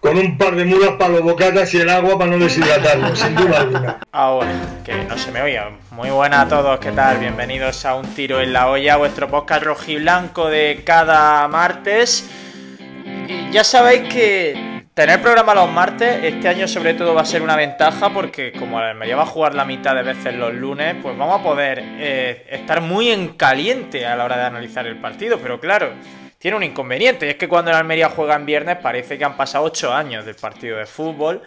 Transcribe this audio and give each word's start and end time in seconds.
con 0.00 0.16
un 0.16 0.38
par 0.38 0.56
de 0.56 0.64
mulas 0.64 0.92
para 0.98 1.10
los 1.10 1.22
bocatas 1.22 1.72
y 1.74 1.78
el 1.78 1.90
agua 1.90 2.18
para 2.18 2.30
no 2.30 2.38
deshidratarlo, 2.38 3.14
sin 3.14 3.34
duda 3.34 3.60
alguna. 3.60 4.00
Ahora, 4.10 4.50
que 4.82 5.04
no 5.04 5.16
se 5.18 5.30
me 5.30 5.42
oía. 5.42 5.68
Muy 5.90 6.08
buenas 6.08 6.46
a 6.46 6.48
todos, 6.48 6.80
¿qué 6.80 6.90
tal? 6.90 7.18
Bienvenidos 7.18 7.84
a 7.84 7.94
Un 7.94 8.06
Tiro 8.14 8.40
en 8.40 8.54
la 8.54 8.70
Olla, 8.70 8.96
vuestro 8.96 9.28
podcast 9.28 9.62
rojiblanco 9.62 10.48
de 10.48 10.82
cada 10.84 11.46
martes. 11.48 12.30
Y 13.28 13.52
ya 13.52 13.62
sabéis 13.62 14.12
que 14.12 14.84
tener 14.94 15.20
programa 15.20 15.54
los 15.54 15.70
martes 15.70 16.24
este 16.24 16.48
año 16.48 16.66
sobre 16.66 16.94
todo 16.94 17.14
va 17.14 17.20
a 17.20 17.26
ser 17.26 17.42
una 17.42 17.56
ventaja 17.56 18.10
porque 18.10 18.52
como 18.52 18.80
me 18.94 19.06
lleva 19.06 19.22
a 19.22 19.26
jugar 19.26 19.54
la 19.54 19.66
mitad 19.66 19.94
de 19.94 20.02
veces 20.02 20.34
los 20.34 20.54
lunes, 20.54 20.96
pues 21.02 21.16
vamos 21.16 21.40
a 21.40 21.42
poder 21.42 21.78
eh, 21.82 22.46
estar 22.50 22.80
muy 22.80 23.10
en 23.10 23.34
caliente 23.34 24.06
a 24.06 24.16
la 24.16 24.24
hora 24.24 24.38
de 24.38 24.44
analizar 24.44 24.86
el 24.86 24.96
partido. 24.96 25.38
Pero 25.38 25.60
claro, 25.60 25.92
tiene 26.40 26.56
un 26.56 26.62
inconveniente, 26.62 27.26
y 27.26 27.28
es 27.28 27.36
que 27.36 27.48
cuando 27.48 27.70
el 27.70 27.76
Almería 27.76 28.08
juega 28.08 28.34
en 28.34 28.46
viernes 28.46 28.78
parece 28.78 29.18
que 29.18 29.24
han 29.26 29.36
pasado 29.36 29.64
8 29.64 29.92
años 29.92 30.24
del 30.24 30.36
partido 30.36 30.78
de 30.78 30.86
fútbol. 30.86 31.42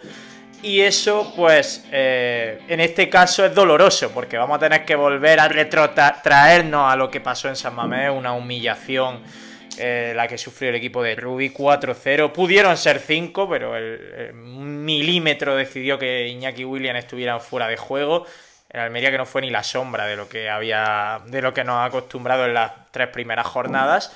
Y 0.62 0.82
eso, 0.82 1.32
pues, 1.36 1.84
eh, 1.90 2.60
en 2.68 2.78
este 2.78 3.10
caso 3.10 3.44
es 3.44 3.52
doloroso, 3.52 4.12
porque 4.12 4.38
vamos 4.38 4.56
a 4.56 4.60
tener 4.60 4.84
que 4.84 4.94
volver 4.94 5.40
a 5.40 5.48
retrotraernos 5.48 6.92
a 6.92 6.94
lo 6.94 7.10
que 7.10 7.20
pasó 7.20 7.48
en 7.48 7.56
San 7.56 7.74
Mamés, 7.74 8.12
una 8.12 8.34
humillación 8.34 9.20
eh, 9.78 10.12
la 10.14 10.28
que 10.28 10.38
sufrió 10.38 10.70
el 10.70 10.76
equipo 10.76 11.02
de 11.02 11.16
Rubi 11.16 11.50
4-0. 11.50 12.30
Pudieron 12.30 12.76
ser 12.76 13.00
5, 13.00 13.48
pero 13.48 13.76
el, 13.76 14.32
milímetro 14.32 15.56
decidió 15.56 15.98
que 15.98 16.28
Iñaki 16.28 16.64
William 16.64 16.94
estuvieran 16.94 17.40
fuera 17.40 17.66
de 17.66 17.76
juego. 17.76 18.26
El 18.70 18.80
Almería 18.80 19.10
que 19.10 19.18
no 19.18 19.26
fue 19.26 19.42
ni 19.42 19.50
la 19.50 19.64
sombra 19.64 20.06
de 20.06 20.14
lo 20.14 20.28
que 20.28 20.48
había, 20.48 21.20
de 21.26 21.42
lo 21.42 21.52
que 21.52 21.64
nos 21.64 21.74
ha 21.78 21.86
acostumbrado 21.86 22.44
en 22.46 22.54
las 22.54 22.70
tres 22.92 23.08
primeras 23.08 23.46
jornadas. 23.48 24.12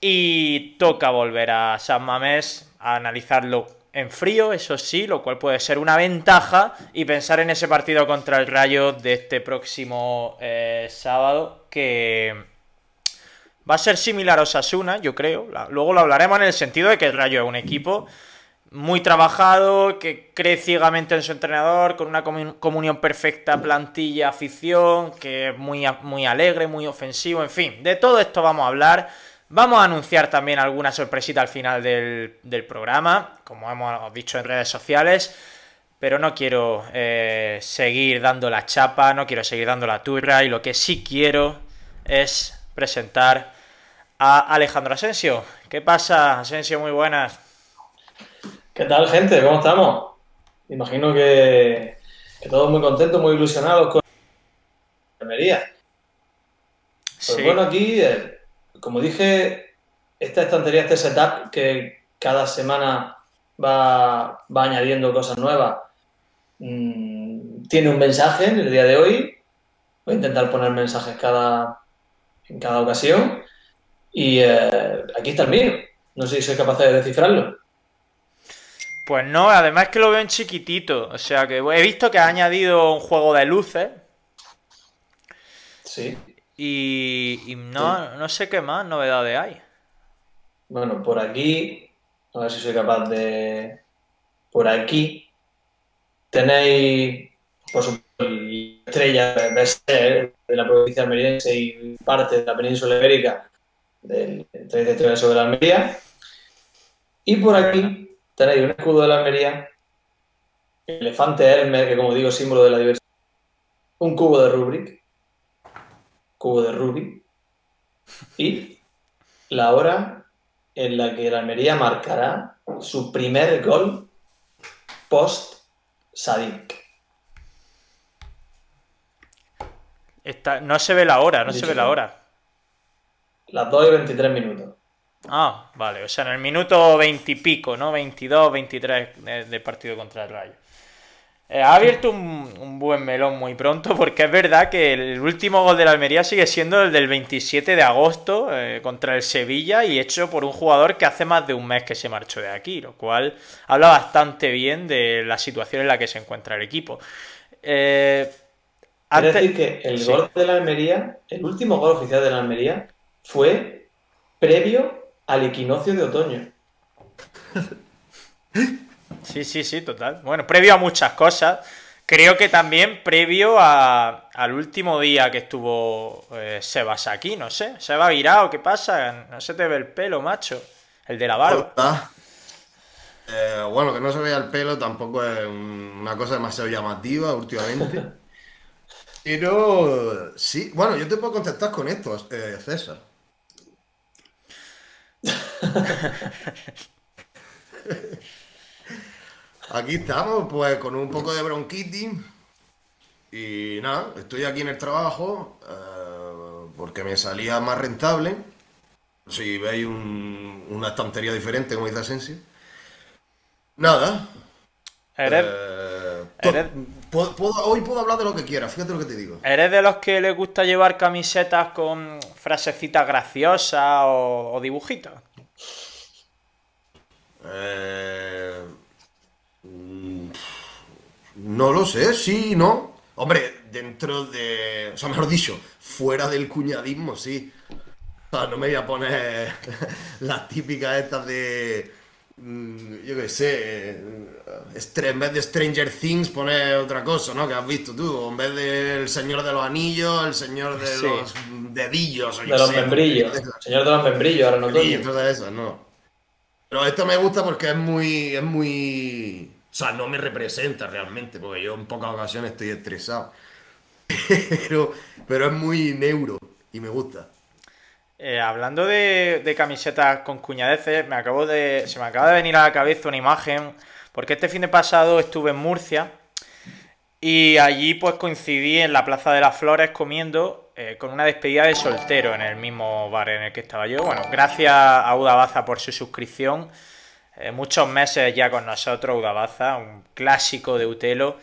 Y 0.00 0.76
toca 0.78 1.10
volver 1.10 1.50
a 1.50 1.78
San 1.78 2.02
Mamés 2.02 2.70
a 2.78 2.96
analizarlo 2.96 3.66
en 3.92 4.10
frío, 4.10 4.52
eso 4.52 4.78
sí, 4.78 5.06
lo 5.06 5.22
cual 5.22 5.38
puede 5.38 5.58
ser 5.58 5.78
una 5.78 5.96
ventaja 5.96 6.74
y 6.92 7.04
pensar 7.04 7.40
en 7.40 7.50
ese 7.50 7.66
partido 7.66 8.06
contra 8.06 8.38
el 8.38 8.46
Rayo 8.46 8.92
de 8.92 9.14
este 9.14 9.40
próximo 9.40 10.36
eh, 10.40 10.86
sábado 10.90 11.66
que 11.70 12.34
va 13.68 13.74
a 13.74 13.78
ser 13.78 13.96
similar 13.96 14.38
a 14.38 14.42
Osasuna, 14.42 14.98
yo 14.98 15.14
creo. 15.14 15.48
Luego 15.70 15.92
lo 15.92 16.00
hablaremos 16.00 16.38
en 16.38 16.44
el 16.44 16.52
sentido 16.52 16.90
de 16.90 16.98
que 16.98 17.06
el 17.06 17.12
Rayo 17.12 17.42
es 17.42 17.48
un 17.48 17.56
equipo 17.56 18.06
muy 18.70 19.00
trabajado, 19.00 19.98
que 19.98 20.30
cree 20.34 20.58
ciegamente 20.58 21.14
en 21.14 21.22
su 21.22 21.32
entrenador, 21.32 21.96
con 21.96 22.06
una 22.06 22.22
comunión 22.22 22.98
perfecta, 22.98 23.60
plantilla, 23.60 24.28
afición, 24.28 25.12
que 25.12 25.48
es 25.48 25.58
muy, 25.58 25.86
muy 26.02 26.26
alegre, 26.26 26.66
muy 26.66 26.86
ofensivo, 26.86 27.42
en 27.42 27.50
fin, 27.50 27.82
de 27.82 27.96
todo 27.96 28.20
esto 28.20 28.42
vamos 28.42 28.64
a 28.64 28.68
hablar. 28.68 29.08
Vamos 29.50 29.78
a 29.78 29.84
anunciar 29.84 30.28
también 30.28 30.58
alguna 30.58 30.92
sorpresita 30.92 31.40
al 31.40 31.48
final 31.48 31.82
del, 31.82 32.38
del 32.42 32.66
programa, 32.66 33.38
como 33.44 33.70
hemos 33.70 34.12
dicho 34.12 34.38
en 34.38 34.44
redes 34.44 34.68
sociales, 34.68 35.34
pero 35.98 36.18
no 36.18 36.34
quiero 36.34 36.84
eh, 36.92 37.58
seguir 37.62 38.20
dando 38.20 38.50
la 38.50 38.66
chapa, 38.66 39.14
no 39.14 39.26
quiero 39.26 39.42
seguir 39.42 39.66
dando 39.66 39.86
la 39.86 40.02
turra 40.02 40.44
y 40.44 40.50
lo 40.50 40.60
que 40.60 40.74
sí 40.74 41.02
quiero 41.02 41.60
es 42.04 42.60
presentar 42.74 43.54
a 44.18 44.40
Alejandro 44.40 44.92
Asensio. 44.92 45.42
¿Qué 45.70 45.80
pasa, 45.80 46.40
Asensio? 46.40 46.78
Muy 46.78 46.90
buenas. 46.90 47.40
¿Qué 48.74 48.84
tal, 48.84 49.08
gente? 49.08 49.42
¿Cómo 49.42 49.60
estamos? 49.60 50.12
Imagino 50.68 51.14
que, 51.14 51.96
que 52.42 52.48
todos 52.50 52.70
muy 52.70 52.82
contentos, 52.82 53.18
muy 53.18 53.34
ilusionados 53.34 53.94
con 53.94 54.02
la 54.04 55.24
Almería. 55.24 55.72
Pues 57.16 57.26
sí. 57.26 57.42
bueno, 57.42 57.62
aquí... 57.62 58.02
Eh, 58.02 58.37
como 58.88 59.02
dije, 59.02 59.74
esta 60.18 60.40
estantería, 60.40 60.80
este 60.80 60.96
setup 60.96 61.50
que 61.50 62.04
cada 62.18 62.46
semana 62.46 63.18
va, 63.62 64.46
va 64.48 64.64
añadiendo 64.64 65.12
cosas 65.12 65.36
nuevas, 65.36 65.76
mmm, 66.58 67.64
tiene 67.68 67.90
un 67.90 67.98
mensaje 67.98 68.46
en 68.46 68.60
el 68.60 68.70
día 68.70 68.84
de 68.84 68.96
hoy. 68.96 69.36
Voy 70.06 70.14
a 70.14 70.16
intentar 70.16 70.50
poner 70.50 70.70
mensajes 70.70 71.18
cada, 71.18 71.82
en 72.48 72.58
cada 72.58 72.80
ocasión. 72.80 73.42
Y 74.10 74.38
eh, 74.38 75.04
aquí 75.20 75.32
está 75.32 75.42
el 75.42 75.50
mío. 75.50 75.72
No 76.14 76.26
sé 76.26 76.36
si 76.36 76.42
soy 76.42 76.56
capaz 76.56 76.78
de 76.78 76.90
descifrarlo. 76.90 77.58
Pues 79.06 79.26
no, 79.26 79.50
además 79.50 79.90
que 79.90 79.98
lo 79.98 80.10
veo 80.10 80.20
en 80.20 80.28
chiquitito. 80.28 81.10
O 81.10 81.18
sea 81.18 81.46
que 81.46 81.58
he 81.58 81.82
visto 81.82 82.10
que 82.10 82.18
ha 82.18 82.26
añadido 82.26 82.94
un 82.94 83.00
juego 83.00 83.34
de 83.34 83.44
luces. 83.44 83.90
Sí. 85.84 86.16
Y, 86.60 87.40
y 87.46 87.54
no, 87.54 88.16
no, 88.16 88.28
sé 88.28 88.48
qué 88.48 88.60
más 88.60 88.84
novedades 88.84 89.38
hay. 89.38 89.62
Bueno, 90.68 91.00
por 91.04 91.20
aquí, 91.20 91.88
a 92.34 92.40
ver 92.40 92.50
si 92.50 92.58
soy 92.58 92.74
capaz 92.74 93.08
de... 93.08 93.78
Por 94.50 94.66
aquí 94.66 95.30
tenéis, 96.30 97.30
por 97.72 97.84
supuesto, 97.84 98.24
estrella 98.84 99.34
de 99.34 100.32
la 100.48 100.66
provincia 100.66 101.04
almeriense 101.04 101.54
y 101.54 101.96
parte 102.04 102.40
de 102.40 102.44
la 102.44 102.56
península 102.56 102.96
ibérica 102.96 103.48
del 104.02 104.44
33 104.50 105.16
sobre 105.16 105.36
la 105.36 105.42
Almería. 105.42 105.96
Y 107.24 107.36
por 107.36 107.54
aquí 107.54 108.16
tenéis 108.34 108.64
un 108.64 108.70
escudo 108.70 109.02
de 109.02 109.08
la 109.08 109.18
Almería, 109.18 109.68
el 110.88 110.96
elefante 110.96 111.44
Hermes, 111.44 111.86
que 111.86 111.96
como 111.96 112.12
digo, 112.12 112.32
símbolo 112.32 112.64
de 112.64 112.70
la 112.70 112.78
diversidad, 112.78 113.06
un 113.98 114.16
cubo 114.16 114.40
de 114.42 114.50
Rubrik, 114.50 114.97
cubo 116.38 116.62
de 116.62 116.72
Ruby 116.72 117.22
y 118.36 118.78
la 119.50 119.74
hora 119.74 120.24
en 120.74 120.96
la 120.96 121.14
que 121.14 121.26
el 121.26 121.34
Almería 121.34 121.74
marcará 121.74 122.56
su 122.80 123.12
primer 123.12 123.64
gol 123.64 124.08
post 125.08 125.62
Sadik. 126.12 126.74
Esta, 130.24 130.60
no 130.60 130.78
se 130.78 130.94
ve 130.94 131.04
la 131.04 131.20
hora, 131.20 131.44
no 131.44 131.52
se 131.52 131.64
ve 131.64 131.74
la 131.74 131.88
hora. 131.88 132.22
Las 133.48 133.70
2 133.70 133.88
y 133.88 133.90
23 133.92 134.30
minutos. 134.30 134.74
Ah, 135.26 135.70
vale, 135.74 136.04
o 136.04 136.08
sea, 136.08 136.26
en 136.26 136.32
el 136.32 136.38
minuto 136.38 136.96
20 136.96 137.32
y 137.32 137.34
pico, 137.36 137.76
¿no? 137.76 137.92
22, 137.92 138.52
23 138.52 139.24
del 139.24 139.50
de 139.50 139.60
partido 139.60 139.96
contra 139.96 140.24
el 140.24 140.30
Rayo. 140.30 140.52
Eh, 141.50 141.62
ha 141.62 141.76
abierto 141.76 142.10
un, 142.10 142.52
un, 142.60 142.78
buen 142.78 143.02
melón 143.06 143.38
muy 143.38 143.54
pronto 143.54 143.96
porque 143.96 144.24
es 144.24 144.30
verdad 144.30 144.68
que 144.68 144.92
el 144.92 145.18
último 145.18 145.62
gol 145.62 145.78
de 145.78 145.86
la 145.86 145.92
Almería 145.92 146.22
sigue 146.22 146.46
siendo 146.46 146.82
el 146.82 146.92
del 146.92 147.08
27 147.08 147.74
de 147.74 147.82
agosto 147.82 148.48
eh, 148.52 148.80
contra 148.82 149.16
el 149.16 149.22
Sevilla 149.22 149.82
y 149.82 149.98
hecho 149.98 150.28
por 150.28 150.44
un 150.44 150.52
jugador 150.52 150.98
que 150.98 151.06
hace 151.06 151.24
más 151.24 151.46
de 151.46 151.54
un 151.54 151.66
mes 151.66 151.84
que 151.84 151.94
se 151.94 152.10
marchó 152.10 152.42
de 152.42 152.50
aquí, 152.50 152.82
lo 152.82 152.92
cual 152.92 153.34
habla 153.66 153.88
bastante 153.88 154.50
bien 154.50 154.86
de 154.86 155.24
la 155.24 155.38
situación 155.38 155.80
en 155.80 155.88
la 155.88 155.96
que 155.96 156.06
se 156.06 156.18
encuentra 156.18 156.56
el 156.56 156.62
equipo. 156.62 156.98
Eh, 157.62 158.30
antes... 159.08 159.34
Es 159.34 159.42
decir, 159.42 159.56
que 159.56 159.80
el 159.88 159.98
sí. 159.98 160.12
gol 160.12 160.30
de 160.34 160.46
la 160.46 160.52
Almería, 160.52 161.18
el 161.30 161.42
último 161.46 161.78
gol 161.78 161.96
oficial 161.96 162.22
de 162.22 162.30
la 162.30 162.40
Almería, 162.40 162.88
fue 163.24 163.88
previo 164.38 165.08
al 165.26 165.46
equinoccio 165.46 165.94
de 165.94 166.02
otoño. 166.02 166.48
Sí, 169.32 169.44
sí, 169.44 169.62
sí, 169.64 169.82
total. 169.82 170.20
Bueno, 170.22 170.46
previo 170.46 170.74
a 170.74 170.76
muchas 170.78 171.12
cosas. 171.12 171.60
Creo 172.06 172.36
que 172.38 172.48
también 172.48 173.02
previo 173.04 173.58
a, 173.58 174.30
al 174.32 174.52
último 174.52 174.98
día 174.98 175.30
que 175.30 175.38
estuvo 175.38 176.26
eh, 176.32 176.58
Sebas 176.62 177.06
aquí, 177.08 177.36
no 177.36 177.50
sé. 177.50 177.74
¿Se 177.78 177.94
va 177.96 178.08
virado? 178.08 178.48
¿Qué 178.48 178.58
pasa? 178.58 179.26
No 179.30 179.40
se 179.40 179.52
te 179.54 179.68
ve 179.68 179.76
el 179.76 179.88
pelo, 179.88 180.22
macho. 180.22 180.62
El 181.06 181.18
de 181.18 181.28
la 181.28 181.36
barba. 181.36 181.74
Eh, 183.28 183.62
bueno, 183.70 183.92
que 183.92 184.00
no 184.00 184.10
se 184.12 184.18
vea 184.20 184.38
el 184.38 184.48
pelo 184.50 184.78
tampoco 184.78 185.22
es 185.22 185.44
una 185.46 186.16
cosa 186.16 186.34
demasiado 186.34 186.68
llamativa 186.70 187.34
últimamente. 187.34 188.12
Pero 189.22 190.36
sí, 190.38 190.70
bueno, 190.74 190.96
yo 190.96 191.06
te 191.08 191.16
puedo 191.18 191.34
contestar 191.34 191.70
con 191.70 191.88
esto, 191.88 192.16
eh, 192.30 192.58
César. 192.64 192.98
Aquí 199.78 199.94
estamos, 199.94 200.48
pues 200.50 200.76
con 200.78 200.96
un 200.96 201.08
poco 201.08 201.32
de 201.32 201.40
bronquitis. 201.40 202.10
Y 203.30 203.78
nada, 203.80 204.12
estoy 204.16 204.44
aquí 204.44 204.62
en 204.62 204.68
el 204.68 204.78
trabajo 204.78 205.60
eh, 205.68 206.70
porque 206.76 207.04
me 207.04 207.16
salía 207.16 207.60
más 207.60 207.78
rentable. 207.78 208.36
Si 209.28 209.58
veis 209.58 209.86
un, 209.86 210.66
una 210.70 210.88
estantería 210.88 211.32
diferente, 211.32 211.76
como 211.76 211.86
dice 211.86 212.00
Asensio. 212.00 212.36
Nada. 213.76 214.26
¿Eres, 215.16 215.44
eh, 215.46 216.24
¿Eres... 216.40 216.66
Puedo, 217.10 217.36
puedo, 217.36 217.52
hoy 217.66 217.80
puedo 217.80 218.00
hablar 218.00 218.18
de 218.18 218.24
lo 218.24 218.34
que 218.34 218.44
quiera, 218.44 218.68
fíjate 218.68 218.92
lo 218.92 218.98
que 218.98 219.04
te 219.04 219.16
digo. 219.16 219.38
¿Eres 219.44 219.70
de 219.70 219.80
los 219.80 219.96
que 219.96 220.20
les 220.20 220.34
gusta 220.34 220.64
llevar 220.64 220.98
camisetas 220.98 221.68
con 221.68 222.18
frasecitas 222.34 223.06
graciosas 223.06 224.02
o, 224.04 224.52
o 224.54 224.60
dibujitos? 224.60 225.12
Eh, 227.44 228.47
no 231.38 231.72
lo 231.72 231.86
sé, 231.86 232.14
sí, 232.14 232.54
no. 232.56 232.96
Hombre, 233.16 233.62
dentro 233.72 234.24
de. 234.26 234.92
O 234.94 234.96
sea, 234.96 235.08
mejor 235.08 235.28
dicho, 235.28 235.58
fuera 235.80 236.28
del 236.28 236.48
cuñadismo, 236.48 237.16
sí. 237.16 237.52
O 238.30 238.36
sea, 238.36 238.46
no 238.48 238.58
me 238.58 238.68
voy 238.68 238.76
a 238.76 238.86
poner 238.86 239.52
las 240.20 240.48
típicas 240.48 240.98
estas 241.04 241.26
de. 241.26 241.92
mm, 242.36 242.96
Yo 243.04 243.16
qué 243.16 243.28
sé. 243.28 243.90
eh, 243.90 244.74
En 244.96 245.18
vez 245.18 245.32
de 245.32 245.42
Stranger 245.42 245.90
Things, 245.90 246.28
poner 246.30 246.76
otra 246.76 247.02
cosa, 247.04 247.34
¿no? 247.34 247.48
Que 247.48 247.54
has 247.54 247.66
visto 247.66 247.94
tú. 247.94 248.16
O 248.16 248.30
en 248.30 248.36
vez 248.36 248.54
del 248.54 249.08
Señor 249.08 249.42
de 249.42 249.52
los 249.52 249.64
Anillos, 249.64 250.26
el 250.26 250.34
Señor 250.34 250.78
de 250.80 250.86
Sí. 250.86 251.06
los 251.06 251.34
Dedillos. 251.74 252.38
o 252.38 252.42
De 252.42 252.58
los 252.58 252.70
sé, 252.70 252.76
membrillos. 252.76 253.32
Señor 253.60 253.84
de 253.84 253.90
los 253.90 254.04
membrillos, 254.04 254.46
ahora 254.48 254.60
no 254.60 254.70
y 254.70 254.72
todo. 254.98 255.12
todas 255.12 255.36
esas, 255.38 255.52
no. 255.52 255.86
Pero 256.68 256.84
esto 256.86 257.06
me 257.06 257.16
gusta 257.16 257.44
porque 257.44 257.70
es 257.70 257.76
muy. 257.76 258.36
Es 258.36 258.42
muy. 258.42 259.50
Sea, 259.78 259.92
no 259.92 260.08
me 260.08 260.18
representa 260.18 260.88
realmente, 260.88 261.38
porque 261.38 261.62
yo 261.62 261.74
en 261.74 261.86
pocas 261.86 262.10
ocasiones 262.10 262.50
estoy 262.50 262.70
estresado. 262.70 263.32
Pero, 264.68 264.92
pero 265.28 265.46
es 265.46 265.52
muy 265.52 265.94
neuro 265.94 266.36
y 266.72 266.80
me 266.80 266.88
gusta. 266.88 267.28
Eh, 268.18 268.40
hablando 268.40 268.84
de, 268.84 269.40
de 269.44 269.54
camisetas 269.54 270.22
con 270.22 270.38
cuñadeces, 270.38 271.06
me 271.06 271.14
acabo 271.14 271.46
de, 271.46 271.84
se 271.86 272.00
me 272.00 272.06
acaba 272.06 272.26
de 272.30 272.34
venir 272.34 272.56
a 272.56 272.64
la 272.64 272.72
cabeza 272.72 273.06
una 273.06 273.18
imagen, 273.18 273.72
porque 274.10 274.32
este 274.32 274.48
fin 274.48 274.62
de 274.62 274.68
pasado 274.68 275.20
estuve 275.20 275.50
en 275.50 275.58
Murcia 275.58 276.10
y 277.20 277.58
allí 277.58 277.94
pues 277.94 278.14
coincidí 278.14 278.80
en 278.80 278.92
la 278.92 279.04
Plaza 279.04 279.32
de 279.32 279.42
las 279.42 279.56
Flores 279.56 279.92
comiendo 279.92 280.72
eh, 280.74 280.96
con 280.98 281.12
una 281.12 281.24
despedida 281.24 281.66
de 281.66 281.76
soltero 281.76 282.34
en 282.34 282.40
el 282.40 282.56
mismo 282.56 283.10
bar 283.10 283.28
en 283.28 283.42
el 283.42 283.52
que 283.52 283.60
estaba 283.60 283.86
yo. 283.86 284.02
Bueno, 284.02 284.22
gracias 284.32 284.74
a 284.74 285.14
Udabaza 285.14 285.64
por 285.64 285.78
su 285.78 285.92
suscripción. 285.92 286.68
Eh, 287.38 287.52
muchos 287.52 287.88
meses 287.88 288.34
ya 288.34 288.50
con 288.50 288.66
nosotros, 288.66 289.18
Udabaza, 289.18 289.76
un 289.76 290.04
clásico 290.14 290.76
de 290.78 290.86
Utelo. 290.86 291.38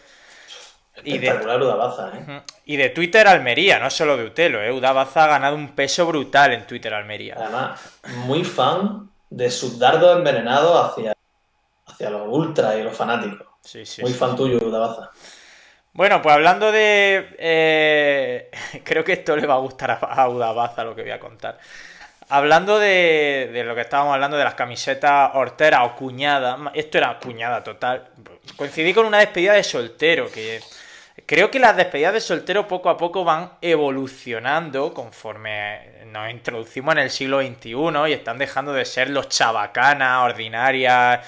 Y 1.03 1.17
de, 1.17 1.31
Udabaza, 1.33 2.11
¿eh? 2.17 2.41
Y 2.65 2.77
de 2.77 2.89
Twitter 2.89 3.27
Almería, 3.27 3.79
no 3.79 3.89
solo 3.89 4.17
de 4.17 4.25
Utelo, 4.25 4.61
¿eh? 4.61 4.71
Udabaza 4.71 5.25
ha 5.25 5.27
ganado 5.27 5.55
un 5.55 5.75
peso 5.75 6.05
brutal 6.05 6.53
en 6.53 6.65
Twitter 6.65 6.93
Almería. 6.93 7.35
Además, 7.35 7.79
muy 8.25 8.43
fan 8.43 9.09
de 9.29 9.51
sus 9.51 9.77
dardos 9.77 10.17
envenenados 10.17 10.91
hacia, 10.91 11.13
hacia 11.87 12.09
los 12.09 12.27
ultras 12.27 12.77
y 12.77 12.83
los 12.83 12.95
fanáticos. 12.95 13.47
Sí, 13.61 13.85
sí, 13.85 14.01
Muy 14.01 14.11
sí. 14.11 14.17
fan 14.17 14.35
tuyo, 14.35 14.59
Udabaza. 14.61 15.11
Bueno, 15.93 16.21
pues 16.21 16.35
hablando 16.35 16.71
de... 16.71 17.35
eh, 17.39 18.51
creo 18.83 19.03
que 19.03 19.13
esto 19.13 19.35
le 19.35 19.47
va 19.47 19.55
a 19.55 19.59
gustar 19.59 19.91
a, 19.91 19.95
a 19.95 20.29
Udabaza 20.29 20.83
lo 20.83 20.95
que 20.95 21.03
voy 21.03 21.11
a 21.11 21.19
contar. 21.19 21.59
Hablando 22.29 22.79
de, 22.79 23.49
de 23.53 23.63
lo 23.63 23.75
que 23.75 23.81
estábamos 23.81 24.13
hablando 24.13 24.35
de 24.37 24.43
las 24.43 24.55
camisetas 24.55 25.31
horteras 25.35 25.81
o 25.83 25.95
cuñadas, 25.95 26.59
esto 26.73 26.97
era 26.97 27.19
cuñada 27.19 27.63
total. 27.63 28.09
Coincidí 28.55 28.93
con 28.93 29.05
una 29.05 29.19
despedida 29.19 29.53
de 29.53 29.63
soltero, 29.63 30.31
que 30.31 30.59
creo 31.25 31.51
que 31.51 31.59
las 31.59 31.77
despedidas 31.77 32.13
de 32.13 32.21
soltero 32.21 32.67
poco 32.67 32.89
a 32.89 32.97
poco 32.97 33.23
van 33.23 33.51
evolucionando 33.61 34.93
conforme 34.93 36.05
nos 36.07 36.31
introducimos 36.31 36.93
en 36.93 36.99
el 36.99 37.09
siglo 37.09 37.41
XXI 37.41 37.75
y 38.09 38.13
están 38.13 38.37
dejando 38.37 38.73
de 38.73 38.85
ser 38.85 39.09
los 39.09 39.29
chabacanas, 39.29 40.23
ordinarias 40.23 41.19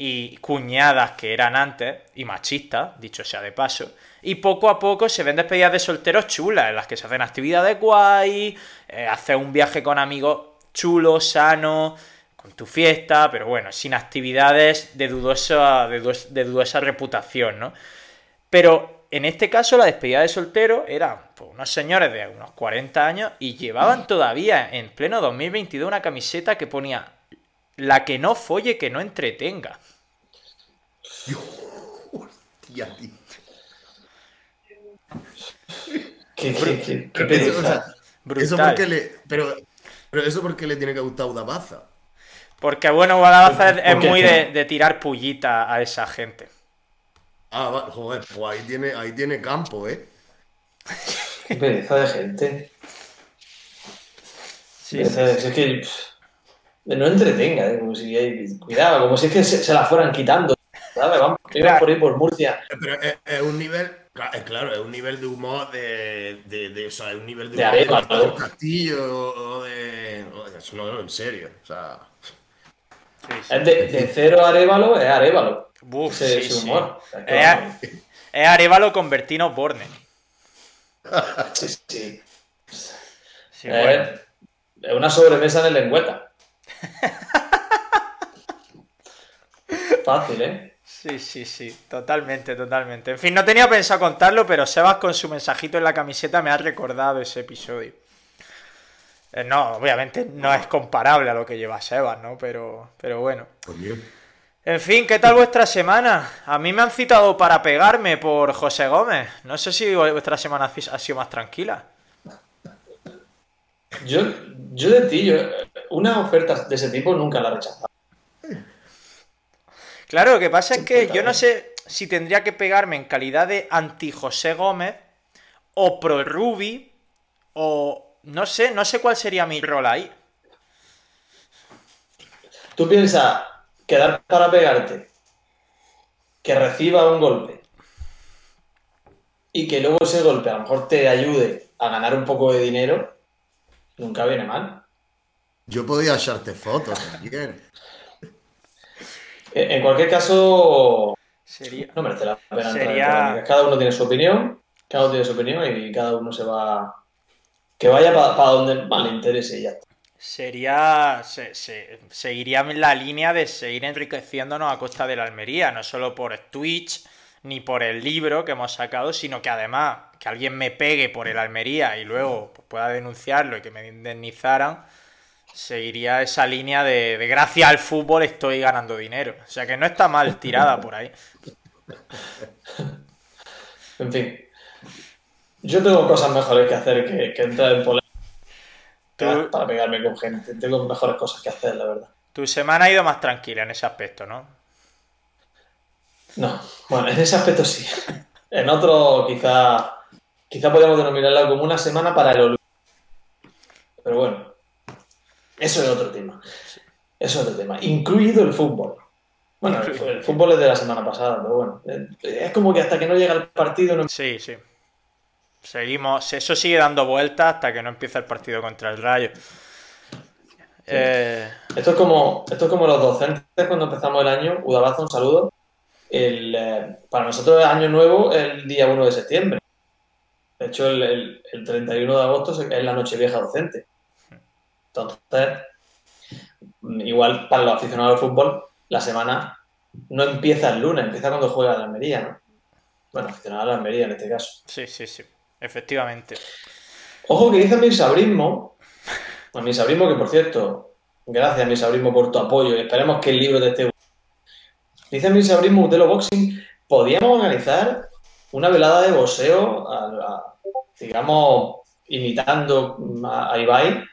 y 0.00 0.36
cuñadas 0.36 1.12
que 1.12 1.32
eran 1.34 1.56
antes, 1.56 1.96
y 2.14 2.24
machistas, 2.24 2.98
dicho 3.00 3.24
sea 3.24 3.40
de 3.42 3.52
paso. 3.52 3.92
Y 4.22 4.36
poco 4.36 4.68
a 4.70 4.78
poco 4.78 5.08
se 5.08 5.22
ven 5.22 5.36
despedidas 5.36 5.72
de 5.72 5.78
solteros 5.78 6.26
chulas, 6.28 6.68
en 6.68 6.76
las 6.76 6.86
que 6.86 6.96
se 6.96 7.06
hacen 7.06 7.22
actividades 7.22 7.78
guay, 7.80 8.56
eh, 8.88 9.06
haces 9.06 9.36
un 9.36 9.52
viaje 9.52 9.82
con 9.82 9.98
amigos 9.98 10.40
chulo, 10.72 11.20
sano, 11.20 11.96
con 12.36 12.52
tu 12.52 12.66
fiesta, 12.66 13.30
pero 13.30 13.46
bueno, 13.46 13.72
sin 13.72 13.94
actividades 13.94 14.96
de 14.96 15.08
dudosa, 15.08 15.88
de, 15.88 16.00
dudosa- 16.02 16.28
de 16.28 16.44
dudosa 16.44 16.78
reputación, 16.80 17.58
¿no? 17.58 17.72
Pero 18.50 19.06
en 19.10 19.24
este 19.24 19.50
caso 19.50 19.76
la 19.76 19.86
despedida 19.86 20.20
de 20.20 20.28
soltero 20.28 20.84
eran 20.86 21.18
pues, 21.34 21.50
unos 21.50 21.70
señores 21.70 22.12
de 22.12 22.26
unos 22.28 22.52
40 22.52 23.06
años 23.06 23.32
y 23.38 23.56
llevaban 23.56 24.06
todavía 24.06 24.68
en 24.70 24.90
pleno 24.90 25.20
2022 25.20 25.86
una 25.88 26.02
camiseta 26.02 26.56
que 26.56 26.66
ponía 26.66 27.12
la 27.76 28.04
que 28.04 28.18
no 28.18 28.34
folle, 28.34 28.76
que 28.76 28.90
no 28.90 29.00
entretenga. 29.00 29.78
Tía, 32.60 32.96
tío. 32.96 33.10
¿Qué, 36.36 36.54
qué, 36.54 36.80
qué, 36.80 37.10
qué 37.12 37.22
Eso, 37.34 37.58
o 37.58 37.62
pereza. 37.62 37.62
sea, 37.62 37.84
Brutal. 38.24 38.44
eso 38.44 38.56
porque 38.56 38.86
le. 38.86 39.12
Pero, 39.28 39.56
pero 40.10 40.22
eso 40.24 40.40
porque 40.42 40.66
le 40.66 40.76
tiene 40.76 40.94
que 40.94 41.00
gustar 41.00 41.26
Udabaza. 41.26 41.84
Porque 42.60 42.90
bueno, 42.90 43.18
Guadalajara 43.18 43.80
es, 43.80 43.96
es 43.96 44.04
muy 44.08 44.22
de, 44.22 44.46
de 44.52 44.64
tirar 44.64 45.00
pullita 45.00 45.72
a 45.72 45.80
esa 45.82 46.06
gente. 46.06 46.48
Ah, 47.50 47.70
va- 47.70 47.90
joder, 47.90 48.24
pues 48.34 48.58
ahí 48.60 48.66
tiene, 48.66 48.92
ahí 48.92 49.12
tiene 49.12 49.40
campo, 49.40 49.88
¿eh? 49.88 50.06
Qué 51.46 51.54
pereza 51.56 51.96
de 51.96 52.06
gente. 52.06 52.70
Sí, 54.82 55.00
Es 55.00 55.14
que 55.54 55.80
pff, 55.82 55.90
no 56.86 57.06
entretenga, 57.06 57.66
¿eh? 57.70 57.78
como 57.78 57.94
si 57.94 58.16
hay- 58.16 58.58
cuidado, 58.58 59.04
como 59.04 59.16
si 59.16 59.26
es 59.26 59.32
que 59.32 59.44
se, 59.44 59.58
se 59.62 59.74
la 59.74 59.84
fueran 59.84 60.12
quitando. 60.12 60.54
¿Sabes? 60.98 61.20
Vamos 61.20 61.38
por 61.78 61.88
ahí 61.88 61.96
por 61.96 62.16
Murcia. 62.16 62.60
Pero 62.80 63.00
es, 63.00 63.16
es 63.24 63.40
un 63.42 63.58
nivel. 63.58 63.90
es 64.32 64.42
Claro, 64.42 64.72
es 64.72 64.78
un 64.78 64.90
nivel 64.90 65.20
de 65.20 65.26
humor 65.26 65.70
de. 65.70 66.42
de, 66.46 66.70
de- 66.70 66.86
o 66.86 66.90
sea, 66.90 67.10
es 67.10 67.16
un 67.16 67.26
nivel 67.26 67.50
de 67.50 67.56
De 67.56 67.62
humor 67.62 67.74
arena, 67.74 68.00
de 68.20 68.26
¿no? 68.26 68.34
Castillo 68.34 69.34
o 69.34 69.62
de. 69.64 70.24
o 70.34 70.44
de- 70.50 70.58
No, 70.76 70.92
no, 70.92 71.00
en 71.00 71.10
serio. 71.10 71.50
O 71.62 71.66
sea. 71.66 71.98
sí, 73.28 73.34
sí. 73.48 73.54
Es 73.54 73.64
de, 73.64 73.86
de 73.88 74.10
cero 74.12 74.44
a 74.44 74.48
Arévalo, 74.50 74.98
es 74.98 75.06
Arévalo. 75.08 75.70
Uf, 75.90 76.12
Ese 76.12 76.40
sí, 76.42 76.46
es 76.48 76.54
su 76.54 76.64
humor. 76.64 77.00
Es, 77.26 78.48
Arevalo 78.48 78.92
con 78.92 79.08
Bertino 79.10 79.50
Borne. 79.50 79.86
Sí, 81.54 81.68
sí. 81.88 82.22
Sí, 83.50 83.68
Eh, 83.68 83.82
bueno. 83.82 84.08
Es 84.82 84.92
una 84.94 85.10
sobremesa 85.10 85.66
el 85.66 85.74
lengüeta. 85.74 86.30
Fácil, 90.04 90.40
¿eh? 90.42 90.74
Sí, 91.00 91.20
sí, 91.20 91.44
sí, 91.44 91.84
totalmente, 91.88 92.56
totalmente. 92.56 93.12
En 93.12 93.20
fin, 93.20 93.32
no 93.32 93.44
tenía 93.44 93.70
pensado 93.70 94.00
contarlo, 94.00 94.44
pero 94.44 94.66
Sebas 94.66 94.96
con 94.96 95.14
su 95.14 95.28
mensajito 95.28 95.78
en 95.78 95.84
la 95.84 95.94
camiseta 95.94 96.42
me 96.42 96.50
ha 96.50 96.56
recordado 96.56 97.20
ese 97.20 97.40
episodio. 97.40 97.92
Eh, 99.32 99.44
no, 99.44 99.74
obviamente 99.74 100.24
no 100.24 100.52
es 100.52 100.66
comparable 100.66 101.30
a 101.30 101.34
lo 101.34 101.46
que 101.46 101.56
lleva 101.56 101.80
Sebas, 101.80 102.20
¿no? 102.20 102.36
Pero, 102.36 102.90
pero 103.00 103.20
bueno. 103.20 103.46
Coño. 103.64 103.94
En 104.64 104.80
fin, 104.80 105.06
¿qué 105.06 105.20
tal 105.20 105.34
vuestra 105.34 105.66
semana? 105.66 106.32
A 106.44 106.58
mí 106.58 106.72
me 106.72 106.82
han 106.82 106.90
citado 106.90 107.36
para 107.36 107.62
pegarme 107.62 108.16
por 108.16 108.52
José 108.52 108.88
Gómez. 108.88 109.28
No 109.44 109.56
sé 109.56 109.72
si 109.72 109.94
vuestra 109.94 110.36
semana 110.36 110.64
ha 110.64 110.94
ha 110.94 110.98
sido 110.98 111.16
más 111.16 111.30
tranquila. 111.30 111.84
Yo, 114.04 114.22
yo 114.72 114.90
de 114.90 115.02
ti, 115.02 115.26
yo, 115.26 115.36
una 115.90 116.18
oferta 116.18 116.64
de 116.64 116.74
ese 116.74 116.90
tipo 116.90 117.14
nunca 117.14 117.40
la 117.40 117.50
he 117.50 117.54
rechazado. 117.54 117.87
Claro, 120.08 120.32
lo 120.32 120.38
que 120.40 120.50
pasa 120.50 120.74
es 120.74 120.84
que 120.84 121.10
yo 121.12 121.22
no 121.22 121.34
sé 121.34 121.74
si 121.86 122.06
tendría 122.06 122.42
que 122.42 122.52
pegarme 122.52 122.96
en 122.96 123.04
calidad 123.04 123.46
de 123.46 123.68
anti 123.70 124.10
José 124.10 124.54
Gómez 124.54 124.96
o 125.74 126.00
pro 126.00 126.24
Ruby 126.24 126.90
o 127.52 128.16
no 128.22 128.46
sé, 128.46 128.72
no 128.72 128.84
sé 128.84 129.00
cuál 129.00 129.16
sería 129.16 129.46
mi 129.46 129.60
rol 129.60 129.84
ahí. 129.84 130.10
Tú 132.74 132.88
piensas 132.88 133.42
quedar 133.86 134.22
para 134.22 134.50
pegarte, 134.50 135.10
que 136.42 136.54
reciba 136.54 137.10
un 137.12 137.20
golpe 137.20 137.60
y 139.52 139.68
que 139.68 139.80
luego 139.80 139.98
ese 140.00 140.22
golpe 140.22 140.48
a 140.48 140.54
lo 140.54 140.60
mejor 140.60 140.88
te 140.88 141.08
ayude 141.08 141.68
a 141.78 141.88
ganar 141.88 142.14
un 142.14 142.24
poco 142.24 142.52
de 142.52 142.60
dinero, 142.60 143.16
nunca 143.98 144.24
viene 144.24 144.44
mal. 144.44 144.84
Yo 145.66 145.84
podía 145.84 146.14
echarte 146.14 146.54
fotos 146.54 146.98
también. 146.98 147.68
En 149.54 149.70
en 149.72 149.82
cualquier 149.82 150.10
caso, 150.10 151.14
Sería. 151.44 151.88
no 151.94 152.02
merece 152.02 152.24
la 152.24 152.36
pena 152.36 152.70
entrar 152.70 153.36
en. 153.38 153.44
Cada 153.44 153.66
uno 153.66 153.76
tiene 153.76 153.92
su 153.92 154.04
opinión, 154.04 154.60
cada 154.88 155.04
uno 155.04 155.12
tiene 155.12 155.24
su 155.24 155.32
opinión 155.32 155.64
y 155.84 155.92
cada 155.92 156.16
uno 156.16 156.32
se 156.32 156.44
va. 156.44 156.94
Que 157.78 157.88
vaya 157.88 158.12
para 158.12 158.50
donde 158.50 158.74
más 158.86 159.04
le 159.04 159.10
interese 159.10 159.58
y 159.58 159.62
ya 159.62 159.70
está. 159.70 159.86
Sería. 160.18 161.22
Se, 161.24 161.54
se- 161.54 162.00
seguiría 162.10 162.60
en 162.60 162.80
la 162.80 162.94
línea 162.94 163.32
de 163.32 163.46
seguir 163.46 163.84
enriqueciéndonos 163.84 164.72
a 164.72 164.78
costa 164.78 165.06
de 165.06 165.16
la 165.16 165.24
Almería, 165.24 165.70
no 165.72 165.82
solo 165.82 166.14
por 166.14 166.36
Twitch 166.50 167.04
ni 167.44 167.60
por 167.60 167.82
el 167.84 168.02
libro 168.02 168.44
que 168.44 168.52
hemos 168.52 168.72
sacado, 168.72 169.12
sino 169.12 169.40
que 169.40 169.48
además 169.48 169.98
que 170.18 170.28
alguien 170.28 170.58
me 170.58 170.72
pegue 170.72 171.08
por 171.08 171.28
el 171.28 171.38
Almería 171.38 171.96
y 171.98 172.04
luego 172.04 172.52
pues, 172.52 172.66
pueda 172.66 172.88
denunciarlo 172.88 173.56
y 173.56 173.60
que 173.62 173.70
me 173.70 173.86
indemnizaran, 173.86 174.84
seguiría 175.58 176.22
esa 176.22 176.46
línea 176.46 176.84
de, 176.84 177.18
de 177.18 177.26
gracias 177.26 177.68
al 177.68 177.78
fútbol 177.78 178.22
estoy 178.22 178.60
ganando 178.60 178.96
dinero. 178.96 179.34
O 179.44 179.50
sea 179.50 179.66
que 179.66 179.76
no 179.76 179.86
está 179.86 180.06
mal 180.06 180.38
tirada 180.38 180.80
por 180.80 180.94
ahí. 180.94 181.10
En 183.98 184.12
fin. 184.12 184.38
Yo 185.62 185.82
tengo 185.82 186.06
cosas 186.06 186.30
mejores 186.30 186.68
que 186.68 186.74
hacer 186.76 187.04
que, 187.04 187.34
que 187.34 187.42
entrar 187.42 187.72
en 187.72 187.82
polémica 187.84 188.06
Tú- 189.16 189.50
para 189.50 189.66
pegarme 189.66 190.00
con 190.04 190.16
gente. 190.16 190.54
Tengo 190.54 190.84
mejores 190.84 191.16
cosas 191.16 191.42
que 191.42 191.48
hacer, 191.48 191.74
la 191.74 191.84
verdad. 191.84 192.08
Tu 192.32 192.46
semana 192.46 192.84
ha 192.84 192.90
ido 192.92 193.02
más 193.02 193.20
tranquila 193.20 193.64
en 193.64 193.72
ese 193.72 193.86
aspecto, 193.86 194.24
¿no? 194.24 194.46
No, 196.36 196.60
bueno, 196.88 197.08
en 197.08 197.18
ese 197.18 197.34
aspecto 197.34 197.64
sí. 197.64 197.84
En 198.52 198.68
otro 198.70 199.26
quizá, 199.26 199.96
quizá 200.48 200.70
podríamos 200.70 200.98
denominarlo 200.98 201.48
como 201.48 201.64
una 201.64 201.76
semana 201.76 202.14
para 202.14 202.30
el 202.30 202.40
olvido. 202.40 202.58
Pero 204.04 204.16
bueno, 204.16 204.54
eso 205.58 205.82
es 205.82 205.88
otro 205.88 206.10
tema. 206.10 206.40
Eso 207.18 207.40
es 207.40 207.46
otro 207.46 207.56
tema. 207.56 207.78
Incluido 207.82 208.42
el 208.44 208.52
fútbol. 208.52 208.96
Bueno, 209.60 209.82
el, 209.82 210.08
el 210.08 210.22
fútbol 210.22 210.52
es 210.52 210.58
de 210.58 210.68
la 210.68 210.76
semana 210.76 211.04
pasada, 211.04 211.42
pero 211.42 211.54
bueno. 211.56 211.82
Es 212.22 212.52
como 212.52 212.72
que 212.72 212.80
hasta 212.80 212.98
que 212.98 213.06
no 213.06 213.14
llega 213.14 213.34
el 213.34 213.48
partido 213.48 213.96
no 213.96 214.08
Sí, 214.08 214.38
sí. 214.38 214.54
Seguimos, 215.60 216.32
eso 216.32 216.54
sigue 216.54 216.78
dando 216.78 217.04
vueltas 217.06 217.54
hasta 217.56 217.72
que 217.72 217.82
no 217.82 217.88
empieza 217.88 218.20
el 218.20 218.24
partido 218.24 218.62
contra 218.62 218.90
el 218.90 219.02
Rayo. 219.02 219.30
Eh, 220.86 221.50
Esto 221.76 221.90
es 221.90 221.96
como, 221.96 222.44
esto 222.50 222.64
es 222.64 222.70
como 222.70 222.86
los 222.86 223.00
docentes 223.02 223.44
cuando 223.66 223.86
empezamos 223.86 224.22
el 224.22 224.28
año. 224.28 224.60
Udabazo, 224.64 225.02
un 225.02 225.10
saludo. 225.10 225.52
El, 226.08 226.54
eh, 226.54 226.96
para 227.10 227.26
nosotros 227.26 227.58
el 227.62 227.68
año 227.68 227.88
nuevo 227.88 228.32
es 228.32 228.38
el 228.44 228.68
día 228.68 228.86
1 228.86 229.04
de 229.04 229.12
septiembre. 229.12 229.58
De 230.58 230.66
hecho, 230.66 230.88
el, 230.88 231.02
el- 231.02 231.42
el 231.52 231.64
31 231.64 232.16
de 232.16 232.22
agosto 232.22 232.62
es 232.62 232.84
la 232.84 232.92
noche 232.92 233.16
vieja 233.16 233.40
docente. 233.40 233.86
Entonces, 235.02 235.58
igual 237.04 237.48
para 237.48 237.64
los 237.64 237.74
aficionados 237.74 238.14
al 238.14 238.18
fútbol, 238.28 238.64
la 238.88 239.00
semana 239.00 239.58
no 240.10 240.24
empieza 240.24 240.70
el 240.70 240.80
lunes, 240.80 241.04
empieza 241.06 241.28
cuando 241.28 241.48
juega 241.50 241.76
la 241.78 241.84
Almería, 241.84 242.20
¿no? 242.20 242.38
Bueno, 243.12 243.28
aficionado 243.28 243.62
a 243.62 243.66
la 243.66 243.74
Almería 243.76 244.04
en 244.06 244.12
este 244.12 244.28
caso. 244.28 244.62
sí, 244.66 244.86
sí, 244.86 245.06
sí. 245.06 245.22
Efectivamente. 245.60 246.36
Ojo 247.28 247.50
que 247.50 247.58
dice 247.58 247.76
mi 247.76 247.90
sabrismo, 247.90 248.76
a 249.54 249.60
mi 249.60 249.72
sabrismo 249.74 250.08
que 250.08 250.14
por 250.14 250.28
cierto, 250.28 250.92
gracias 251.26 251.66
mi 251.68 251.76
sabrismo 251.76 252.12
por 252.12 252.30
tu 252.30 252.38
apoyo 252.38 252.76
y 252.76 252.80
esperemos 252.80 253.20
que 253.20 253.30
el 253.30 253.38
libro 253.38 253.60
te 253.60 253.68
esté 253.68 253.84
gustando. 253.84 253.98
Dice 255.10 255.30
mi 255.30 255.42
sabrismo 255.42 255.84
Utelo 255.86 256.06
Boxing, 256.06 256.62
podíamos 256.86 257.38
organizar 257.38 258.08
una 258.52 258.68
velada 258.68 259.02
de 259.02 259.12
boxeo, 259.12 259.88
a- 259.90 260.06
a- 260.06 260.54
digamos, 261.00 261.80
imitando 262.08 262.96
a, 263.24 263.52
a 263.52 263.58
Ibai, 263.58 264.04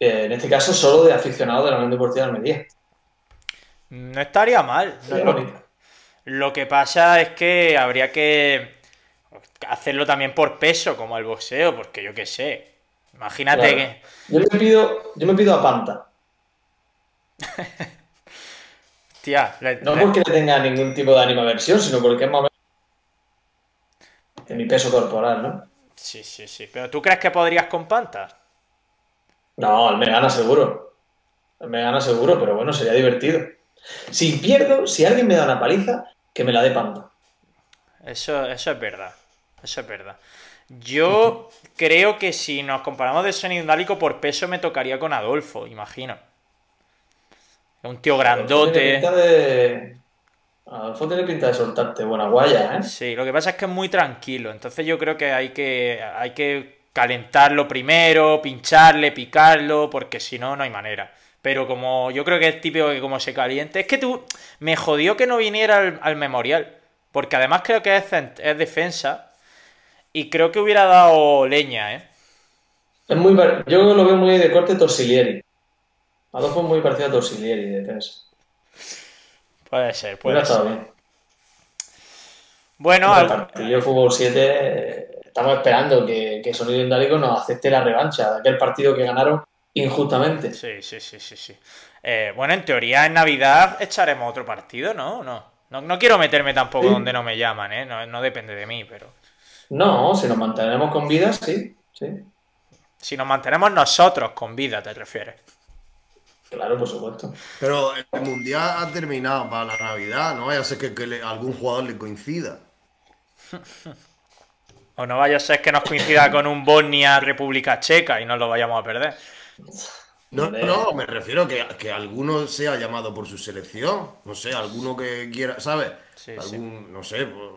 en 0.00 0.32
este 0.32 0.48
caso 0.48 0.72
solo 0.72 1.04
de 1.04 1.12
aficionados 1.12 1.66
de 1.66 1.70
la 1.72 1.76
Unión 1.76 1.90
Deportiva 1.90 2.26
de 2.26 2.32
Almería. 2.32 2.66
No 3.90 4.20
estaría 4.20 4.62
mal. 4.62 4.98
No, 5.10 5.36
lo, 6.24 6.52
que 6.52 6.66
pasa 6.66 7.20
es 7.20 7.30
que 7.30 7.76
habría 7.76 8.10
que 8.12 8.76
hacerlo 9.68 10.06
también 10.06 10.34
por 10.34 10.58
peso, 10.58 10.96
como 10.96 11.18
el 11.18 11.24
boxeo, 11.24 11.76
porque 11.76 12.02
yo 12.02 12.14
qué 12.14 12.24
sé. 12.24 12.74
Imagínate 13.14 13.74
Claro. 13.74 13.76
que. 13.76 14.02
Yo 14.28 14.38
me 14.40 14.58
pido, 14.58 15.12
yo 15.16 15.26
me 15.26 15.34
pido 15.34 15.54
a 15.54 15.62
Panta, 15.62 16.06
Tía, 19.22 19.54
le- 19.60 19.80
no 19.82 19.94
le- 19.94 20.02
porque 20.02 20.22
le 20.26 20.32
tenga 20.32 20.58
ningún 20.60 20.94
tipo 20.94 21.12
de 21.12 21.20
animaversión, 21.22 21.78
sino 21.80 22.00
porque 22.00 22.24
es 22.24 22.30
más 22.30 22.46
de 24.46 24.54
mi 24.54 24.66
peso 24.66 24.90
corporal, 24.90 25.42
¿no? 25.42 25.70
Sí, 25.94 26.22
sí, 26.24 26.48
sí. 26.48 26.68
Pero 26.72 26.88
¿tú 26.90 27.02
crees 27.02 27.18
que 27.18 27.30
podrías 27.30 27.66
con 27.66 27.86
Pantas? 27.86 28.34
No, 29.60 29.90
él 29.90 29.96
me 29.98 30.06
gana 30.06 30.30
seguro. 30.30 30.94
Él 31.60 31.68
me 31.68 31.82
gana 31.82 32.00
seguro, 32.00 32.38
pero 32.40 32.54
bueno, 32.56 32.72
sería 32.72 32.92
divertido. 32.92 33.40
Si 34.10 34.32
pierdo, 34.38 34.86
si 34.86 35.04
alguien 35.04 35.26
me 35.26 35.36
da 35.36 35.44
una 35.44 35.60
paliza, 35.60 36.04
que 36.32 36.44
me 36.44 36.52
la 36.52 36.62
dé 36.62 36.70
Panta. 36.70 37.10
Eso, 38.04 38.46
eso 38.46 38.70
es 38.70 38.80
verdad. 38.80 39.14
Eso 39.62 39.80
es 39.80 39.86
verdad. 39.86 40.16
Yo 40.68 41.50
creo 41.76 42.18
que 42.18 42.32
si 42.32 42.62
nos 42.62 42.82
comparamos 42.82 43.24
de 43.24 43.32
sonido 43.32 43.60
indálico 43.62 43.98
por 43.98 44.20
peso 44.20 44.48
me 44.48 44.58
tocaría 44.58 44.98
con 44.98 45.12
Adolfo, 45.12 45.66
imagino. 45.66 46.16
Un 47.82 48.00
tío 48.02 48.16
Tiene 48.16 48.18
grandote. 48.18 48.92
pinta 48.92 49.10
de... 49.12 49.96
Adolfo 50.66 51.08
tiene 51.08 51.24
pinta 51.24 51.48
de 51.48 51.54
soltarte 51.54 52.04
buena 52.04 52.28
guaya, 52.28 52.76
¿eh? 52.78 52.82
Sí, 52.82 53.14
lo 53.16 53.24
que 53.24 53.32
pasa 53.32 53.50
es 53.50 53.56
que 53.56 53.64
es 53.66 53.70
muy 53.70 53.88
tranquilo. 53.88 54.50
Entonces 54.50 54.86
yo 54.86 54.98
creo 54.98 55.16
que 55.16 55.32
hay 55.32 55.50
que, 55.50 56.02
hay 56.02 56.30
que 56.32 56.79
calentarlo 56.92 57.68
primero, 57.68 58.40
pincharle, 58.42 59.12
picarlo, 59.12 59.90
porque 59.90 60.20
si 60.20 60.38
no, 60.38 60.56
no 60.56 60.62
hay 60.64 60.70
manera. 60.70 61.12
Pero 61.42 61.66
como 61.66 62.10
yo 62.10 62.24
creo 62.24 62.38
que 62.38 62.48
es 62.48 62.60
típico 62.60 62.88
que 62.90 63.00
como 63.00 63.18
se 63.20 63.32
caliente. 63.34 63.80
Es 63.80 63.86
que 63.86 63.98
tú. 63.98 64.24
Me 64.58 64.76
jodió 64.76 65.16
que 65.16 65.26
no 65.26 65.38
viniera 65.38 65.78
al, 65.78 65.98
al 66.02 66.16
memorial. 66.16 66.76
Porque 67.12 67.36
además 67.36 67.62
creo 67.64 67.82
que 67.82 67.96
es, 67.96 68.10
defensa. 68.58 69.30
Y 70.12 70.30
creo 70.30 70.52
que 70.52 70.60
hubiera 70.60 70.84
dado 70.86 71.46
leña, 71.46 71.94
¿eh? 71.94 72.08
Es 73.08 73.16
muy... 73.16 73.36
Yo 73.66 73.82
lo 73.94 74.04
veo 74.04 74.16
muy 74.16 74.38
de 74.38 74.50
corte 74.52 74.74
Torsilieri. 74.76 75.42
Adolfo 76.32 76.60
es 76.60 76.66
muy 76.66 76.80
parecido 76.80 77.08
a 77.08 77.12
Torsilieri 77.12 77.66
de 77.70 77.80
defensa. 77.80 78.12
Puede 79.68 79.94
ser, 79.94 80.18
puede 80.18 80.42
estado 80.42 80.64
ser. 80.64 80.64
bien. 80.64 80.88
Bueno, 82.78 83.06
el 83.08 83.12
al- 83.12 83.26
partido 83.26 83.68
de 83.68 83.82
fútbol 83.82 84.10
7 84.12 84.40
eh, 84.40 85.09
estamos 85.30 85.56
esperando 85.56 86.04
que, 86.04 86.40
que 86.42 86.52
Sonido 86.52 87.18
nos 87.18 87.40
acepte 87.40 87.70
la 87.70 87.82
revancha 87.82 88.34
de 88.34 88.40
aquel 88.40 88.58
partido 88.58 88.94
que 88.94 89.04
ganaron 89.04 89.42
injustamente. 89.74 90.52
sí, 90.52 90.82
sí, 90.82 91.00
sí, 91.00 91.20
sí, 91.20 91.36
sí. 91.36 91.56
Eh, 92.02 92.32
bueno, 92.34 92.52
en 92.54 92.64
teoría 92.64 93.06
en 93.06 93.14
Navidad 93.14 93.80
echaremos 93.80 94.28
otro 94.28 94.44
partido, 94.44 94.92
¿no? 94.92 95.22
No, 95.22 95.44
no, 95.70 95.80
no 95.80 95.98
quiero 95.98 96.18
meterme 96.18 96.52
tampoco 96.52 96.86
Sí. 96.86 96.92
donde 96.92 97.12
no 97.12 97.22
me 97.22 97.38
llaman, 97.38 97.72
¿eh? 97.72 97.86
No, 97.86 98.04
no 98.06 98.20
depende 98.20 98.54
de 98.54 98.66
mí, 98.66 98.84
pero... 98.84 99.06
No, 99.70 100.14
si 100.16 100.26
nos 100.26 100.36
mantenemos 100.36 100.90
con 100.90 101.06
vida, 101.06 101.32
sí, 101.32 101.76
sí. 101.92 102.06
Si 102.98 103.16
nos 103.16 103.26
mantenemos 103.26 103.70
nosotros 103.70 104.32
con 104.32 104.56
vida, 104.56 104.82
te 104.82 104.92
refieres. 104.92 105.36
Claro, 106.50 106.76
por 106.76 106.88
supuesto. 106.88 107.32
Pero 107.60 107.92
el 107.94 108.20
mundial 108.22 108.74
ha 108.78 108.86
terminado 108.92 109.48
para 109.48 109.66
la 109.66 109.76
Navidad, 109.76 110.34
no 110.34 110.46
vaya 110.46 110.60
a 110.60 110.64
ser 110.64 110.78
que, 110.78 110.92
que 110.92 111.06
le- 111.06 111.22
algún 111.22 111.52
jugador 111.52 111.84
le 111.84 111.96
coincida. 111.96 112.58
O 115.00 115.06
no 115.06 115.16
vaya 115.16 115.38
a 115.38 115.40
ser 115.40 115.62
que 115.62 115.72
nos 115.72 115.82
coincida 115.82 116.30
con 116.30 116.46
un 116.46 116.62
Bosnia-República 116.62 117.80
Checa 117.80 118.20
y 118.20 118.26
no 118.26 118.36
lo 118.36 118.50
vayamos 118.50 118.78
a 118.78 118.84
perder. 118.84 119.14
No, 120.30 120.50
no, 120.50 120.92
me 120.92 121.06
refiero 121.06 121.48
que, 121.48 121.66
que 121.78 121.90
alguno 121.90 122.46
sea 122.46 122.76
llamado 122.76 123.14
por 123.14 123.26
su 123.26 123.38
selección. 123.38 124.10
No 124.26 124.34
sé, 124.34 124.52
alguno 124.52 124.94
que 124.94 125.30
quiera, 125.32 125.58
¿sabes? 125.58 125.90
Sí, 126.14 126.32
Algún, 126.38 126.92
no 126.92 127.02
sé, 127.02 127.24
pues, 127.24 127.50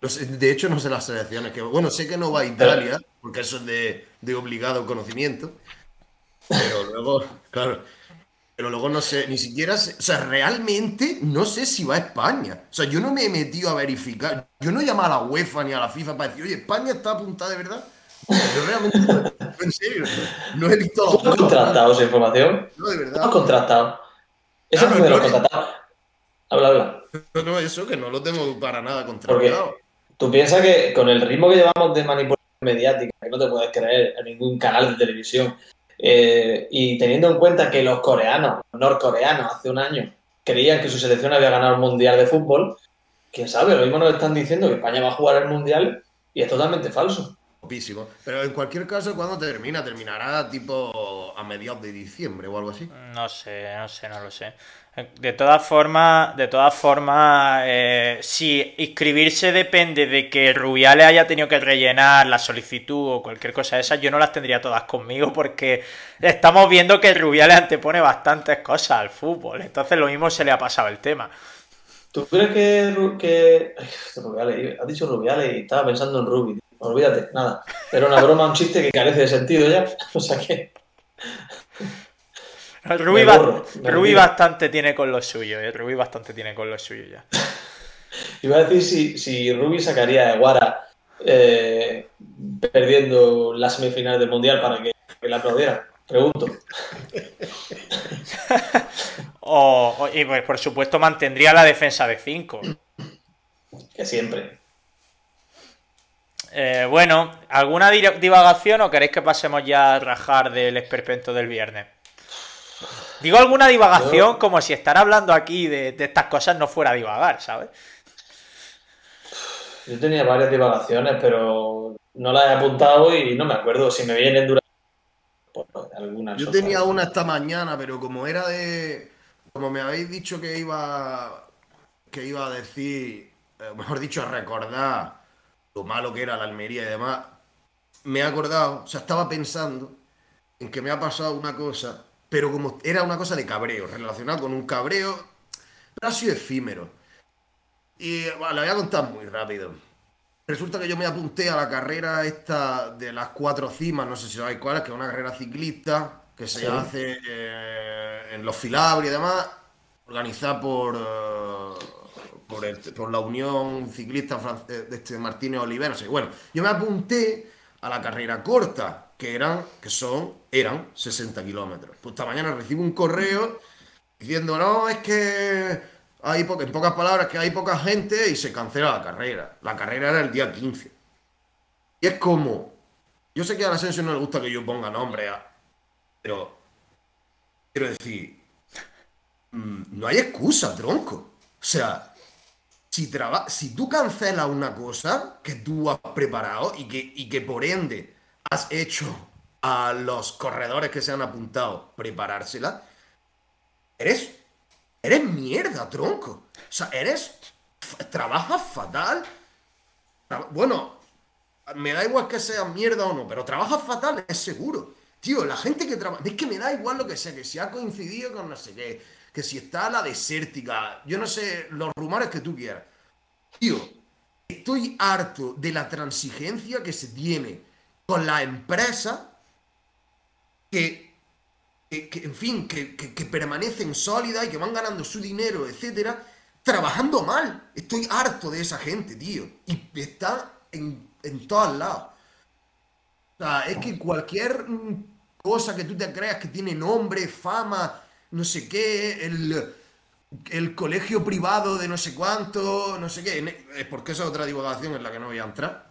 no 0.00 0.08
sé, 0.08 0.24
De 0.24 0.50
hecho, 0.50 0.70
no 0.70 0.80
sé 0.80 0.88
las 0.88 1.04
selecciones 1.04 1.52
que. 1.52 1.60
Bueno, 1.60 1.90
sé 1.90 2.08
que 2.08 2.16
no 2.16 2.32
va 2.32 2.40
a 2.40 2.46
Italia, 2.46 2.98
porque 3.20 3.40
eso 3.40 3.58
es 3.58 3.66
de, 3.66 4.08
de 4.22 4.34
obligado 4.34 4.86
conocimiento. 4.86 5.52
Pero 6.48 6.84
luego, 6.84 7.24
claro. 7.50 7.84
Pero 8.60 8.68
luego 8.68 8.90
no 8.90 9.00
sé, 9.00 9.26
ni 9.26 9.38
siquiera 9.38 9.78
sé. 9.78 9.96
O 9.98 10.02
sea, 10.02 10.18
realmente 10.26 11.16
no 11.22 11.46
sé 11.46 11.64
si 11.64 11.82
va 11.82 11.94
a 11.94 11.98
España. 11.98 12.64
O 12.70 12.74
sea, 12.74 12.84
yo 12.84 13.00
no 13.00 13.10
me 13.10 13.24
he 13.24 13.30
metido 13.30 13.70
a 13.70 13.74
verificar. 13.74 14.48
Yo 14.60 14.70
no 14.70 14.82
he 14.82 14.84
llamado 14.84 15.14
a 15.14 15.16
la 15.20 15.22
UEFA 15.24 15.64
ni 15.64 15.72
a 15.72 15.80
la 15.80 15.88
FIFA 15.88 16.14
para 16.14 16.28
decir, 16.28 16.44
oye, 16.44 16.54
España 16.56 16.92
está 16.92 17.12
apuntada 17.12 17.52
de 17.52 17.56
verdad. 17.56 17.82
Yo 18.28 18.66
realmente, 18.66 18.98
no, 18.98 19.32
en 19.62 19.72
serio, 19.72 20.04
no 20.56 20.70
he 20.70 20.76
visto 20.76 21.04
los 21.06 21.12
¿Tú 21.12 21.16
has 21.16 21.22
juegos. 21.22 21.38
contrastado 21.38 21.92
esa 21.94 22.02
información? 22.02 22.68
No, 22.76 22.86
de 22.88 22.96
¿Tú 22.96 23.00
has 23.02 23.12
verdad. 23.12 23.30
contrastado? 23.30 24.00
Ese 24.68 24.84
Claro, 24.84 24.96
fue 24.98 25.04
de 25.04 25.10
los 25.10 25.18
yo- 25.26 25.32
contratados. 25.32 25.68
Habla, 26.50 26.68
habla. 26.68 27.02
No, 27.32 27.42
no, 27.42 27.58
eso 27.60 27.86
que 27.86 27.96
no 27.96 28.10
lo 28.10 28.22
tengo 28.22 28.60
para 28.60 28.82
nada 28.82 29.06
Porque 29.06 29.26
controlado. 29.26 29.76
tú 30.18 30.30
piensas 30.30 30.60
que 30.60 30.92
con 30.92 31.08
el 31.08 31.22
ritmo 31.22 31.48
que 31.48 31.56
llevamos 31.56 31.94
de 31.96 32.04
manipulación 32.04 32.36
mediática, 32.60 33.10
que 33.22 33.30
no 33.30 33.38
te 33.38 33.46
puedes 33.46 33.70
creer 33.72 34.16
en 34.18 34.24
ningún 34.26 34.58
canal 34.58 34.90
de 34.90 34.96
televisión, 35.02 35.56
eh, 36.02 36.68
y 36.70 36.98
teniendo 36.98 37.30
en 37.30 37.38
cuenta 37.38 37.70
que 37.70 37.82
los 37.82 38.00
coreanos, 38.00 38.60
los 38.72 38.80
norcoreanos, 38.80 39.52
hace 39.52 39.70
un 39.70 39.78
año 39.78 40.12
creían 40.44 40.80
que 40.80 40.88
su 40.88 40.98
selección 40.98 41.32
había 41.32 41.50
ganado 41.50 41.74
el 41.74 41.80
Mundial 41.80 42.16
de 42.16 42.26
Fútbol, 42.26 42.76
quién 43.32 43.48
sabe, 43.48 43.76
lo 43.76 43.82
mismo 43.82 43.98
nos 43.98 44.14
están 44.14 44.34
diciendo 44.34 44.68
que 44.68 44.74
España 44.74 45.00
va 45.00 45.08
a 45.08 45.12
jugar 45.12 45.42
el 45.42 45.48
Mundial 45.48 46.02
y 46.32 46.42
es 46.42 46.48
totalmente 46.48 46.90
falso. 46.90 47.36
Pero 48.24 48.42
en 48.42 48.52
cualquier 48.52 48.86
caso, 48.86 49.14
¿cuándo 49.14 49.38
termina? 49.38 49.84
Terminará 49.84 50.48
tipo 50.48 51.34
a 51.36 51.44
mediados 51.44 51.82
de 51.82 51.92
diciembre 51.92 52.48
o 52.48 52.56
algo 52.56 52.70
así. 52.70 52.90
No 53.14 53.28
sé, 53.28 53.74
no 53.76 53.88
sé, 53.88 54.08
no 54.08 54.20
lo 54.20 54.30
sé. 54.30 54.54
De 55.18 55.32
todas 55.32 55.66
formas, 55.66 56.36
de 56.36 56.48
todas 56.48 56.74
formas, 56.74 57.62
eh, 57.66 58.18
si 58.22 58.74
inscribirse 58.78 59.52
depende 59.52 60.06
de 60.06 60.28
que 60.28 60.52
Rubiales 60.52 61.06
haya 61.06 61.26
tenido 61.26 61.48
que 61.48 61.60
rellenar 61.60 62.26
la 62.26 62.38
solicitud 62.38 63.14
o 63.14 63.22
cualquier 63.22 63.52
cosa 63.52 63.76
de 63.76 63.82
esas, 63.82 64.00
yo 64.00 64.10
no 64.10 64.18
las 64.18 64.32
tendría 64.32 64.60
todas 64.60 64.84
conmigo 64.84 65.32
porque 65.32 65.82
estamos 66.20 66.68
viendo 66.68 67.00
que 67.00 67.14
Rubiales 67.14 67.56
antepone 67.56 68.00
bastantes 68.00 68.58
cosas 68.58 68.98
al 68.98 69.10
fútbol. 69.10 69.62
Entonces 69.62 69.98
lo 69.98 70.06
mismo 70.06 70.30
se 70.30 70.44
le 70.44 70.50
ha 70.50 70.58
pasado 70.58 70.88
el 70.88 70.98
tema. 70.98 71.30
¿Tú 72.12 72.26
crees 72.26 72.48
que... 72.50 73.16
Que... 73.18 73.74
Este 73.78 74.20
Rubiales, 74.20 74.80
has 74.80 74.86
dicho 74.86 75.06
Rubiales 75.06 75.54
y 75.54 75.60
estaba 75.60 75.86
pensando 75.86 76.20
en 76.20 76.26
Rubi. 76.26 76.60
Olvídate, 76.78 77.28
nada. 77.32 77.62
Era 77.92 78.06
una 78.06 78.22
broma, 78.22 78.46
un 78.46 78.54
chiste 78.54 78.82
que 78.82 78.90
carece 78.90 79.20
de 79.20 79.28
sentido 79.28 79.68
ya. 79.68 79.84
O 80.14 80.20
sea 80.20 80.38
que... 80.38 80.72
Borro, 83.24 83.64
retiro. 84.10 84.20
bastante 84.20 84.68
tiene 84.68 84.94
con 84.94 85.12
lo 85.12 85.20
suyo, 85.22 85.60
eh. 85.60 85.70
Rubi 85.70 85.94
bastante 85.94 86.32
tiene 86.32 86.54
con 86.54 86.70
lo 86.70 86.78
suyo 86.78 87.04
ya. 87.04 87.24
Iba 88.42 88.56
a 88.56 88.64
decir 88.64 88.82
si, 88.82 89.18
si 89.18 89.52
Rubi 89.52 89.78
sacaría 89.80 90.32
a 90.32 90.36
Guara 90.36 90.88
eh, 91.24 92.08
perdiendo 92.72 93.54
la 93.54 93.70
semifinal 93.70 94.18
del 94.18 94.30
Mundial 94.30 94.60
para 94.60 94.82
que, 94.82 94.92
que 95.20 95.28
la 95.28 95.36
aplaudieran. 95.36 95.82
Pregunto. 96.06 96.46
o, 99.40 99.96
o- 99.98 100.08
y 100.12 100.24
pues, 100.24 100.42
por 100.42 100.58
supuesto 100.58 100.98
mantendría 100.98 101.52
la 101.52 101.64
defensa 101.64 102.06
de 102.06 102.16
5. 102.16 102.60
Que 103.94 104.04
siempre. 104.04 104.58
Eh, 106.52 106.86
bueno, 106.90 107.32
¿alguna 107.48 107.90
di- 107.90 108.02
divagación 108.20 108.80
o 108.80 108.90
queréis 108.90 109.12
que 109.12 109.22
pasemos 109.22 109.64
ya 109.64 109.94
a 109.94 110.00
rajar 110.00 110.50
del 110.50 110.76
esperpento 110.78 111.32
del 111.32 111.46
viernes? 111.46 111.86
Digo 113.20 113.38
alguna 113.38 113.68
divagación 113.68 114.32
Yo- 114.34 114.38
como 114.38 114.60
si 114.60 114.72
estar 114.72 114.96
hablando 114.96 115.32
aquí 115.32 115.66
de, 115.68 115.92
de 115.92 116.04
estas 116.04 116.24
cosas 116.26 116.56
no 116.56 116.66
fuera 116.68 116.90
a 116.92 116.94
divagar, 116.94 117.40
¿sabes? 117.40 117.68
Yo 119.86 119.98
tenía 119.98 120.24
varias 120.24 120.50
divagaciones, 120.50 121.16
pero 121.20 121.96
no 122.14 122.32
las 122.32 122.46
he 122.46 122.54
apuntado 122.54 123.14
y 123.14 123.34
no 123.36 123.44
me 123.44 123.54
acuerdo 123.54 123.90
si 123.90 124.04
me 124.04 124.14
vienen 124.14 124.46
durante. 124.46 124.68
Pues, 125.52 125.66
algunas 125.96 126.38
Yo 126.38 126.50
tenía 126.50 126.82
una 126.82 127.04
esta 127.04 127.24
mañana, 127.24 127.76
pero 127.76 127.98
como 127.98 128.26
era 128.26 128.46
de. 128.48 129.10
Como 129.52 129.70
me 129.70 129.80
habéis 129.80 130.08
dicho 130.10 130.40
que 130.40 130.58
iba. 130.58 131.46
Que 132.10 132.24
iba 132.24 132.46
a 132.46 132.50
decir. 132.50 133.32
eh, 133.58 133.72
mejor 133.76 133.98
dicho, 133.98 134.22
a 134.22 134.26
recordar 134.26 135.14
lo 135.74 135.84
malo 135.84 136.12
que 136.12 136.22
era 136.22 136.36
la 136.36 136.44
Almería 136.44 136.82
y 136.82 136.86
demás. 136.86 137.20
Me 138.04 138.20
he 138.20 138.22
acordado, 138.22 138.82
o 138.84 138.86
sea, 138.86 139.00
estaba 139.00 139.28
pensando 139.28 139.92
en 140.58 140.70
que 140.70 140.80
me 140.82 140.90
ha 140.90 140.98
pasado 141.00 141.34
una 141.34 141.54
cosa, 141.56 142.04
pero 142.30 142.50
como 142.50 142.78
era 142.82 143.02
una 143.02 143.18
cosa 143.18 143.36
de 143.36 143.44
cabreo, 143.44 143.86
relacionada 143.86 144.40
con 144.40 144.52
un 144.52 144.66
cabreo, 144.66 145.14
pero 145.94 146.08
ha 146.08 146.14
sido 146.14 146.32
efímero. 146.32 146.88
Y 147.98 148.22
bueno, 148.38 148.54
lo 148.54 148.60
voy 148.62 148.70
a 148.70 148.74
contar 148.76 149.04
muy 149.10 149.26
rápido. 149.26 149.72
Resulta 150.46 150.80
que 150.80 150.88
yo 150.88 150.96
me 150.96 151.04
apunté 151.06 151.50
a 151.50 151.56
la 151.56 151.68
carrera 151.68 152.24
esta 152.24 152.90
de 152.90 153.12
las 153.12 153.28
cuatro 153.28 153.68
cimas, 153.68 154.08
no 154.08 154.16
sé 154.16 154.26
si 154.28 154.38
sabéis 154.38 154.58
cuál 154.58 154.78
es, 154.78 154.82
que 154.82 154.88
es 154.88 154.94
una 154.94 155.06
carrera 155.10 155.32
ciclista 155.36 156.22
que 156.36 156.48
se 156.48 156.60
Sí. 156.60 156.66
hace 156.66 157.18
eh, 157.28 158.22
en 158.32 158.44
los 158.44 158.56
Filabri 158.56 159.08
y 159.08 159.10
demás, 159.10 159.48
organizada 160.06 160.60
por, 160.60 160.96
eh, 160.96 161.84
por, 162.48 162.64
el- 162.64 162.78
por 162.94 163.10
la 163.12 163.18
Unión 163.20 163.88
Ciclista 163.92 164.38
Fran- 164.40 164.64
eh, 164.68 164.86
de 164.88 164.96
este 164.96 165.18
Martínez 165.18 165.60
Oliver, 165.60 165.90
no 165.90 165.96
sé. 165.96 166.08
Bueno, 166.08 166.28
yo 166.54 166.62
me 166.62 166.68
apunté 166.68 167.52
a 167.82 167.88
la 167.88 168.00
carrera 168.00 168.42
corta, 168.42 169.09
que 169.20 169.34
eran, 169.34 169.66
que 169.82 169.90
son, 169.90 170.32
eran 170.50 170.88
60 170.94 171.44
kilómetros. 171.44 171.94
Pues 172.00 172.14
esta 172.14 172.24
mañana 172.24 172.54
recibo 172.54 172.82
un 172.82 172.92
correo 172.92 173.60
diciendo, 174.18 174.56
no, 174.56 174.88
es 174.88 174.96
que 174.98 175.80
hay 176.22 176.44
po- 176.44 176.60
en 176.60 176.72
pocas 176.72 176.92
palabras, 176.94 177.26
que 177.28 177.36
hay 177.36 177.50
poca 177.50 177.78
gente 177.78 178.30
y 178.30 178.34
se 178.34 178.50
cancela 178.50 178.92
la 178.96 179.02
carrera. 179.04 179.58
La 179.60 179.76
carrera 179.76 180.08
era 180.08 180.20
el 180.22 180.32
día 180.32 180.50
15. 180.50 180.90
Y 182.00 182.06
es 182.06 182.14
como, 182.18 182.72
yo 183.34 183.44
sé 183.44 183.58
que 183.58 183.64
a 183.66 183.68
la 183.68 183.74
Asensio 183.74 184.02
no 184.02 184.14
le 184.14 184.18
gusta 184.20 184.40
que 184.40 184.50
yo 184.50 184.64
ponga 184.64 184.88
nombre, 184.90 185.28
a- 185.28 185.46
pero 186.22 186.56
quiero 187.74 187.90
decir, 187.90 188.40
mm, 189.52 189.82
no 189.98 190.06
hay 190.06 190.16
excusa, 190.16 190.74
tronco. 190.74 191.14
O 191.14 191.64
sea, 191.64 192.14
si, 192.88 193.10
traba- 193.10 193.50
si 193.50 193.74
tú 193.74 193.86
cancelas 193.86 194.46
una 194.46 194.74
cosa 194.74 195.40
que 195.42 195.56
tú 195.56 195.90
has 195.90 195.98
preparado 196.14 196.72
y 196.78 196.88
que, 196.88 197.12
y 197.16 197.28
que 197.28 197.42
por 197.42 197.64
ende 197.66 198.16
has 198.50 198.66
hecho 198.70 199.06
a 199.62 199.92
los 199.92 200.32
corredores 200.32 200.90
que 200.90 201.00
se 201.00 201.12
han 201.12 201.22
apuntado 201.22 201.92
preparársela, 201.96 202.82
eres, 203.96 204.30
eres 205.02 205.24
mierda, 205.24 205.88
tronco. 205.88 206.30
O 206.30 206.72
sea, 206.72 206.88
eres, 206.92 207.34
trabajas 208.10 208.62
fatal. 208.62 209.24
Bueno, 210.50 210.98
me 211.76 211.92
da 211.92 212.04
igual 212.04 212.26
que 212.26 212.40
sea 212.40 212.64
mierda 212.64 213.06
o 213.06 213.14
no, 213.14 213.28
pero 213.28 213.44
trabajas 213.44 213.82
fatal, 213.82 214.24
es 214.26 214.38
seguro. 214.38 214.94
Tío, 215.20 215.44
la 215.44 215.56
gente 215.56 215.86
que 215.86 215.96
trabaja. 215.96 216.22
Es 216.24 216.34
que 216.34 216.46
me 216.46 216.58
da 216.58 216.72
igual 216.72 216.98
lo 216.98 217.06
que 217.06 217.16
sea, 217.16 217.34
que 217.34 217.44
si 217.44 217.58
ha 217.58 217.70
coincidido 217.70 218.32
con 218.32 218.48
no 218.48 218.56
sé 218.56 218.72
qué, 218.72 219.00
que 219.32 219.42
si 219.42 219.58
está 219.58 219.90
la 219.90 220.02
desértica, 220.02 221.02
yo 221.04 221.18
no 221.18 221.26
sé, 221.26 221.68
los 221.70 221.92
rumores 221.94 222.30
que 222.30 222.40
tú 222.40 222.56
quieras. 222.56 222.82
Tío, 223.58 223.78
estoy 224.48 224.96
harto 224.98 225.54
de 225.56 225.72
la 225.72 225.88
transigencia 225.88 226.82
que 226.82 226.92
se 226.92 227.08
tiene 227.08 227.69
con 228.10 228.26
la 228.26 228.42
empresa 228.42 229.30
que, 230.68 231.14
que- 231.88 232.22
en 232.24 232.34
fin, 232.34 232.66
que, 232.66 232.96
que- 232.96 233.24
permanecen 233.24 233.94
sólidas 233.94 234.46
y 234.46 234.48
que 234.48 234.56
van 234.56 234.74
ganando 234.74 235.04
su 235.04 235.20
dinero, 235.20 235.68
etcétera, 235.68 236.26
trabajando 236.64 237.22
mal. 237.22 237.70
Estoy 237.72 238.08
harto 238.10 238.50
de 238.50 238.62
esa 238.62 238.78
gente, 238.78 239.14
tío. 239.14 239.48
Y 239.66 239.88
está 240.00 240.52
en, 240.72 241.08
en 241.22 241.46
todos 241.46 241.76
lados. 241.76 242.02
O 243.38 243.44
sea, 243.44 243.60
es 243.68 243.78
que 243.78 243.96
cualquier 243.96 244.66
cosa 245.40 245.76
que 245.76 245.84
tú 245.84 245.96
te 245.96 246.12
creas 246.12 246.38
que 246.38 246.48
tiene 246.48 246.74
nombre, 246.74 247.28
fama, 247.28 248.02
no 248.32 248.42
sé 248.42 248.68
qué, 248.68 249.24
el, 249.24 249.72
el 250.50 250.74
colegio 250.74 251.24
privado 251.24 251.78
de 251.78 251.86
no 251.86 251.96
sé 251.96 252.12
cuánto, 252.16 252.98
no 252.98 253.08
sé 253.08 253.22
qué, 253.22 253.86
porque 253.88 254.12
esa 254.12 254.24
es 254.24 254.28
otra 254.30 254.46
divulgación 254.46 254.94
en 254.96 255.02
la 255.04 255.12
que 255.12 255.20
no 255.20 255.26
voy 255.28 255.38
a 255.38 255.44
entrar. 255.44 255.89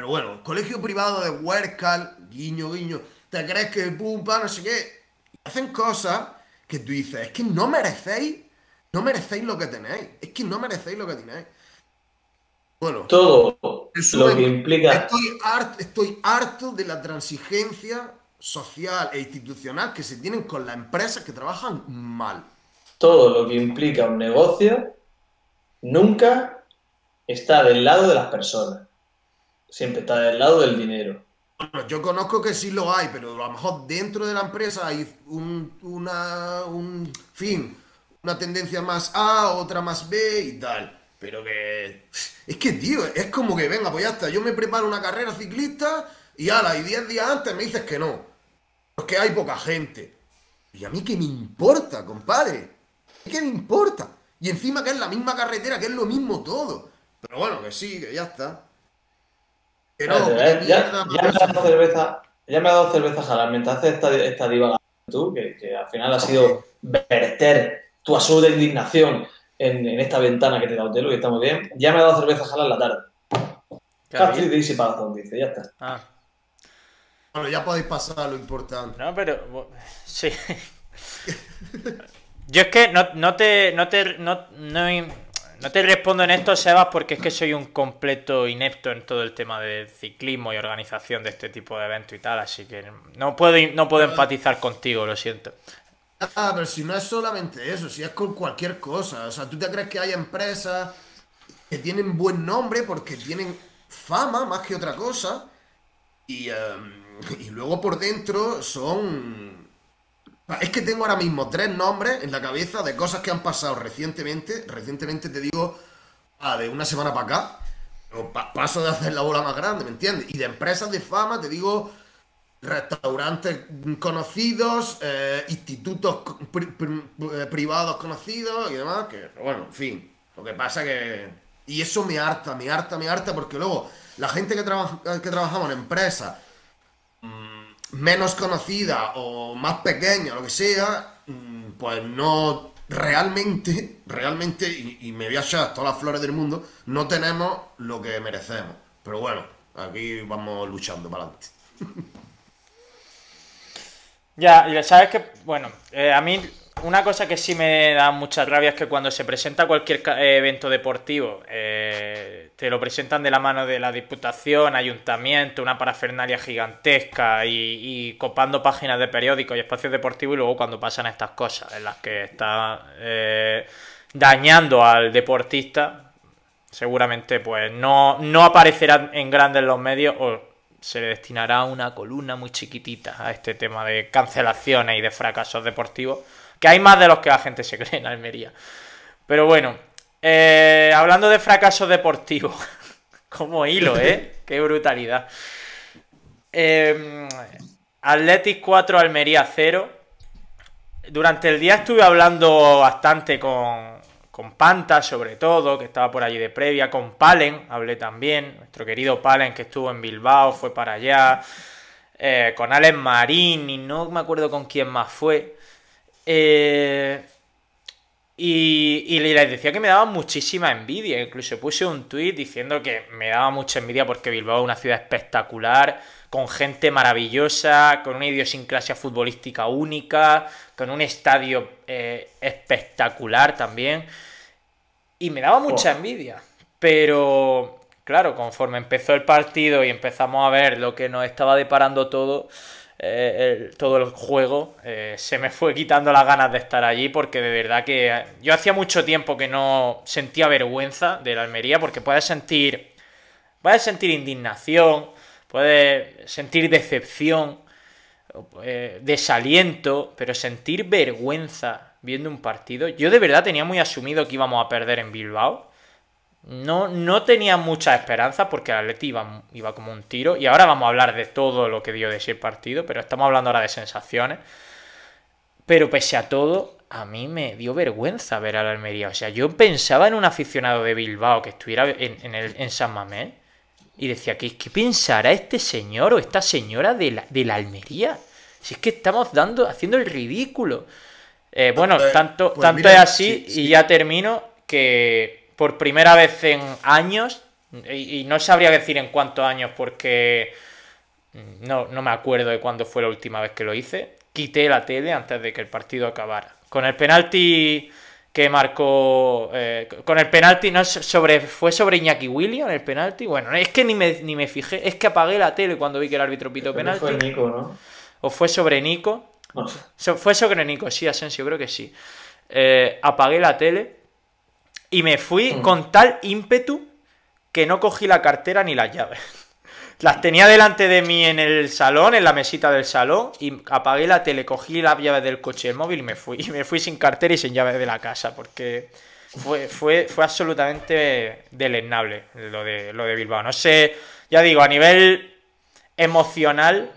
Pero 0.00 0.08
bueno, 0.08 0.42
colegio 0.42 0.80
privado 0.80 1.20
de 1.20 1.28
Huércal, 1.28 2.16
guiño, 2.30 2.72
guiño, 2.72 3.02
te 3.28 3.44
crees 3.44 3.70
que 3.70 3.82
pum, 3.90 4.24
pa, 4.24 4.38
no 4.38 4.48
sé 4.48 4.62
qué. 4.62 5.02
Hacen 5.44 5.74
cosas 5.74 6.26
que 6.66 6.78
tú 6.78 6.92
dices, 6.92 7.20
es 7.20 7.28
que 7.32 7.42
no 7.42 7.68
merecéis, 7.68 8.38
no 8.94 9.02
merecéis 9.02 9.44
lo 9.44 9.58
que 9.58 9.66
tenéis, 9.66 10.08
es 10.18 10.30
que 10.30 10.42
no 10.42 10.58
merecéis 10.58 10.96
lo 10.96 11.06
que 11.06 11.16
tenéis. 11.16 11.46
Bueno, 12.80 13.00
Todo 13.08 13.58
lo 13.60 14.36
que 14.36 14.42
implica. 14.42 14.90
Estoy 14.90 15.38
harto, 15.44 15.80
estoy 15.80 16.18
harto 16.22 16.72
de 16.72 16.86
la 16.86 17.02
transigencia 17.02 18.14
social 18.38 19.10
e 19.12 19.18
institucional 19.18 19.92
que 19.92 20.02
se 20.02 20.16
tienen 20.16 20.44
con 20.44 20.64
las 20.64 20.76
empresas 20.76 21.24
que 21.24 21.32
trabajan 21.32 21.84
mal. 21.88 22.42
todo 22.96 23.42
lo 23.42 23.46
que 23.46 23.54
implica 23.54 24.06
un 24.06 24.16
negocio 24.16 24.96
nunca 25.82 26.64
está 27.26 27.64
del 27.64 27.84
lado 27.84 28.08
de 28.08 28.14
las 28.14 28.30
personas. 28.30 28.88
Siempre 29.70 30.00
está 30.00 30.18
del 30.20 30.38
lado 30.38 30.60
del 30.60 30.76
dinero. 30.76 31.24
Bueno, 31.58 31.86
yo 31.86 32.02
conozco 32.02 32.40
que 32.40 32.54
sí 32.54 32.70
lo 32.70 32.94
hay, 32.94 33.08
pero 33.12 33.34
a 33.34 33.48
lo 33.48 33.52
mejor 33.52 33.86
dentro 33.86 34.26
de 34.26 34.34
la 34.34 34.40
empresa 34.40 34.86
hay 34.86 35.06
un, 35.26 35.78
una, 35.82 36.64
un 36.64 37.12
fin, 37.34 37.76
una 38.22 38.38
tendencia 38.38 38.82
más 38.82 39.12
A, 39.14 39.52
otra 39.52 39.80
más 39.80 40.08
B 40.08 40.40
y 40.40 40.58
tal. 40.58 40.98
Pero 41.18 41.44
que... 41.44 42.08
Es 42.46 42.56
que, 42.56 42.72
tío, 42.72 43.04
es 43.14 43.26
como 43.26 43.54
que, 43.54 43.68
venga, 43.68 43.92
pues 43.92 44.04
ya 44.04 44.10
está, 44.10 44.30
yo 44.30 44.40
me 44.40 44.52
preparo 44.52 44.88
una 44.88 45.02
carrera 45.02 45.34
ciclista 45.34 46.08
y 46.36 46.48
ala, 46.48 46.76
y 46.78 46.82
10 46.82 47.08
días 47.08 47.28
antes 47.28 47.54
me 47.54 47.64
dices 47.64 47.82
que 47.82 47.98
no. 47.98 48.24
Porque 48.94 49.18
hay 49.18 49.30
poca 49.30 49.56
gente. 49.58 50.16
¿Y 50.72 50.84
a 50.84 50.90
mí 50.90 51.02
qué 51.02 51.16
me 51.16 51.24
importa, 51.24 52.04
compadre? 52.04 52.70
¿Qué 53.30 53.40
me 53.42 53.48
importa? 53.48 54.08
Y 54.40 54.48
encima 54.48 54.82
que 54.82 54.90
es 54.90 54.98
la 54.98 55.08
misma 55.08 55.36
carretera, 55.36 55.78
que 55.78 55.86
es 55.86 55.92
lo 55.92 56.06
mismo 56.06 56.42
todo. 56.42 56.88
Pero 57.20 57.38
bueno, 57.38 57.62
que 57.62 57.70
sí, 57.70 58.00
que 58.00 58.14
ya 58.14 58.24
está. 58.24 58.69
Que 60.00 60.08
no, 60.08 60.16
Espérate, 60.16 60.60
que 60.60 60.66
ya, 60.66 61.04
me 61.10 61.28
ha 61.28 61.30
dado 61.30 61.62
cerveza, 61.62 62.22
ya 62.46 62.60
me 62.60 62.70
ha 62.70 62.72
dado 62.72 62.90
cerveza 62.90 63.22
jalar 63.22 63.50
mientras 63.50 63.76
haces 63.76 63.96
esta, 63.96 64.16
esta 64.16 64.48
divagación 64.48 64.80
tú, 65.10 65.34
que, 65.34 65.58
que 65.58 65.76
al 65.76 65.88
final 65.88 66.14
ha 66.14 66.18
sido 66.18 66.64
verter 66.80 67.90
tu 68.02 68.16
absoluta 68.16 68.48
indignación 68.48 69.28
en, 69.58 69.86
en 69.86 70.00
esta 70.00 70.18
ventana 70.18 70.58
que 70.58 70.68
te 70.68 70.74
da 70.74 70.84
Otelo, 70.84 71.10
que 71.10 71.16
está 71.16 71.28
muy 71.28 71.46
bien. 71.46 71.70
Ya 71.76 71.92
me 71.92 71.98
ha 71.98 72.04
dado 72.04 72.20
cerveza 72.20 72.46
jalar 72.46 72.68
la 72.68 72.78
tarde. 72.78 72.96
Y 74.10 74.38
bien. 74.38 74.50
Daisy 74.50 74.72
Parazón, 74.72 75.12
dice, 75.12 75.38
ya 75.38 75.48
está. 75.48 75.70
Ah, 75.80 76.00
Bueno, 77.34 77.50
ya 77.50 77.62
podéis 77.62 77.84
pasar 77.84 78.20
a 78.20 78.28
lo 78.28 78.36
importante. 78.36 78.96
no, 78.98 79.14
pero. 79.14 79.68
Sí. 80.06 80.32
Yo 82.48 82.62
es 82.62 82.68
que 82.68 82.88
no, 82.88 83.06
no 83.16 83.36
te. 83.36 83.74
No 83.74 83.86
te. 83.88 84.16
No, 84.16 84.46
no, 84.56 84.88
no 85.60 85.70
te 85.70 85.82
respondo 85.82 86.24
en 86.24 86.30
esto, 86.30 86.56
Sebas, 86.56 86.88
porque 86.90 87.14
es 87.14 87.20
que 87.20 87.30
soy 87.30 87.52
un 87.52 87.66
completo 87.66 88.48
inepto 88.48 88.90
en 88.90 89.04
todo 89.04 89.22
el 89.22 89.34
tema 89.34 89.60
de 89.60 89.88
ciclismo 89.88 90.52
y 90.52 90.56
organización 90.56 91.22
de 91.22 91.30
este 91.30 91.48
tipo 91.48 91.78
de 91.78 91.86
eventos 91.86 92.12
y 92.14 92.18
tal, 92.18 92.38
así 92.38 92.64
que 92.64 92.90
no 93.16 93.36
puedo, 93.36 93.56
no 93.74 93.88
puedo 93.88 94.04
empatizar 94.04 94.58
contigo, 94.58 95.06
lo 95.06 95.16
siento. 95.16 95.52
Ah, 96.36 96.52
pero 96.54 96.66
si 96.66 96.84
no 96.84 96.94
es 96.94 97.02
solamente 97.04 97.72
eso, 97.72 97.88
si 97.88 98.02
es 98.02 98.10
con 98.10 98.34
cualquier 98.34 98.78
cosa. 98.78 99.26
O 99.26 99.32
sea, 99.32 99.48
tú 99.48 99.58
te 99.58 99.70
crees 99.70 99.88
que 99.88 99.98
hay 99.98 100.12
empresas 100.12 100.90
que 101.68 101.78
tienen 101.78 102.16
buen 102.16 102.44
nombre 102.44 102.82
porque 102.82 103.16
tienen 103.16 103.56
fama 103.88 104.44
más 104.44 104.60
que 104.60 104.74
otra 104.74 104.94
cosa. 104.94 105.48
Y, 106.26 106.50
em, 106.50 106.92
y 107.40 107.50
luego 107.50 107.80
por 107.80 107.98
dentro 107.98 108.62
son... 108.62 109.59
Es 110.60 110.70
que 110.70 110.82
tengo 110.82 111.04
ahora 111.04 111.16
mismo 111.16 111.48
tres 111.48 111.68
nombres 111.70 112.22
en 112.22 112.32
la 112.32 112.40
cabeza 112.40 112.82
de 112.82 112.96
cosas 112.96 113.20
que 113.20 113.30
han 113.30 113.42
pasado 113.42 113.74
recientemente. 113.76 114.64
Recientemente 114.66 115.28
te 115.28 115.40
digo, 115.40 115.78
ah, 116.40 116.56
de 116.56 116.68
una 116.68 116.84
semana 116.84 117.12
para 117.14 117.26
acá. 117.26 117.58
Paso 118.54 118.82
de 118.82 118.88
hacer 118.88 119.12
la 119.12 119.20
bola 119.20 119.42
más 119.42 119.54
grande, 119.54 119.84
¿me 119.84 119.90
entiendes? 119.90 120.26
Y 120.28 120.38
de 120.38 120.44
empresas 120.44 120.90
de 120.90 121.00
fama 121.00 121.40
te 121.40 121.48
digo 121.48 121.92
restaurantes 122.62 123.60
conocidos, 123.98 124.98
eh, 125.00 125.44
institutos 125.48 126.18
eh, 126.38 127.46
privados 127.50 127.96
conocidos 127.96 128.70
y 128.70 128.74
demás, 128.74 129.06
que 129.06 129.30
bueno, 129.40 129.64
en 129.64 129.72
fin, 129.72 130.12
lo 130.36 130.44
que 130.44 130.52
pasa 130.52 130.84
que... 130.84 131.28
Y 131.66 131.80
eso 131.80 132.04
me 132.04 132.18
harta, 132.18 132.54
me 132.56 132.68
harta, 132.68 132.98
me 132.98 133.08
harta, 133.08 133.32
porque 133.32 133.56
luego 133.56 133.88
la 134.16 134.28
gente 134.28 134.56
que, 134.56 134.62
trabaja, 134.62 135.00
que 135.22 135.30
trabajamos 135.30 135.70
en 135.70 135.78
empresas 135.78 136.36
menos 137.92 138.34
conocida 138.34 139.12
o 139.14 139.54
más 139.54 139.80
pequeña, 139.80 140.34
lo 140.34 140.42
que 140.42 140.50
sea, 140.50 141.20
mm, 141.26 141.72
pues 141.78 142.02
no 142.04 142.72
realmente, 142.88 144.00
realmente, 144.06 144.68
y, 144.68 145.12
me 145.12 145.26
voy 145.26 145.36
a 145.36 145.40
echar 145.40 145.72
todas 145.74 145.92
las 145.92 146.00
flores 146.00 146.20
del 146.20 146.32
mundo, 146.32 146.66
no 146.86 147.06
tenemos 147.06 147.58
lo 147.78 148.02
que 148.02 148.18
merecemos. 148.20 148.74
Pero 149.02 149.20
bueno, 149.20 149.44
aquí 149.76 150.20
vamos 150.22 150.68
luchando 150.68 151.08
para 151.08 151.24
adelante. 151.24 151.46
Ya, 154.36 154.66
y 154.68 154.82
sabes 154.82 155.10
que, 155.10 155.24
bueno, 155.44 155.70
eh, 155.92 156.12
a 156.12 156.20
mí 156.22 156.40
una 156.82 157.04
cosa 157.04 157.26
que 157.26 157.36
sí 157.36 157.54
me 157.54 157.94
da 157.94 158.10
mucha 158.10 158.44
rabia 158.44 158.70
es 158.70 158.74
que 158.74 158.86
cuando 158.86 159.10
se 159.10 159.24
presenta 159.24 159.66
cualquier 159.66 160.02
eh, 160.08 160.38
evento 160.38 160.68
deportivo, 160.68 161.42
eh, 161.48 162.50
te 162.56 162.70
lo 162.70 162.80
presentan 162.80 163.22
de 163.22 163.30
la 163.30 163.38
mano 163.38 163.66
de 163.66 163.78
la 163.78 163.92
Diputación, 163.92 164.74
Ayuntamiento, 164.74 165.62
una 165.62 165.78
parafernalia 165.78 166.38
gigantesca 166.38 167.44
y, 167.46 168.14
copando 168.18 168.62
páginas 168.62 168.98
de 168.98 169.08
periódicos 169.08 169.56
y 169.56 169.60
espacios 169.60 169.92
deportivos 169.92 170.34
y 170.34 170.38
luego 170.38 170.56
cuando 170.56 170.78
pasan 170.78 171.06
estas 171.06 171.30
cosas 171.30 171.72
en 171.74 171.84
las 171.84 171.96
que 171.96 172.24
está 172.24 172.86
eh, 172.98 173.66
dañando 174.12 174.84
al 174.84 175.12
deportista, 175.12 176.12
seguramente 176.70 177.40
pues 177.40 177.72
no, 177.72 178.18
no 178.18 178.44
aparecerá 178.44 179.10
en 179.12 179.30
grandes 179.30 179.62
los 179.62 179.78
medios 179.78 180.14
o 180.18 180.40
se 180.80 181.00
le 181.00 181.08
destinará 181.08 181.64
una 181.64 181.94
columna 181.94 182.36
muy 182.36 182.50
chiquitita 182.50 183.16
a 183.18 183.30
este 183.30 183.54
tema 183.54 183.84
de 183.84 184.08
cancelaciones 184.10 184.98
y 184.98 185.02
de 185.02 185.10
fracasos 185.10 185.62
deportivos 185.62 186.20
que 186.60 186.68
hay 186.68 186.78
más 186.78 187.00
de 187.00 187.08
los 187.08 187.18
que 187.18 187.30
la 187.30 187.38
gente 187.38 187.64
se 187.64 187.78
cree 187.78 187.98
en 187.98 188.06
Almería. 188.06 188.52
Pero 189.26 189.46
bueno, 189.46 189.76
eh, 190.22 190.92
hablando 190.94 191.28
de 191.28 191.38
fracaso 191.38 191.86
deportivo, 191.86 192.54
como 193.28 193.66
hilo, 193.66 193.98
¿eh? 193.98 194.36
Qué 194.46 194.60
brutalidad. 194.60 195.26
Eh, 196.52 197.26
Athletic 198.02 198.60
4, 198.60 198.98
Almería 198.98 199.48
0. 199.52 199.90
Durante 201.08 201.48
el 201.48 201.58
día 201.58 201.76
estuve 201.76 202.02
hablando 202.02 202.80
bastante 202.80 203.40
con, 203.40 204.00
con 204.30 204.52
Panta, 204.52 205.02
sobre 205.02 205.36
todo, 205.36 205.78
que 205.78 205.86
estaba 205.86 206.10
por 206.10 206.22
allí 206.22 206.38
de 206.38 206.50
previa, 206.50 206.90
con 206.90 207.12
Palen, 207.12 207.66
hablé 207.68 207.96
también, 207.96 208.56
nuestro 208.58 208.84
querido 208.84 209.22
Palen 209.22 209.54
que 209.54 209.62
estuvo 209.62 209.90
en 209.90 210.00
Bilbao, 210.00 210.52
fue 210.52 210.72
para 210.72 210.94
allá, 210.94 211.42
eh, 212.18 212.54
con 212.56 212.72
Alex 212.72 212.96
Marín 212.96 213.70
y 213.70 213.78
no 213.78 214.10
me 214.10 214.20
acuerdo 214.20 214.50
con 214.50 214.66
quién 214.66 214.88
más 214.88 215.10
fue. 215.10 215.56
Eh, 216.26 217.22
y, 218.42 219.18
les 219.20 219.50
decía 219.50 219.70
que 219.70 219.80
me 219.80 219.88
daba 219.88 220.06
muchísima 220.06 220.72
envidia. 220.72 221.20
Incluso 221.20 221.60
puse 221.60 221.84
un 221.84 222.08
tuit 222.08 222.34
diciendo 222.34 222.82
que 222.82 223.02
me 223.12 223.28
daba 223.28 223.50
mucha 223.50 223.80
envidia 223.80 224.06
porque 224.06 224.30
Bilbao 224.30 224.60
es 224.60 224.64
una 224.64 224.76
ciudad 224.76 224.98
espectacular, 225.02 226.00
con 226.30 226.48
gente 226.48 226.90
maravillosa, 226.90 228.00
con 228.02 228.16
una 228.16 228.26
idiosincrasia 228.26 228.94
futbolística 228.94 229.66
única, 229.66 230.46
con 230.74 230.88
un 230.88 231.02
estadio 231.02 231.68
eh, 231.86 232.30
espectacular 232.40 233.54
también. 233.56 234.06
Y 235.18 235.28
me 235.28 235.42
daba 235.42 235.60
mucha 235.60 235.92
oh. 235.92 235.96
envidia. 235.96 236.42
Pero, 236.78 237.78
claro, 238.04 238.34
conforme 238.36 238.78
empezó 238.78 239.12
el 239.12 239.24
partido 239.24 239.84
y 239.84 239.90
empezamos 239.90 240.46
a 240.46 240.50
ver 240.50 240.78
lo 240.78 240.94
que 240.94 241.10
nos 241.10 241.26
estaba 241.26 241.56
deparando 241.56 242.08
todo, 242.08 242.48
eh, 243.02 243.70
todo 243.78 243.96
el 243.96 244.04
juego, 244.10 244.76
eh, 244.84 245.14
se 245.16 245.38
me 245.38 245.48
fue 245.48 245.72
quitando 245.72 246.12
las 246.12 246.26
ganas 246.26 246.52
de 246.52 246.58
estar 246.58 246.84
allí 246.84 247.08
porque 247.08 247.40
de 247.40 247.50
verdad 247.50 247.82
que 247.82 248.24
yo 248.42 248.52
hacía 248.52 248.74
mucho 248.74 249.06
tiempo 249.06 249.38
que 249.38 249.48
no 249.48 250.02
sentía 250.04 250.48
vergüenza 250.48 251.18
de 251.24 251.34
la 251.34 251.44
Almería 251.44 251.80
porque 251.80 252.02
puedes 252.02 252.26
sentir, 252.26 252.92
puedes 253.62 253.80
sentir 253.80 254.10
indignación, 254.10 255.06
puedes 255.48 256.30
sentir 256.30 256.68
decepción, 256.68 257.60
eh, 258.62 258.98
desaliento, 259.00 260.12
pero 260.14 260.34
sentir 260.34 260.84
vergüenza 260.84 261.94
viendo 262.02 262.28
un 262.28 262.42
partido, 262.42 262.86
yo 262.88 263.10
de 263.10 263.18
verdad 263.18 263.44
tenía 263.44 263.64
muy 263.64 263.78
asumido 263.78 264.28
que 264.28 264.34
íbamos 264.34 264.62
a 264.62 264.68
perder 264.68 264.98
en 264.98 265.10
Bilbao 265.10 265.69
no, 266.44 266.88
no 266.88 267.22
tenía 267.22 267.56
mucha 267.56 267.94
esperanza 267.94 268.48
porque 268.48 268.72
el 268.72 268.78
Atleti 268.78 269.08
iba, 269.08 269.42
iba 269.52 269.74
como 269.74 269.92
un 269.92 270.02
tiro. 270.02 270.36
Y 270.36 270.46
ahora 270.46 270.66
vamos 270.66 270.86
a 270.86 270.88
hablar 270.88 271.14
de 271.14 271.26
todo 271.26 271.68
lo 271.68 271.82
que 271.82 271.92
dio 271.92 272.08
de 272.08 272.16
ese 272.16 272.34
partido, 272.34 272.86
pero 272.86 273.00
estamos 273.00 273.26
hablando 273.26 273.50
ahora 273.50 273.60
de 273.60 273.68
sensaciones. 273.68 274.38
Pero 275.66 275.90
pese 275.90 276.16
a 276.16 276.28
todo, 276.28 276.78
a 276.88 277.04
mí 277.04 277.28
me 277.28 277.56
dio 277.56 277.74
vergüenza 277.74 278.38
ver 278.38 278.56
a 278.56 278.64
la 278.64 278.72
Almería. 278.72 279.08
O 279.08 279.14
sea, 279.14 279.28
yo 279.28 279.56
pensaba 279.56 280.08
en 280.08 280.14
un 280.14 280.24
aficionado 280.24 280.82
de 280.82 280.94
Bilbao 280.94 281.42
que 281.42 281.50
estuviera 281.50 281.88
en, 281.88 282.34
el, 282.34 282.56
en 282.56 282.70
San 282.70 282.92
Mamés 282.92 283.34
y 283.96 284.08
decía, 284.08 284.36
¿qué, 284.38 284.56
¿qué, 284.56 284.70
pensará 284.70 285.30
este 285.30 285.58
señor 285.58 286.14
o 286.14 286.18
esta 286.18 286.40
señora 286.40 286.94
de 286.94 287.10
la, 287.10 287.26
de 287.28 287.44
la 287.44 287.56
Almería? 287.56 288.18
Si 288.60 288.74
es 288.74 288.80
que 288.80 288.90
estamos 288.90 289.32
dando, 289.32 289.68
haciendo 289.68 289.98
el 289.98 290.06
ridículo. 290.06 290.86
Eh, 291.52 291.72
bueno, 291.76 291.98
tanto, 292.12 292.54
pues 292.54 292.62
tanto 292.62 292.88
es 292.88 292.98
así, 292.98 293.44
y 293.48 293.68
ya 293.68 293.86
termino, 293.86 294.42
que 294.66 295.39
por 295.60 295.76
primera 295.76 296.14
vez 296.14 296.42
en 296.44 296.62
años, 296.84 297.42
y, 297.86 298.24
no 298.24 298.40
sabría 298.40 298.70
decir 298.70 298.96
en 298.96 299.08
cuántos 299.08 299.44
años 299.44 299.72
porque 299.76 300.54
no, 301.34 301.86
no 301.88 302.00
me 302.00 302.10
acuerdo 302.12 302.48
de 302.48 302.58
cuándo 302.60 302.86
fue 302.86 303.02
la 303.02 303.08
última 303.08 303.42
vez 303.42 303.50
que 303.50 303.64
lo 303.64 303.74
hice, 303.74 304.16
quité 304.32 304.70
la 304.70 304.86
tele 304.86 305.12
antes 305.12 305.42
de 305.42 305.52
que 305.52 305.60
el 305.60 305.66
partido 305.66 306.06
acabara. 306.06 306.56
Con 306.70 306.86
el 306.86 306.96
penalti 306.96 307.92
que 308.32 308.48
marcó. 308.48 309.50
Eh, 309.52 309.86
con 310.02 310.18
el 310.18 310.30
penalti, 310.30 310.70
no 310.70 310.82
sobre. 310.82 311.40
Fue 311.40 311.72
sobre 311.72 311.98
Iñaki 311.98 312.26
William 312.26 312.70
el 312.70 312.80
penalti. 312.80 313.26
Bueno, 313.26 313.54
es 313.54 313.68
que 313.68 313.84
ni 313.84 313.94
me, 313.94 314.22
ni 314.22 314.34
me 314.34 314.48
fijé. 314.48 314.88
Es 314.88 314.94
que 314.94 315.08
apagué 315.08 315.38
la 315.38 315.54
tele 315.54 315.76
cuando 315.76 316.00
vi 316.00 316.08
que 316.08 316.14
el 316.14 316.22
árbitro 316.22 316.50
pitó 316.50 316.72
penalti. 316.72 317.00
Fue 317.00 317.18
Nico, 317.18 317.50
¿no? 317.50 317.76
O 318.22 318.30
fue 318.30 318.48
sobre 318.48 318.80
Nico. 318.80 319.34
Fue 319.98 320.34
sobre 320.34 320.64
Nico, 320.64 320.90
sí, 320.90 321.06
Asensio, 321.06 321.44
creo 321.44 321.58
que 321.58 321.68
sí. 321.68 321.92
Eh, 322.48 322.98
apagué 323.02 323.38
la 323.38 323.58
tele 323.58 323.99
y 324.90 325.02
me 325.02 325.16
fui 325.16 325.54
mm. 325.54 325.62
con 325.62 325.92
tal 325.92 326.18
ímpetu 326.22 326.86
que 327.52 327.66
no 327.66 327.80
cogí 327.80 328.06
la 328.06 328.20
cartera 328.20 328.62
ni 328.64 328.74
las 328.74 328.92
llaves. 328.92 329.20
Las 330.00 330.22
tenía 330.22 330.46
delante 330.46 330.88
de 330.88 331.02
mí 331.02 331.26
en 331.26 331.38
el 331.38 331.68
salón, 331.68 332.14
en 332.14 332.24
la 332.24 332.32
mesita 332.32 332.70
del 332.70 332.86
salón, 332.86 333.32
y 333.38 333.60
apagué 333.70 334.06
la 334.06 334.22
tele, 334.22 334.46
cogí 334.46 334.80
las 334.80 334.98
llaves 334.98 335.22
del 335.22 335.42
coche 335.42 335.68
el 335.68 335.74
móvil 335.74 335.98
y 335.98 336.02
me 336.02 336.16
fui. 336.16 336.38
Y 336.40 336.50
me 336.50 336.64
fui 336.64 336.80
sin 336.80 336.96
cartera 336.96 337.34
y 337.34 337.36
sin 337.36 337.52
llaves 337.52 337.78
de 337.78 337.84
la 337.84 337.98
casa, 337.98 338.34
porque 338.34 338.90
fue, 339.28 339.68
fue, 339.68 340.06
fue 340.08 340.24
absolutamente 340.24 341.44
deleznable 341.50 342.24
lo 342.32 342.64
de, 342.64 342.94
lo 342.94 343.04
de 343.04 343.14
Bilbao. 343.14 343.42
No 343.42 343.52
sé, 343.52 343.94
ya 344.30 344.40
digo, 344.40 344.62
a 344.62 344.68
nivel 344.68 345.36
emocional, 345.98 346.90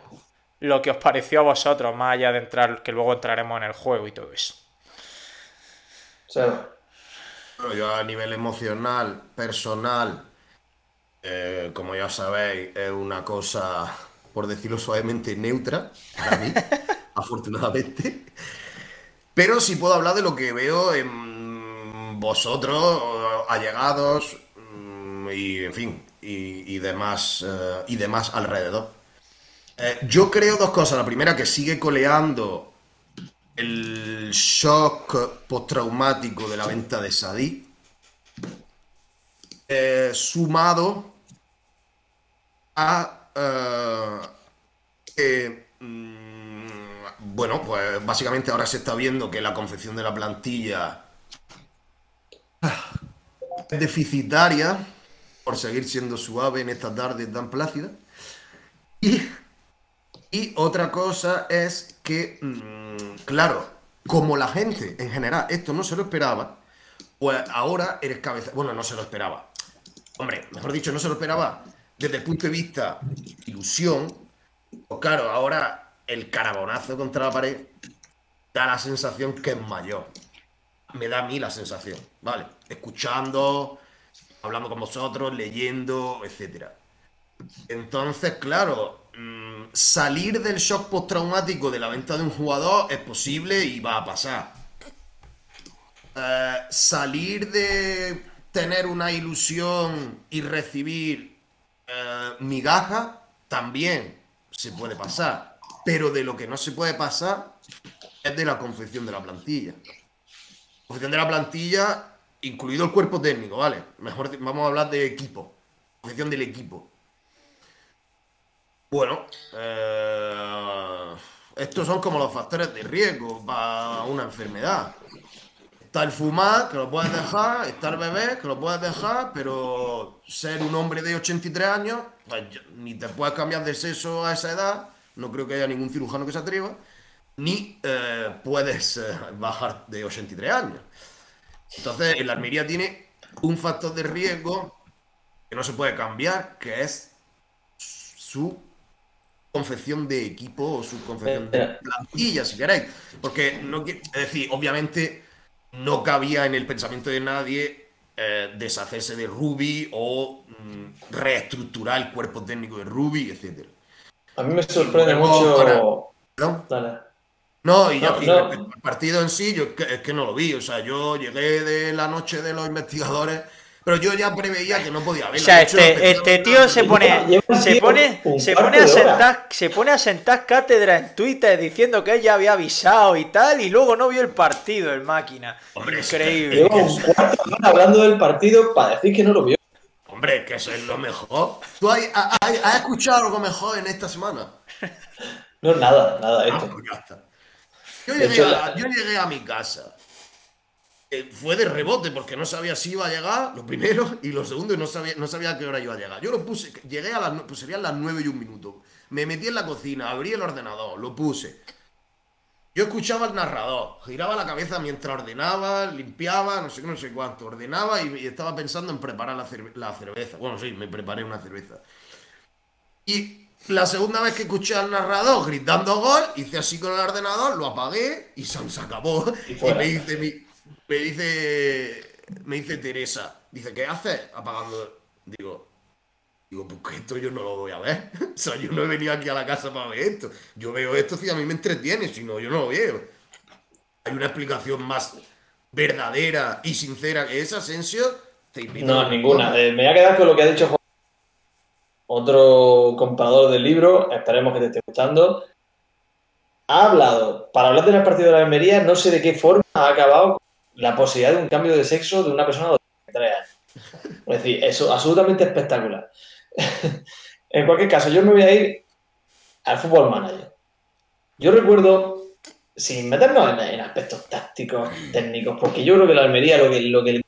lo 0.61 0.81
que 0.81 0.91
os 0.91 0.97
pareció 0.97 1.41
a 1.41 1.43
vosotros, 1.43 1.93
más 1.93 2.13
allá 2.13 2.31
de 2.31 2.39
entrar, 2.39 2.83
que 2.83 2.93
luego 2.93 3.11
entraremos 3.11 3.57
en 3.57 3.63
el 3.63 3.73
juego 3.73 4.07
y 4.07 4.13
todo 4.13 4.31
eso. 4.31 4.55
O 6.29 6.31
yo 7.75 7.95
a 7.95 8.03
nivel 8.03 8.33
emocional, 8.33 9.21
personal, 9.35 10.23
eh, 11.21 11.71
como 11.73 11.95
ya 11.95 12.09
sabéis, 12.09 12.75
es 12.75 12.91
una 12.91 13.23
cosa, 13.23 13.95
por 14.33 14.47
decirlo 14.47 14.77
suavemente, 14.77 15.35
neutra 15.35 15.91
para 16.17 16.37
mí, 16.37 16.53
afortunadamente. 17.15 18.25
Pero 19.33 19.59
sí 19.59 19.75
puedo 19.75 19.93
hablar 19.93 20.15
de 20.15 20.21
lo 20.21 20.35
que 20.35 20.53
veo 20.53 20.93
en 20.93 22.19
vosotros, 22.19 23.01
allegados, 23.49 24.37
mm, 24.55 25.29
y 25.29 25.63
en 25.65 25.73
fin, 25.73 26.05
y, 26.21 26.79
demás, 26.79 27.43
eh, 27.47 27.83
y 27.87 27.95
demás 27.95 28.31
alrededor. 28.33 28.91
Eh, 29.77 29.99
yo 30.07 30.29
creo 30.29 30.57
dos 30.57 30.69
cosas. 30.69 30.97
La 30.97 31.05
primera, 31.05 31.35
que 31.35 31.45
sigue 31.45 31.79
coleando 31.79 32.72
el 33.55 34.31
shock 34.31 35.45
postraumático 35.47 36.49
de 36.49 36.57
la 36.57 36.67
venta 36.67 37.01
de 37.01 37.11
Sadí, 37.11 37.67
eh, 39.67 40.11
sumado 40.13 41.13
a 42.75 43.19
eh, 45.15 45.67
mm, 45.79 46.53
bueno, 47.19 47.61
pues 47.61 48.05
básicamente 48.05 48.51
ahora 48.51 48.65
se 48.65 48.77
está 48.77 48.95
viendo 48.95 49.29
que 49.29 49.41
la 49.41 49.53
confección 49.53 49.95
de 49.95 50.03
la 50.03 50.13
plantilla 50.13 51.05
es 53.69 53.79
deficitaria, 53.79 54.77
por 55.43 55.57
seguir 55.57 55.87
siendo 55.87 56.17
suave 56.17 56.61
en 56.61 56.69
esta 56.69 56.93
tarde 56.93 57.27
tan 57.27 57.49
plácida. 57.49 57.91
Y, 59.01 59.21
y 60.33 60.51
otra 60.55 60.91
cosa 60.91 61.45
es 61.47 61.99
que 62.01 62.39
mm, 62.41 63.23
claro, 63.23 63.69
como 64.07 64.35
la 64.35 64.47
gente 64.47 64.95
en 64.97 65.11
general 65.11 65.45
esto 65.47 65.73
no 65.73 65.83
se 65.83 65.95
lo 65.95 66.01
esperaba, 66.01 66.57
pues 67.19 67.47
ahora 67.51 67.99
eres 68.01 68.17
cabeza. 68.17 68.49
Bueno, 68.55 68.73
no 68.73 68.81
se 68.81 68.95
lo 68.95 69.03
esperaba. 69.03 69.51
Hombre, 70.17 70.47
mejor 70.51 70.71
dicho, 70.71 70.91
no 70.91 70.97
se 70.97 71.07
lo 71.07 71.13
esperaba 71.13 71.63
desde 71.99 72.17
el 72.17 72.23
punto 72.23 72.47
de 72.47 72.51
vista 72.51 72.99
ilusión. 73.45 74.11
Pues 74.87 74.99
claro, 74.99 75.29
ahora 75.29 75.97
el 76.07 76.31
carabonazo 76.31 76.97
contra 76.97 77.27
la 77.27 77.31
pared 77.31 77.67
da 78.51 78.65
la 78.65 78.79
sensación 78.79 79.35
que 79.35 79.51
es 79.51 79.61
mayor. 79.61 80.09
Me 80.93 81.09
da 81.09 81.19
a 81.19 81.27
mí 81.27 81.37
la 81.37 81.51
sensación, 81.51 81.99
¿vale? 82.21 82.47
Escuchando, 82.67 83.77
hablando 84.41 84.67
con 84.67 84.79
vosotros, 84.79 85.31
leyendo, 85.35 86.21
etcétera. 86.23 86.75
Entonces, 87.67 88.33
claro, 88.39 89.02
mm, 89.17 89.63
salir 89.73 90.41
del 90.41 90.57
shock 90.57 90.89
postraumático 90.89 91.71
de 91.71 91.79
la 91.79 91.89
venta 91.89 92.17
de 92.17 92.23
un 92.23 92.29
jugador 92.29 92.91
es 92.91 92.99
posible 92.99 93.63
y 93.63 93.79
va 93.79 93.97
a 93.97 94.05
pasar. 94.05 94.53
Eh, 96.15 96.57
salir 96.69 97.51
de 97.51 98.23
tener 98.51 98.85
una 98.85 99.11
ilusión 99.11 100.19
y 100.29 100.41
recibir 100.41 101.39
eh, 101.87 102.29
migaja 102.39 103.21
también 103.47 104.19
se 104.51 104.71
puede 104.71 104.95
pasar. 104.95 105.59
Pero 105.85 106.11
de 106.11 106.23
lo 106.23 106.37
que 106.37 106.47
no 106.47 106.55
se 106.55 106.71
puede 106.71 106.93
pasar 106.93 107.59
es 108.23 108.35
de 108.35 108.45
la 108.45 108.57
confección 108.57 109.05
de 109.05 109.11
la 109.11 109.21
plantilla. 109.21 109.73
Confección 110.87 111.11
de 111.11 111.17
la 111.17 111.27
plantilla, 111.27 112.17
incluido 112.41 112.85
el 112.85 112.91
cuerpo 112.91 113.19
técnico, 113.19 113.57
¿vale? 113.57 113.83
Mejor 113.97 114.37
vamos 114.39 114.63
a 114.63 114.67
hablar 114.67 114.89
de 114.89 115.05
equipo. 115.05 115.55
Confección 116.01 116.29
del 116.29 116.43
equipo. 116.43 116.92
Bueno, 118.93 119.25
eh, 119.53 121.15
estos 121.55 121.87
son 121.87 121.99
como 121.99 122.19
los 122.19 122.31
factores 122.31 122.71
de 122.75 122.83
riesgo 122.83 123.43
para 123.43 124.03
una 124.03 124.21
enfermedad. 124.21 124.93
Está 125.81 126.03
el 126.03 126.11
fumar, 126.11 126.69
que 126.69 126.77
lo 126.77 126.91
puedes 126.91 127.11
dejar, 127.11 127.67
está 127.67 127.89
el 127.89 127.97
bebé, 127.97 128.37
que 128.39 128.47
lo 128.47 128.59
puedes 128.59 128.79
dejar, 128.79 129.31
pero 129.33 130.21
ser 130.27 130.61
un 130.61 130.75
hombre 130.75 131.01
de 131.01 131.15
83 131.15 131.67
años, 131.67 132.01
pues 132.27 132.43
ni 132.75 132.93
te 132.93 133.09
puedes 133.09 133.33
cambiar 133.33 133.65
de 133.65 133.73
sexo 133.73 134.23
a 134.27 134.33
esa 134.33 134.51
edad, 134.51 134.89
no 135.15 135.31
creo 135.31 135.47
que 135.47 135.55
haya 135.55 135.65
ningún 135.65 135.89
cirujano 135.89 136.23
que 136.23 136.31
se 136.31 136.37
atreva, 136.37 136.77
ni 137.37 137.79
eh, 137.81 138.41
puedes 138.43 138.97
eh, 138.97 139.17
bajar 139.39 139.85
de 139.87 140.05
83 140.05 140.51
años. 140.51 140.81
Entonces, 141.77 142.13
el 142.19 142.29
Almería 142.29 142.67
tiene 142.67 143.07
un 143.41 143.57
factor 143.57 143.95
de 143.95 144.03
riesgo 144.03 144.83
que 145.49 145.55
no 145.55 145.63
se 145.63 145.73
puede 145.73 145.95
cambiar, 145.95 146.59
que 146.59 146.83
es 146.83 147.09
su 147.75 148.71
confección 149.63 150.07
de 150.07 150.25
equipo 150.25 150.79
o 150.79 150.83
su 150.83 151.03
confección 151.05 151.51
de 151.51 151.61
Eh, 151.61 151.77
plantilla, 151.83 152.43
si 152.43 152.57
queréis. 152.57 152.83
Porque, 153.21 153.59
no, 153.63 153.85
es 153.85 154.11
decir, 154.11 154.49
obviamente 154.51 155.23
no 155.73 156.01
cabía 156.03 156.45
en 156.47 156.55
el 156.55 156.65
pensamiento 156.65 157.11
de 157.11 157.19
nadie 157.19 157.89
eh, 158.17 158.51
deshacerse 158.57 159.15
de 159.15 159.27
Ruby 159.27 159.89
o 159.93 160.43
mm, 160.47 161.11
reestructurar 161.13 162.01
el 162.01 162.11
cuerpo 162.11 162.43
técnico 162.43 162.77
de 162.79 162.83
Ruby, 162.85 163.29
etcétera. 163.29 163.69
A 164.37 164.43
mí 164.43 164.55
me 164.55 164.63
sorprende 164.63 165.13
Luego, 165.13 165.27
mucho. 165.39 165.55
para- 165.57 165.81
¿Perdón? 166.35 166.65
Dale. 166.67 166.97
No, 167.63 167.91
y, 167.93 167.99
No, 167.99 168.21
y 168.21 168.25
no. 168.25 168.39
respecto 168.49 168.71
al 168.75 168.81
partido 168.81 169.21
en 169.21 169.29
sí, 169.29 169.53
yo 169.53 169.63
es 169.65 169.69
que, 169.73 169.83
es 169.83 170.01
que 170.01 170.13
no 170.13 170.25
lo 170.25 170.33
vi. 170.33 170.53
O 170.55 170.61
sea, 170.61 170.79
yo 170.79 171.15
llegué 171.15 171.61
de 171.63 171.93
la 171.93 172.07
noche 172.07 172.41
de 172.41 172.53
los 172.53 172.67
investigadores, 172.67 173.41
pero 173.83 173.97
yo 173.97 174.13
ya 174.13 174.33
preveía 174.35 174.81
que 174.83 174.89
no 174.91 175.01
podía 175.01 175.27
O 175.29 175.31
ver. 175.31 175.39
sea, 175.41 175.61
este, 175.61 176.11
este 176.11 176.39
tío 176.39 176.67
se 176.69 176.83
pone, 176.85 177.41
se 177.61 177.75
pone, 177.81 178.21
se 178.39 178.53
pone 178.55 178.77
a 178.79 178.87
sentar, 178.87 179.47
se 179.49 179.69
pone 179.69 179.91
a 179.91 179.97
sentar 179.97 180.45
cátedra 180.45 180.97
en 180.97 181.15
Twitter 181.15 181.59
diciendo 181.59 182.03
que 182.03 182.11
él 182.15 182.21
ya 182.21 182.35
había 182.35 182.53
avisado 182.53 183.15
y 183.17 183.25
tal, 183.25 183.59
y 183.61 183.69
luego 183.69 183.95
no 183.95 184.07
vio 184.07 184.21
el 184.21 184.29
partido, 184.29 184.93
el 184.93 185.01
máquina. 185.03 185.57
Hombre, 185.73 185.99
Increíble. 185.99 186.55
Lleva 186.63 186.75
un 186.75 187.01
cuarto 187.01 187.43
de 187.49 187.55
hablando 187.67 188.01
del 188.03 188.17
partido 188.17 188.73
para 188.73 188.95
decir 188.95 189.15
que 189.15 189.23
no 189.23 189.33
lo 189.33 189.43
vio. 189.43 189.57
Hombre, 190.07 190.45
que 190.45 190.55
eso 190.55 190.71
es 190.71 190.83
lo 190.83 190.97
mejor. 190.97 191.59
¿Tú 191.79 191.89
has, 191.89 191.99
has- 192.13 192.59
has 192.63 192.75
escuchado 192.75 193.25
algo 193.25 193.39
mejor 193.39 193.77
en 193.79 193.87
esta 193.87 194.07
semana? 194.07 194.47
No, 195.61 195.73
nada, 195.75 196.19
nada, 196.19 196.43
Ah, 196.43 196.47
esto. 196.49 196.69
pues 196.73 196.83
ya 196.91 196.99
está. 196.99 197.23
Yo 198.05 198.13
De 198.15 198.19
llegué, 198.27 198.33
hecho, 198.33 198.45
a, 198.47 198.51
la- 198.51 198.75
yo 198.75 198.85
llegué 198.85 199.17
a 199.17 199.25
mi 199.27 199.39
casa. 199.45 199.95
Eh, 201.15 201.29
fue 201.31 201.55
de 201.55 201.65
rebote 201.65 202.09
porque 202.11 202.35
no 202.35 202.43
sabía 202.45 202.75
si 202.75 202.91
iba 202.91 203.05
a 203.05 203.09
llegar, 203.09 203.53
lo 203.55 203.65
primero, 203.65 204.17
y 204.23 204.29
lo 204.29 204.43
segundo, 204.43 204.75
no 204.75 204.87
sabía, 204.87 205.13
no 205.15 205.27
sabía 205.27 205.51
a 205.51 205.57
qué 205.59 205.65
hora 205.67 205.79
iba 205.79 205.93
a 205.93 205.97
llegar. 205.97 206.19
Yo 206.21 206.31
lo 206.31 206.43
puse, 206.43 206.73
llegué 206.89 207.13
a 207.13 207.19
las, 207.19 207.41
pues 207.43 207.59
serían 207.59 207.83
las 207.83 207.93
9 207.93 208.21
y 208.25 208.27
un 208.27 208.39
minuto. 208.39 208.81
Me 209.11 209.25
metí 209.27 209.47
en 209.47 209.55
la 209.55 209.65
cocina, 209.65 210.09
abrí 210.09 210.31
el 210.33 210.41
ordenador, 210.41 210.99
lo 210.99 211.15
puse. 211.15 211.61
Yo 212.75 212.85
escuchaba 212.85 213.27
al 213.27 213.35
narrador, 213.35 213.99
giraba 214.03 214.35
la 214.35 214.47
cabeza 214.47 214.79
mientras 214.79 215.21
ordenaba, 215.21 215.85
limpiaba, 215.85 216.59
no 216.61 216.71
sé 216.71 216.81
qué, 216.81 216.87
no 216.87 216.97
sé 216.97 217.11
cuánto, 217.13 217.45
ordenaba 217.45 218.01
y, 218.01 218.15
y 218.21 218.25
estaba 218.25 218.55
pensando 218.55 218.91
en 218.91 218.97
preparar 218.97 219.35
la, 219.37 219.47
cerve- 219.47 219.73
la 219.75 219.93
cerveza. 219.93 220.37
Bueno, 220.37 220.57
sí, 220.57 220.71
me 220.71 220.87
preparé 220.87 221.23
una 221.23 221.37
cerveza. 221.37 221.81
Y 223.05 223.47
la 223.67 223.85
segunda 223.85 224.21
vez 224.21 224.33
que 224.33 224.43
escuché 224.43 224.75
al 224.75 224.89
narrador 224.89 225.45
gritando 225.45 225.95
gol, 225.97 226.23
hice 226.35 226.57
así 226.57 226.79
con 226.79 226.93
el 226.93 226.99
ordenador, 226.99 227.57
lo 227.57 227.67
apagué 227.67 228.31
y 228.35 228.45
se, 228.45 228.57
acabó. 228.81 229.31
Y 229.47 229.53
Y, 229.53 229.73
me 229.75 229.85
dice, 229.85 230.17
mi- 230.17 230.47
me 230.87 230.95
dice, 230.95 232.15
me 232.45 232.57
dice 232.57 232.77
Teresa, 232.77 233.41
dice, 233.51 233.73
¿qué 233.73 233.85
haces 233.85 234.29
apagando? 234.33 234.99
Digo, 235.25 235.67
digo, 236.49 236.67
pues 236.67 236.79
que 236.89 236.95
esto 237.01 237.17
yo 237.17 237.31
no 237.31 237.43
lo 237.43 237.57
voy 237.57 237.71
a 237.71 237.79
ver. 237.79 238.11
O 238.33 238.37
sea, 238.37 238.55
yo 238.55 238.71
no 238.71 238.83
he 238.83 238.87
venido 238.87 239.13
aquí 239.13 239.29
a 239.29 239.33
la 239.33 239.45
casa 239.45 239.73
para 239.73 239.87
ver 239.89 239.99
esto. 239.99 240.31
Yo 240.55 240.71
veo 240.71 240.95
esto 240.95 241.15
si 241.17 241.29
a 241.29 241.35
mí 241.35 241.45
me 241.45 241.53
entretiene, 241.53 242.07
si 242.07 242.23
no, 242.23 242.39
yo 242.39 242.49
no 242.49 242.61
lo 242.61 242.67
veo. 242.69 243.01
Hay 244.05 244.13
una 244.13 244.25
explicación 244.25 244.81
más 244.83 245.15
verdadera 245.71 246.59
y 246.63 246.73
sincera 246.73 247.27
que 247.27 247.39
esa, 247.39 247.57
Asensio. 247.57 248.03
Te 248.51 248.61
invito 248.61 248.85
No, 248.85 249.01
a- 249.01 249.09
ninguna. 249.09 249.57
Eh, 249.57 249.71
me 249.71 249.83
voy 249.83 249.91
a 249.91 249.93
quedar 249.93 250.17
con 250.17 250.27
lo 250.27 250.35
que 250.35 250.43
ha 250.43 250.47
dicho 250.47 250.67
Juan. 250.67 250.77
Otro 252.07 252.95
comprador 252.97 253.51
del 253.51 253.63
libro, 253.63 254.11
esperemos 254.11 254.53
que 254.53 254.59
te 254.59 254.65
esté 254.67 254.79
gustando. 254.85 255.43
Ha 256.67 256.89
hablado, 256.91 257.49
para 257.51 257.69
hablar 257.69 257.85
del 257.85 258.03
partido 258.03 258.27
de 258.27 258.33
la 258.37 258.43
Almería, 258.43 258.83
no 258.83 258.95
sé 258.95 259.09
de 259.11 259.21
qué 259.21 259.33
forma 259.33 259.63
ha 259.73 259.89
acabado 259.89 260.39
la 260.75 260.95
posibilidad 260.95 261.37
de 261.37 261.43
un 261.43 261.49
cambio 261.49 261.75
de 261.75 261.83
sexo 261.83 262.23
de 262.23 262.31
una 262.31 262.45
persona 262.45 262.69
de 262.71 262.77
23 263.07 263.35
años. 263.35 263.49
Es 264.25 264.43
decir, 264.43 264.63
eso 264.63 264.91
absolutamente 264.91 265.43
espectacular. 265.43 266.09
en 267.49 267.65
cualquier 267.65 267.89
caso, 267.89 268.09
yo 268.09 268.21
me 268.21 268.31
voy 268.31 268.41
a 268.41 268.51
ir 268.51 268.85
al 269.65 269.77
fútbol 269.77 270.09
manager. 270.09 270.53
Yo 271.37 271.51
recuerdo, 271.51 272.23
sin 272.75 273.09
meternos 273.09 273.49
en, 273.51 273.59
en 273.59 273.81
aspectos 273.81 274.27
tácticos, 274.29 274.89
técnicos, 275.11 275.57
porque 275.59 275.83
yo 275.83 275.95
creo 275.95 276.07
que 276.07 276.13
la 276.13 276.23
Almería 276.23 276.57
lo 276.57 276.69
que, 276.69 276.81
lo 276.81 277.03
que 277.03 277.21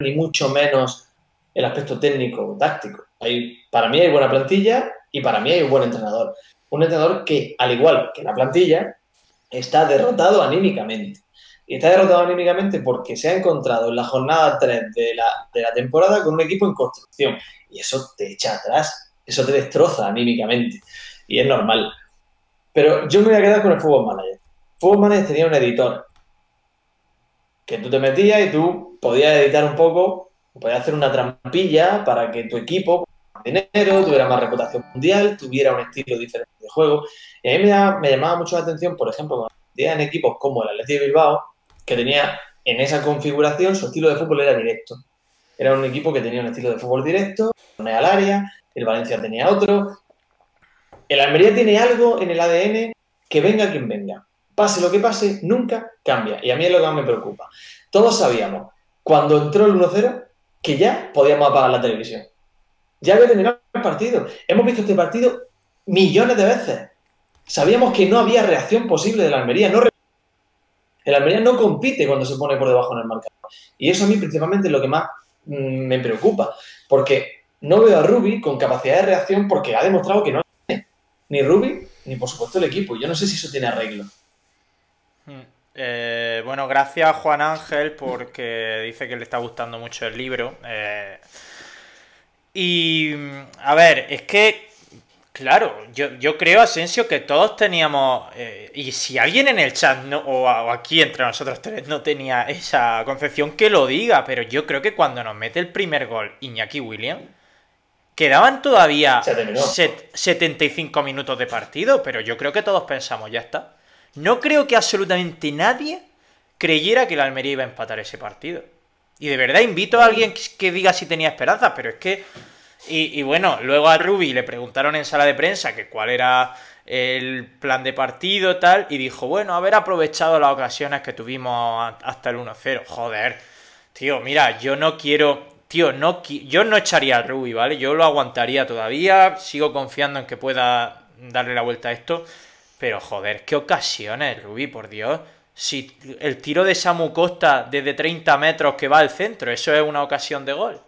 ni 0.00 0.14
mucho 0.14 0.48
menos 0.48 1.08
el 1.54 1.64
aspecto 1.64 1.98
técnico 1.98 2.46
o 2.46 2.58
táctico. 2.58 3.04
Hay, 3.20 3.58
para 3.70 3.88
mí 3.88 4.00
hay 4.00 4.10
buena 4.10 4.28
plantilla 4.28 4.92
y 5.10 5.20
para 5.20 5.40
mí 5.40 5.52
hay 5.52 5.62
un 5.62 5.70
buen 5.70 5.84
entrenador. 5.84 6.34
Un 6.70 6.82
entrenador 6.82 7.24
que, 7.24 7.54
al 7.58 7.72
igual 7.72 8.10
que 8.12 8.24
la 8.24 8.34
plantilla, 8.34 8.96
está 9.50 9.84
derrotado 9.86 10.42
anímicamente. 10.42 11.20
Y 11.66 11.76
está 11.76 11.90
derrotado 11.90 12.20
anímicamente 12.20 12.80
porque 12.80 13.16
se 13.16 13.28
ha 13.28 13.36
encontrado 13.36 13.88
en 13.88 13.96
la 13.96 14.04
jornada 14.04 14.58
3 14.58 14.92
de 14.94 15.14
la, 15.14 15.48
de 15.52 15.62
la 15.62 15.72
temporada 15.72 16.22
con 16.22 16.34
un 16.34 16.40
equipo 16.40 16.66
en 16.66 16.74
construcción. 16.74 17.36
Y 17.70 17.80
eso 17.80 18.10
te 18.16 18.32
echa 18.32 18.56
atrás, 18.56 19.12
eso 19.24 19.44
te 19.44 19.52
destroza 19.52 20.06
anímicamente. 20.06 20.80
Y 21.26 21.40
es 21.40 21.46
normal. 21.46 21.90
Pero 22.72 23.08
yo 23.08 23.20
me 23.20 23.26
voy 23.26 23.36
a 23.36 23.42
quedar 23.42 23.62
con 23.62 23.72
el 23.72 23.80
Fútbol 23.80 24.06
Manager. 24.06 24.40
Fútbol 24.78 24.98
Manager 24.98 25.26
tenía 25.26 25.46
un 25.46 25.54
editor 25.54 26.06
que 27.64 27.78
tú 27.78 27.88
te 27.88 27.98
metías 27.98 28.40
y 28.40 28.50
tú 28.50 28.98
podías 29.00 29.36
editar 29.36 29.64
un 29.64 29.76
poco, 29.76 30.32
podías 30.60 30.80
hacer 30.80 30.92
una 30.92 31.10
trampilla 31.10 32.04
para 32.04 32.30
que 32.30 32.44
tu 32.44 32.56
equipo 32.58 33.06
dinero, 33.44 34.04
tuviera 34.04 34.28
más 34.28 34.40
reputación 34.40 34.84
mundial, 34.92 35.36
tuviera 35.36 35.74
un 35.74 35.80
estilo 35.80 36.18
diferente 36.18 36.52
de 36.60 36.68
juego. 36.68 37.04
Y 37.42 37.50
a 37.50 37.58
mí 37.58 38.00
me, 38.00 38.10
llamaba 38.10 38.36
mucho 38.36 38.56
la 38.56 38.62
atención, 38.62 38.96
por 38.96 39.08
ejemplo, 39.08 39.36
cuando 39.36 39.54
en 39.76 40.00
equipos 40.00 40.36
como 40.38 40.62
el 40.62 40.70
Athletic 40.70 41.00
de 41.00 41.06
Bilbao, 41.06 41.42
que 41.84 41.96
tenía 41.96 42.38
en 42.64 42.80
esa 42.80 43.02
configuración 43.02 43.76
su 43.76 43.86
estilo 43.86 44.08
de 44.08 44.16
fútbol 44.16 44.40
era 44.40 44.56
directo. 44.56 44.96
Era 45.56 45.74
un 45.74 45.84
equipo 45.84 46.12
que 46.12 46.20
tenía 46.20 46.40
un 46.40 46.48
estilo 46.48 46.70
de 46.70 46.78
fútbol 46.78 47.04
directo, 47.04 47.52
ponía 47.76 47.98
al 47.98 48.04
área, 48.04 48.52
el 48.74 48.84
Valencia 48.84 49.20
tenía 49.20 49.48
otro. 49.48 49.98
El 51.08 51.20
Almería 51.20 51.54
tiene 51.54 51.78
algo 51.78 52.20
en 52.20 52.30
el 52.30 52.40
ADN 52.40 52.92
que 53.28 53.40
venga 53.40 53.70
quien 53.70 53.88
venga. 53.88 54.26
Pase 54.54 54.80
lo 54.80 54.90
que 54.90 55.00
pase, 55.00 55.40
nunca 55.42 55.90
cambia. 56.04 56.38
Y 56.42 56.50
a 56.50 56.56
mí 56.56 56.64
es 56.64 56.72
lo 56.72 56.78
que 56.78 56.84
más 56.84 56.94
me 56.94 57.02
preocupa. 57.02 57.48
Todos 57.90 58.18
sabíamos, 58.18 58.72
cuando 59.02 59.42
entró 59.42 59.66
el 59.66 59.74
1-0, 59.74 60.24
que 60.62 60.78
ya 60.78 61.10
podíamos 61.12 61.50
apagar 61.50 61.70
la 61.70 61.80
televisión. 61.80 62.22
Ya 63.00 63.14
había 63.14 63.28
terminado 63.28 63.60
el 63.72 63.82
partido. 63.82 64.26
Hemos 64.48 64.64
visto 64.64 64.80
este 64.80 64.94
partido 64.94 65.42
millones 65.86 66.36
de 66.36 66.44
veces. 66.44 66.88
Sabíamos 67.46 67.94
que 67.94 68.06
no 68.06 68.18
había 68.18 68.42
reacción 68.42 68.86
posible 68.86 69.24
de 69.24 69.30
la 69.30 69.38
Almería. 69.40 69.68
No 69.68 69.80
el 71.04 71.14
Almería 71.14 71.40
no 71.40 71.56
compite 71.56 72.06
cuando 72.06 72.24
se 72.24 72.36
pone 72.36 72.56
por 72.56 72.68
debajo 72.68 72.94
en 72.94 73.00
el 73.00 73.06
marcador. 73.06 73.32
Y 73.78 73.90
eso 73.90 74.04
a 74.04 74.06
mí 74.06 74.16
principalmente 74.16 74.68
es 74.68 74.72
lo 74.72 74.80
que 74.80 74.88
más 74.88 75.08
mm, 75.44 75.86
me 75.86 75.98
preocupa. 75.98 76.54
Porque 76.88 77.44
no 77.60 77.82
veo 77.82 77.98
a 77.98 78.02
Rubi 78.02 78.40
con 78.40 78.58
capacidad 78.58 78.96
de 78.96 79.06
reacción 79.06 79.48
porque 79.48 79.76
ha 79.76 79.82
demostrado 79.82 80.24
que 80.24 80.32
no 80.32 80.42
tiene. 80.66 80.86
Ni 81.28 81.42
Rubi, 81.42 81.86
ni 82.06 82.16
por 82.16 82.28
supuesto 82.28 82.58
el 82.58 82.64
equipo. 82.64 82.96
Yo 82.96 83.08
no 83.08 83.14
sé 83.14 83.26
si 83.26 83.36
eso 83.36 83.50
tiene 83.50 83.66
arreglo. 83.66 84.04
Mm. 85.26 85.40
Eh, 85.76 86.42
bueno, 86.44 86.68
gracias 86.68 87.16
Juan 87.16 87.40
Ángel 87.40 87.92
porque 87.92 88.82
dice 88.86 89.08
que 89.08 89.16
le 89.16 89.24
está 89.24 89.38
gustando 89.38 89.78
mucho 89.78 90.06
el 90.06 90.16
libro. 90.16 90.56
Eh, 90.64 91.18
y 92.54 93.12
mm, 93.16 93.46
a 93.58 93.74
ver, 93.74 94.06
es 94.08 94.22
que, 94.22 94.68
claro, 95.34 95.86
yo, 95.92 96.14
yo 96.18 96.38
creo, 96.38 96.62
Asensio, 96.62 97.06
que 97.08 97.20
todos 97.20 97.56
teníamos, 97.56 98.30
eh, 98.36 98.70
y 98.74 98.92
si 98.92 99.18
alguien 99.18 99.48
en 99.48 99.58
el 99.58 99.72
chat 99.74 100.04
no, 100.04 100.18
o, 100.20 100.48
aquí 100.70 101.02
entre 101.02 101.24
nosotros 101.26 101.60
tres 101.60 101.86
no 101.88 102.00
tenía 102.02 102.44
esa 102.44 103.02
concepción, 103.04 103.52
que 103.56 103.68
lo 103.70 103.86
diga, 103.86 104.24
pero 104.24 104.42
yo 104.42 104.66
creo 104.66 104.80
que 104.82 104.94
cuando 104.94 105.22
nos 105.24 105.34
mete 105.36 105.60
el 105.60 105.68
primer 105.70 106.06
gol 106.06 106.32
Iñaki 106.40 106.80
William, 106.80 107.20
Quedaban 108.14 108.62
todavía 108.62 109.22
set- 109.74 110.10
75 110.14 111.02
minutos 111.02 111.38
de 111.38 111.46
partido, 111.46 112.02
pero 112.02 112.20
yo 112.20 112.36
creo 112.36 112.52
que 112.52 112.62
todos 112.62 112.84
pensamos, 112.84 113.30
ya 113.30 113.40
está. 113.40 113.76
No 114.14 114.40
creo 114.40 114.66
que 114.68 114.76
absolutamente 114.76 115.50
nadie 115.52 116.00
creyera 116.58 117.08
que 117.08 117.16
la 117.16 117.24
Almería 117.24 117.52
iba 117.52 117.64
a 117.64 117.66
empatar 117.66 117.98
ese 117.98 118.18
partido. 118.18 118.62
Y 119.18 119.28
de 119.28 119.36
verdad 119.36 119.60
invito 119.62 120.00
a 120.00 120.04
alguien 120.06 120.32
que 120.58 120.72
diga 120.72 120.92
si 120.92 121.06
tenía 121.06 121.28
esperanzas, 121.30 121.72
pero 121.76 121.90
es 121.90 121.96
que... 121.96 122.24
Y, 122.86 123.22
bueno, 123.22 123.58
luego 123.62 123.88
a 123.88 123.96
Rubi 123.96 124.32
le 124.34 124.42
preguntaron 124.42 124.94
en 124.94 125.04
sala 125.06 125.24
de 125.24 125.34
prensa 125.34 125.74
que 125.74 125.88
cuál 125.88 126.10
era 126.10 126.54
el 126.84 127.46
plan 127.46 127.82
de 127.82 127.94
partido 127.94 128.58
tal, 128.58 128.86
y 128.90 128.98
dijo, 128.98 129.26
bueno, 129.26 129.54
haber 129.54 129.74
aprovechado 129.74 130.38
las 130.38 130.52
ocasiones 130.52 131.00
que 131.00 131.14
tuvimos 131.14 131.94
hasta 132.02 132.28
el 132.30 132.36
1-0. 132.36 132.82
Joder, 132.86 133.38
tío, 133.92 134.20
mira, 134.20 134.58
yo 134.58 134.76
no 134.76 134.98
quiero... 134.98 135.54
Tío, 135.66 135.92
no, 135.92 136.22
qui- 136.22 136.46
yo 136.46 136.62
no 136.62 136.76
echaría 136.76 137.16
a 137.16 137.22
Rubi, 137.22 137.52
¿vale? 137.54 137.78
Yo 137.78 137.94
lo 137.94 138.04
aguantaría 138.04 138.66
todavía, 138.66 139.36
sigo 139.38 139.72
confiando 139.72 140.20
en 140.20 140.26
que 140.26 140.36
pueda 140.36 141.04
darle 141.18 141.54
la 141.54 141.62
vuelta 141.62 141.88
a 141.88 141.92
esto, 141.92 142.24
pero 142.78 143.00
joder, 143.00 143.44
qué 143.44 143.56
ocasiones, 143.56 144.42
Rubi, 144.42 144.66
por 144.66 144.88
Dios. 144.88 145.20
Si 145.54 145.96
el 146.20 146.36
tiro 146.40 146.64
de 146.64 146.74
Samu 146.74 147.12
Costa 147.12 147.66
desde 147.68 147.94
30 147.94 148.36
metros 148.36 148.74
que 148.74 148.88
va 148.88 148.98
al 148.98 149.10
centro, 149.10 149.50
eso 149.50 149.74
es 149.74 149.82
una 149.82 150.02
ocasión 150.02 150.44
de 150.44 150.52
gol. 150.52 150.80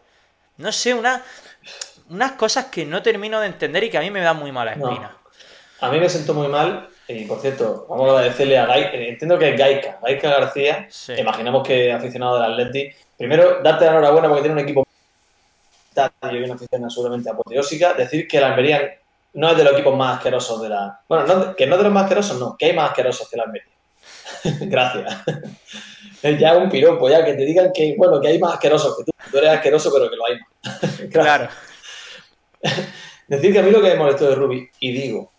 No 0.59 0.71
sé, 0.73 0.95
una, 0.95 1.23
unas 2.11 2.33
cosas 2.33 2.67
que 2.67 2.85
no 2.85 3.03
termino 3.03 3.41
de 3.41 3.47
entender 3.49 3.85
y 3.85 3.91
que 3.91 3.99
a 3.99 4.01
mí 4.01 4.11
me 4.11 4.21
dan 4.21 4.37
muy 4.39 4.53
mala 4.53 4.75
No. 4.77 4.89
espina. 4.91 5.17
A 5.81 5.91
mí 5.91 6.01
me 6.01 6.09
sentó 6.09 6.33
muy 6.35 6.49
mal, 6.49 6.89
y 7.09 7.25
por 7.27 7.41
cierto, 7.41 7.87
vamos 7.89 8.09
a 8.09 8.13
agradecerle 8.13 8.59
a 8.59 8.65
Gaika, 8.67 8.93
entiendo 8.95 9.39
que 9.39 9.51
es 9.51 9.59
Gaika, 9.59 9.99
Gaika 10.03 10.31
García, 10.31 10.87
Sí. 10.89 11.13
imaginamos 11.19 11.67
que 11.67 11.91
es 11.91 11.95
aficionado 11.95 12.41
del 12.41 12.53
Atleti. 12.53 12.91
Primero, 13.19 13.61
darte 13.63 13.85
la 13.85 13.91
enhorabuena 13.93 14.29
porque 14.29 14.43
tiene 14.43 14.55
un 14.55 14.61
equipo 14.61 14.85
y 16.31 16.37
una 16.43 16.55
afición 16.55 16.85
absolutamente 16.85 17.31
apoteósica. 17.31 17.95
Decir 17.95 18.29
que 18.29 18.37
el 18.39 18.45
Almería 18.45 18.99
no 19.35 19.51
es 19.51 19.57
de 19.57 19.65
los 19.65 19.73
equipos 19.73 19.97
más 19.97 20.17
asquerosos 20.17 20.61
de 20.63 20.69
la... 20.69 21.01
Bueno, 21.09 21.27
no- 21.27 21.57
que 21.57 21.67
no 21.67 21.77
de 21.79 21.85
los 21.85 21.93
más 21.93 22.05
asquerosos, 22.05 22.39
no, 22.39 22.55
que 22.59 22.67
hay 22.67 22.73
más 22.75 22.91
asquerosos 22.91 23.29
que 23.29 23.37
el 23.37 23.43
Almería. 23.43 23.73
Gracias. 24.61 25.15
Es 26.23 26.39
ya 26.39 26.55
un 26.57 26.69
piropo, 26.71 27.09
ya 27.09 27.25
que 27.25 27.35
te 27.35 27.45
digan 27.45 27.71
que, 27.73 27.95
bueno, 27.97 28.21
que 28.21 28.29
hay 28.29 28.39
más 28.39 28.55
asquerosos 28.55 28.97
que 28.97 29.05
tú. 29.05 29.13
Tú 29.31 29.39
eres 29.39 29.51
asqueroso, 29.51 29.91
pero 29.93 30.09
que 30.11 30.17
lo 30.17 30.27
hay 30.27 30.39
más. 30.39 30.81
Claro. 31.11 31.49
Decir 33.29 33.53
que 33.53 33.59
a 33.59 33.63
mí 33.63 33.71
lo 33.71 33.83
que 33.83 33.91
me 33.91 33.97
molestó 33.97 34.29
de 34.29 34.37
Ruby, 34.37 34.71
y 34.81 34.93
digo 34.93 35.33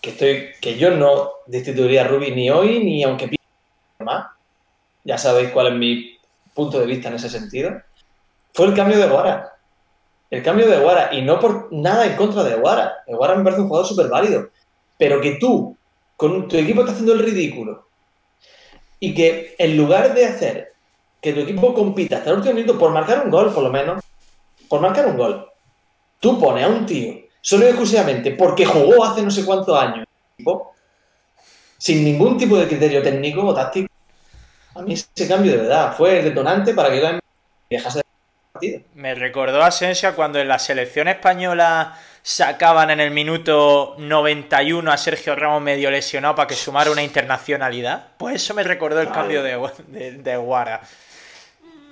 que 0.00 0.10
estoy 0.10 0.50
que 0.60 0.76
yo 0.76 0.90
no 0.90 1.30
destituiría 1.46 2.02
a 2.02 2.08
Ruby 2.08 2.30
ni 2.32 2.50
hoy 2.50 2.84
ni 2.84 3.02
aunque 3.02 3.28
pida 3.28 3.40
más, 4.00 4.26
ya 5.02 5.16
sabéis 5.16 5.50
cuál 5.50 5.68
es 5.68 5.74
mi 5.74 6.18
punto 6.52 6.78
de 6.78 6.86
vista 6.86 7.08
en 7.08 7.14
ese 7.14 7.30
sentido, 7.30 7.72
fue 8.52 8.66
el 8.66 8.74
cambio 8.74 8.98
de 8.98 9.08
Guara. 9.08 9.56
El 10.30 10.42
cambio 10.42 10.68
de 10.68 10.78
Guara, 10.78 11.12
y 11.12 11.22
no 11.22 11.40
por 11.40 11.72
nada 11.72 12.06
en 12.06 12.16
contra 12.16 12.44
de 12.44 12.56
Guara. 12.56 13.02
Guara 13.06 13.34
me 13.34 13.44
parece 13.44 13.62
un 13.62 13.68
jugador 13.68 13.86
súper 13.86 14.08
válido. 14.08 14.50
Pero 14.96 15.20
que 15.20 15.32
tú, 15.40 15.76
con 16.16 16.48
tu 16.48 16.56
equipo, 16.56 16.80
estás 16.80 16.94
haciendo 16.94 17.14
el 17.14 17.20
ridículo. 17.20 17.86
Y 19.00 19.14
que 19.14 19.54
en 19.58 19.76
lugar 19.76 20.14
de 20.14 20.26
hacer 20.26 20.72
que 21.20 21.32
tu 21.32 21.40
equipo 21.40 21.74
compita 21.74 22.18
hasta 22.18 22.30
el 22.30 22.36
último 22.36 22.54
minuto 22.54 22.78
por 22.78 22.92
marcar 22.92 23.24
un 23.24 23.30
gol, 23.30 23.52
por 23.52 23.62
lo 23.62 23.70
menos, 23.70 24.02
por 24.68 24.80
marcar 24.80 25.06
un 25.06 25.16
gol, 25.16 25.48
tú 26.20 26.38
pones 26.40 26.64
a 26.64 26.68
un 26.68 26.86
tío 26.86 27.14
solo 27.40 27.64
y 27.64 27.68
exclusivamente 27.68 28.32
porque 28.32 28.64
jugó 28.64 29.04
hace 29.04 29.22
no 29.22 29.30
sé 29.30 29.44
cuántos 29.44 29.78
años 29.78 30.06
sin 31.84 32.02
ningún 32.02 32.38
tipo 32.38 32.56
de 32.56 32.66
criterio 32.66 33.02
técnico 33.02 33.44
o 33.44 33.54
táctico, 33.54 33.88
a 34.74 34.80
mí 34.80 34.94
ese 34.94 35.28
cambio 35.28 35.52
de 35.52 35.58
verdad 35.58 35.94
fue 35.94 36.18
el 36.20 36.24
detonante 36.24 36.72
para 36.72 36.90
que 36.90 36.98
yo 36.98 37.18
dejase 37.68 37.98
de 37.98 38.04
partido. 38.50 38.80
Me 38.94 39.14
recordó 39.14 39.62
a 39.62 39.66
Asensio 39.66 40.14
cuando 40.16 40.38
en 40.38 40.48
la 40.48 40.58
selección 40.58 41.08
española 41.08 41.98
sacaban 42.22 42.90
en 42.90 43.00
el 43.00 43.10
minuto 43.10 43.96
91 43.98 44.90
a 44.90 44.96
Sergio 44.96 45.36
Ramos 45.36 45.60
medio 45.60 45.90
lesionado 45.90 46.34
para 46.34 46.48
que 46.48 46.54
sumara 46.54 46.90
una 46.90 47.02
internacionalidad. 47.02 48.08
Pues 48.16 48.36
eso 48.36 48.54
me 48.54 48.62
recordó 48.62 49.00
el 49.00 49.08
Vale. 49.08 49.18
cambio 49.18 49.42
de, 49.42 49.70
de, 49.88 50.12
de 50.12 50.36
Guara. 50.38 50.80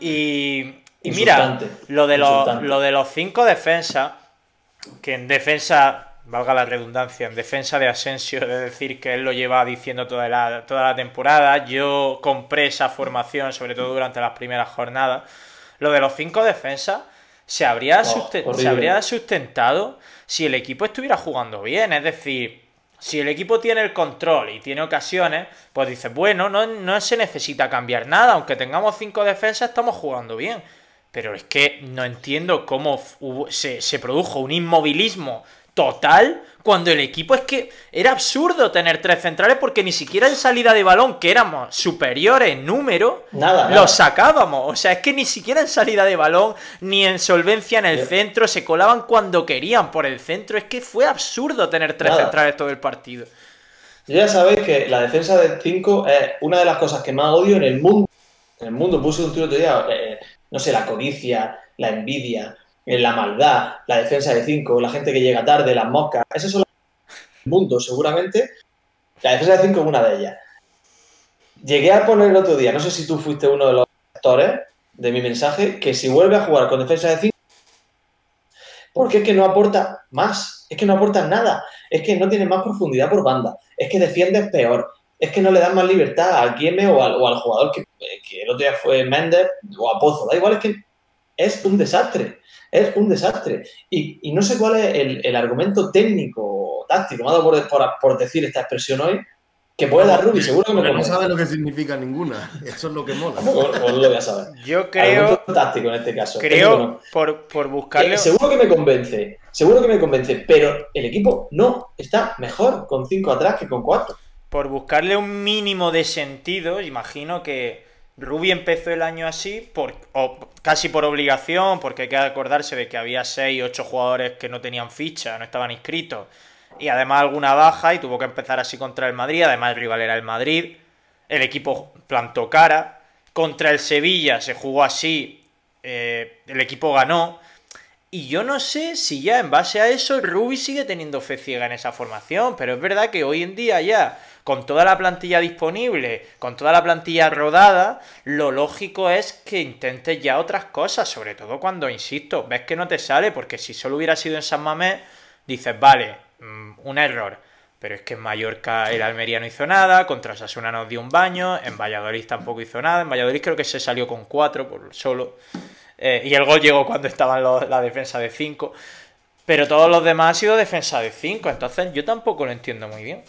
Y, 0.01 0.82
y 1.05 1.11
mira, 1.17 1.37
lo 1.89 2.07
de, 2.07 2.19
los, 2.19 2.31
lo 2.63 2.81
de 2.81 2.93
los 2.93 3.09
cinco 3.09 3.45
defensas, 3.45 4.13
que 5.01 5.15
en 5.15 5.29
defensa, 5.29 6.09
valga 6.25 6.55
la 6.55 6.65
redundancia, 6.65 7.27
en 7.27 7.35
defensa 7.35 7.79
de 7.79 7.89
Asensio, 7.89 8.41
de 8.41 8.59
decir 8.59 9.01
que 9.01 9.15
él 9.15 9.23
lo 9.23 9.33
lleva 9.33 9.65
diciendo 9.65 10.07
toda 10.07 10.29
la, 10.29 10.65
toda 10.67 10.83
la 10.83 10.95
temporada, 10.95 11.65
yo 11.65 12.21
compré 12.23 12.67
esa 12.67 12.89
formación, 12.89 13.53
sobre 13.53 13.75
todo 13.75 13.93
durante 13.93 14.21
las 14.21 14.33
primeras 14.33 14.69
jornadas. 14.69 15.23
Lo 15.79 15.91
de 15.91 16.01
los 16.01 16.15
cinco 16.15 16.45
defensas 16.45 17.03
se 17.47 17.67
habría, 17.67 18.01
Oh, 18.01 18.05
susten- 18.05 18.45
se 18.55 18.69
habría 18.69 19.03
sustentado 19.03 19.99
si 20.27 20.47
el 20.47 20.55
equipo 20.55 20.85
estuviera 20.85 21.17
jugando 21.17 21.63
bien. 21.63 21.93
Es 21.93 22.05
decir, 22.05 22.63
si 23.01 23.19
el 23.19 23.27
equipo 23.29 23.59
tiene 23.59 23.81
el 23.83 23.93
control 23.93 24.51
y 24.51 24.61
tiene 24.61 24.81
ocasiones, 24.83 25.49
pues 25.73 25.89
dices, 25.89 26.15
bueno, 26.15 26.49
no, 26.49 26.67
no 26.67 27.01
se 27.01 27.17
necesita 27.17 27.69
cambiar 27.69 28.07
nada. 28.07 28.35
Aunque 28.35 28.55
tengamos 28.55 28.97
cinco 28.97 29.25
defensas, 29.25 29.71
estamos 29.71 29.97
jugando 29.97 30.37
bien. 30.37 30.63
Pero 31.13 31.35
es 31.35 31.45
que 31.45 31.79
no 31.83 32.05
entiendo 32.05 32.67
cómo 32.67 33.01
hubo- 33.21 33.51
se, 33.51 33.81
se 33.81 33.99
produjo 34.01 34.41
un 34.41 34.51
inmovilismo 34.51 35.45
total 35.75 36.43
cuando 36.63 36.91
el 36.91 37.01
equipo 37.01 37.35
es 37.35 37.41
que 37.43 37.71
era 37.91 38.13
absurdo 38.13 38.71
tener 38.71 39.01
tres 39.03 39.21
centrales 39.23 39.57
porque 39.59 39.83
ni 39.83 39.91
siquiera 39.91 40.29
en 40.29 40.37
salida 40.37 40.73
de 40.75 40.83
balón, 40.85 41.19
que 41.19 41.31
éramos 41.31 41.75
superiores 41.75 42.51
en 42.51 42.65
número, 42.65 43.27
Nada, 43.33 43.69
nada. 43.69 43.81
los 43.81 43.91
sacábamos. 43.91 44.71
O 44.73 44.77
sea, 44.77 44.93
es 44.93 44.99
que 44.99 45.13
ni 45.13 45.25
siquiera 45.25 45.61
en 45.61 45.69
salida 45.69 46.05
de 46.05 46.15
balón 46.17 46.55
ni 46.81 47.05
en 47.05 47.19
solvencia 47.19 47.79
en 47.81 47.87
el 47.87 48.07
centro 48.07 48.47
se 48.47 48.65
colaban 48.65 49.03
cuando 49.03 49.45
querían 49.45 49.91
por 49.91 50.07
el 50.07 50.21
centro. 50.21 50.57
Es 50.57 50.65
que 50.65 50.81
fue 50.81 51.05
absurdo 51.07 51.69
tener 51.69 51.95
tres 51.99 52.11
Nada. 52.13 52.23
centrales 52.25 52.57
todo 52.57 52.71
el 52.71 52.79
partido. 52.79 53.27
Yo 54.07 54.17
ya 54.17 54.29
sabéis 54.29 54.61
que 54.61 54.89
la 54.89 55.01
defensa 55.03 55.37
de 55.41 55.61
5 55.61 56.07
es 56.07 56.31
una 56.43 56.59
de 56.61 56.65
las 56.65 56.77
cosas 56.79 57.03
que 57.03 57.13
más 57.13 57.33
odio 57.33 57.57
en 57.57 57.65
el 57.65 57.81
mundo. 57.81 58.09
En 58.61 58.69
el 58.69 58.73
mundo 58.75 59.03
puse 59.03 59.25
un 59.25 59.33
tiro 59.33 59.47
otro 59.47 59.59
día, 59.59 59.85
eh, 59.91 60.21
no 60.53 60.59
sé, 60.59 60.71
la 60.71 60.85
codicia, 60.87 61.59
la 61.79 61.89
envidia, 61.89 62.57
eh, 62.85 62.99
la 62.99 63.17
maldad, 63.17 63.77
la 63.87 63.99
defensa 63.99 64.35
de 64.35 64.45
5, 64.45 64.81
la 64.81 64.91
gente 64.91 65.13
que 65.13 65.21
llega 65.21 65.45
tarde, 65.45 65.75
las 65.75 65.89
moscas. 65.89 66.25
Esas 66.33 66.53
son 66.53 66.63
del 66.63 67.51
mundo, 67.51 67.81
seguramente. 67.81 68.51
La 69.23 69.33
defensa 69.33 69.57
de 69.57 69.69
5 69.69 69.81
es 69.81 69.87
una 69.87 70.03
de 70.03 70.17
ellas. 70.19 70.37
Llegué 71.65 71.93
a 71.93 72.05
poner 72.05 72.31
el 72.31 72.37
otro 72.37 72.57
día, 72.57 72.71
no 72.71 72.81
sé 72.81 72.91
si 72.91 73.07
tú 73.07 73.19
fuiste 73.19 73.49
uno 73.49 73.67
de 73.67 73.73
los 73.73 73.87
lectores 74.15 74.61
de 74.93 75.11
mi 75.11 75.23
mensaje, 75.23 75.81
que 75.81 75.95
si 75.95 76.09
vuelve 76.09 76.37
a 76.37 76.45
jugar 76.45 76.69
con 76.69 76.81
defensa 76.81 77.09
de 77.09 77.17
5, 77.17 77.37
porque 78.93 79.19
es 79.19 79.25
que 79.25 79.33
no 79.33 79.45
aporta 79.45 80.05
más, 80.11 80.67
es 80.69 80.77
que 80.77 80.85
no 80.85 80.95
aporta 80.95 81.27
nada, 81.27 81.65
es 81.89 82.03
que 82.03 82.17
no 82.17 82.29
tiene 82.29 82.45
más 82.45 82.63
profundidad 82.63 83.09
por 83.09 83.23
banda, 83.23 83.57
es 83.77 83.89
que 83.89 83.99
defiendes 83.99 84.51
peor, 84.51 84.93
es 85.19 85.31
que 85.31 85.41
no 85.41 85.51
le 85.51 85.61
das 85.61 85.73
más 85.73 85.87
libertad 85.87 86.37
al 86.37 86.57
Kieme 86.57 86.87
o 86.89 87.03
al, 87.03 87.15
o 87.15 87.27
al 87.27 87.37
jugador 87.37 87.73
que, 87.73 87.85
que 88.33 88.43
el 88.43 88.51
otro 88.51 88.59
día 88.67 88.73
fue 88.75 89.05
Méndez 89.05 89.47
o 89.79 89.95
a 89.95 89.99
Pozo, 90.01 90.27
da 90.31 90.37
igual, 90.37 90.55
es 90.55 90.59
que 90.61 90.75
es 91.37 91.65
un 91.65 91.77
desastre, 91.79 92.41
es 92.71 92.95
un 92.97 93.09
desastre. 93.09 93.63
Y, 93.91 94.19
y 94.23 94.33
no 94.33 94.43
sé 94.43 94.59
cuál 94.59 94.77
es 94.77 94.95
el, 94.95 95.25
el 95.27 95.37
argumento 95.37 95.91
técnico 95.91 96.43
o 96.45 96.87
táctico, 96.89 97.25
me 97.25 97.31
ha 97.31 97.33
dado 97.33 97.45
por, 97.45 97.69
por- 97.69 97.91
por 98.01 98.19
decir 98.19 98.45
esta 98.45 98.61
expresión 98.61 99.01
hoy, 99.01 99.21
que 99.77 99.87
puede 99.89 100.07
dar 100.07 100.23
Rubi, 100.23 100.43
seguro 100.43 100.67
que 100.67 100.83
me 100.83 100.93
no 100.93 101.03
sabe 101.03 101.29
lo 101.29 101.35
que 101.37 101.47
significa 101.47 101.97
ninguna. 101.97 102.51
Eso 102.65 102.89
es 102.89 102.95
lo 102.95 103.05
que 103.05 103.15
mola. 103.15 103.37
Tampoco 103.37 103.71
os 103.71 103.93
lo 103.95 104.09
voy 104.09 104.17
a 104.17 104.21
saber. 104.21 104.49
Yo 104.65 104.91
creo, 104.91 105.23
Argumento 105.23 105.53
táctico 105.55 105.89
en 105.89 105.95
este 105.95 106.15
caso. 106.15 106.39
creo 106.39 106.79
no. 106.79 107.01
por, 107.11 107.49
por 107.49 107.69
buscarle... 107.69 108.19
seguro 108.19 108.51
que 108.51 108.57
me 108.59 108.69
convence, 108.69 109.39
seguro 109.51 109.81
que 109.81 109.89
me 109.89 109.99
convence, 109.99 110.45
pero 110.47 110.89
el 110.93 111.05
equipo 111.07 111.49
no 111.53 111.95
está 111.97 112.35
mejor 112.39 112.87
con 112.87 113.07
5 113.07 113.33
atrás 113.33 113.57
que 113.59 113.67
con 113.69 113.83
4. 113.83 114.15
por 114.51 114.69
buscarle 114.69 115.17
un 115.17 115.43
mínimo 115.43 115.91
de 115.91 116.05
sentido, 116.05 116.81
imagino 116.83 117.43
que 117.43 117.91
Rubi 118.17 118.51
empezó 118.51 118.91
el 118.91 119.03
año 119.03 119.27
así, 119.27 119.61
por, 119.73 119.95
o 120.13 120.51
casi 120.61 120.89
por 120.89 121.05
obligación, 121.05 121.81
porque 121.81 122.03
hay 122.03 122.09
que 122.09 122.17
acordarse 122.17 122.77
de 122.77 122.89
que 122.89 122.99
había 122.99 123.25
6, 123.25 123.63
8 123.63 123.85
jugadores 123.85 124.33
que 124.33 124.49
no 124.49 124.61
tenían 124.61 124.91
ficha, 124.91 125.39
no 125.39 125.45
estaban 125.45 125.71
inscritos, 125.71 126.27
y 126.79 126.89
además 126.89 127.23
alguna 127.23 127.55
baja, 127.55 127.95
y 127.95 127.99
tuvo 127.99 128.19
que 128.19 128.27
empezar 128.27 128.61
así 128.61 128.77
contra 128.77 129.09
el 129.09 129.15
Madrid, 129.15 129.43
además 129.43 129.71
el 129.71 129.81
rival 129.81 130.01
era 130.03 130.15
el 130.15 130.23
Madrid, 130.23 130.77
el 131.29 131.43
equipo 131.43 131.95
plantó 132.07 132.51
cara, 132.51 133.01
contra 133.33 133.71
el 133.71 133.79
Sevilla 133.79 134.41
se 134.41 134.55
jugó 134.55 134.85
así, 134.85 135.45
eh, 135.83 136.43
el 136.47 136.61
equipo 136.61 136.93
ganó, 136.93 137.41
y 138.11 138.29
yo 138.29 138.45
no 138.45 138.61
sé 138.61 138.95
si 138.97 139.23
ya 139.23 139.39
en 139.39 139.51
base 139.51 139.81
a 139.81 139.89
eso 139.89 140.21
Rubi 140.21 140.59
sigue 140.59 140.85
teniendo 140.85 141.23
fe 141.23 141.39
ciega 141.39 141.65
en 141.65 141.73
esa 141.73 141.93
formación, 141.93 142.57
pero 142.57 142.75
es 142.75 142.81
verdad 142.81 143.09
que 143.09 143.25
hoy 143.25 143.43
en 143.43 143.55
día 143.55 143.81
ya, 143.81 144.19
con 144.45 144.67
toda 144.67 144.85
la 144.85 144.99
plantilla 144.99 145.41
disponible, 145.41 146.27
con 146.39 146.57
toda 146.57 146.73
la 146.73 146.83
plantilla 146.83 147.31
rodada, 147.31 148.01
lo 148.25 148.51
lógico 148.51 149.09
es 149.11 149.33
que 149.33 149.61
intentes 149.61 150.21
ya 150.21 150.39
otras 150.39 150.65
cosas, 150.67 151.09
sobre 151.09 151.35
todo 151.35 151.61
cuando, 151.61 151.89
insisto, 151.89 152.45
ves 152.49 152.63
que 152.63 152.77
no 152.77 152.89
te 152.89 152.99
sale, 152.99 153.31
porque 153.33 153.59
si 153.59 153.73
solo 153.75 153.97
hubiera 153.97 154.17
sido 154.17 154.37
en 154.37 154.43
San 154.43 154.63
Mamés, 154.63 155.01
dices, 155.47 155.79
vale, 155.79 156.17
mm, 156.41 156.73
un 156.85 156.99
error. 156.99 157.39
Pero 157.79 157.97
es 157.97 158.03
que 158.03 158.15
en 158.15 158.21
Mallorca 158.21 158.91
el 158.93 159.03
Almería 159.03 159.41
no 159.41 159.47
hizo 159.47 159.67
nada, 159.67 160.07
contra 160.07 160.35
Osasuna 160.35 160.71
nos 160.71 160.89
dio 160.89 161.01
un 161.01 161.09
baño, 161.09 161.59
en 161.63 161.77
Valladolid 161.77 162.25
tampoco 162.27 162.61
hizo 162.61 162.81
nada, 162.81 163.03
en 163.03 163.11
Valladolid 163.11 163.41
creo 163.43 163.57
que 163.57 163.65
se 163.65 163.81
salió 163.81 164.07
con 164.07 164.25
cuatro 164.27 164.69
por 164.69 164.95
solo. 164.95 165.37
Eh, 165.99 166.23
y 166.25 166.35
el 166.35 166.45
gol 166.45 166.61
llegó 166.61 166.87
cuando 166.87 167.09
estaban 167.09 167.43
los- 167.43 167.69
la 167.69 167.81
defensa 167.81 168.19
de 168.19 168.31
5. 168.31 168.73
Pero 169.45 169.67
todos 169.67 169.91
los 169.91 170.05
demás 170.05 170.29
han 170.29 170.35
sido 170.37 170.57
defensa 170.57 171.01
de 171.01 171.11
5, 171.11 171.51
entonces 171.51 171.93
yo 171.93 172.05
tampoco 172.05 172.45
lo 172.47 172.53
entiendo 172.53 172.87
muy 172.89 173.03
bien. 173.03 173.25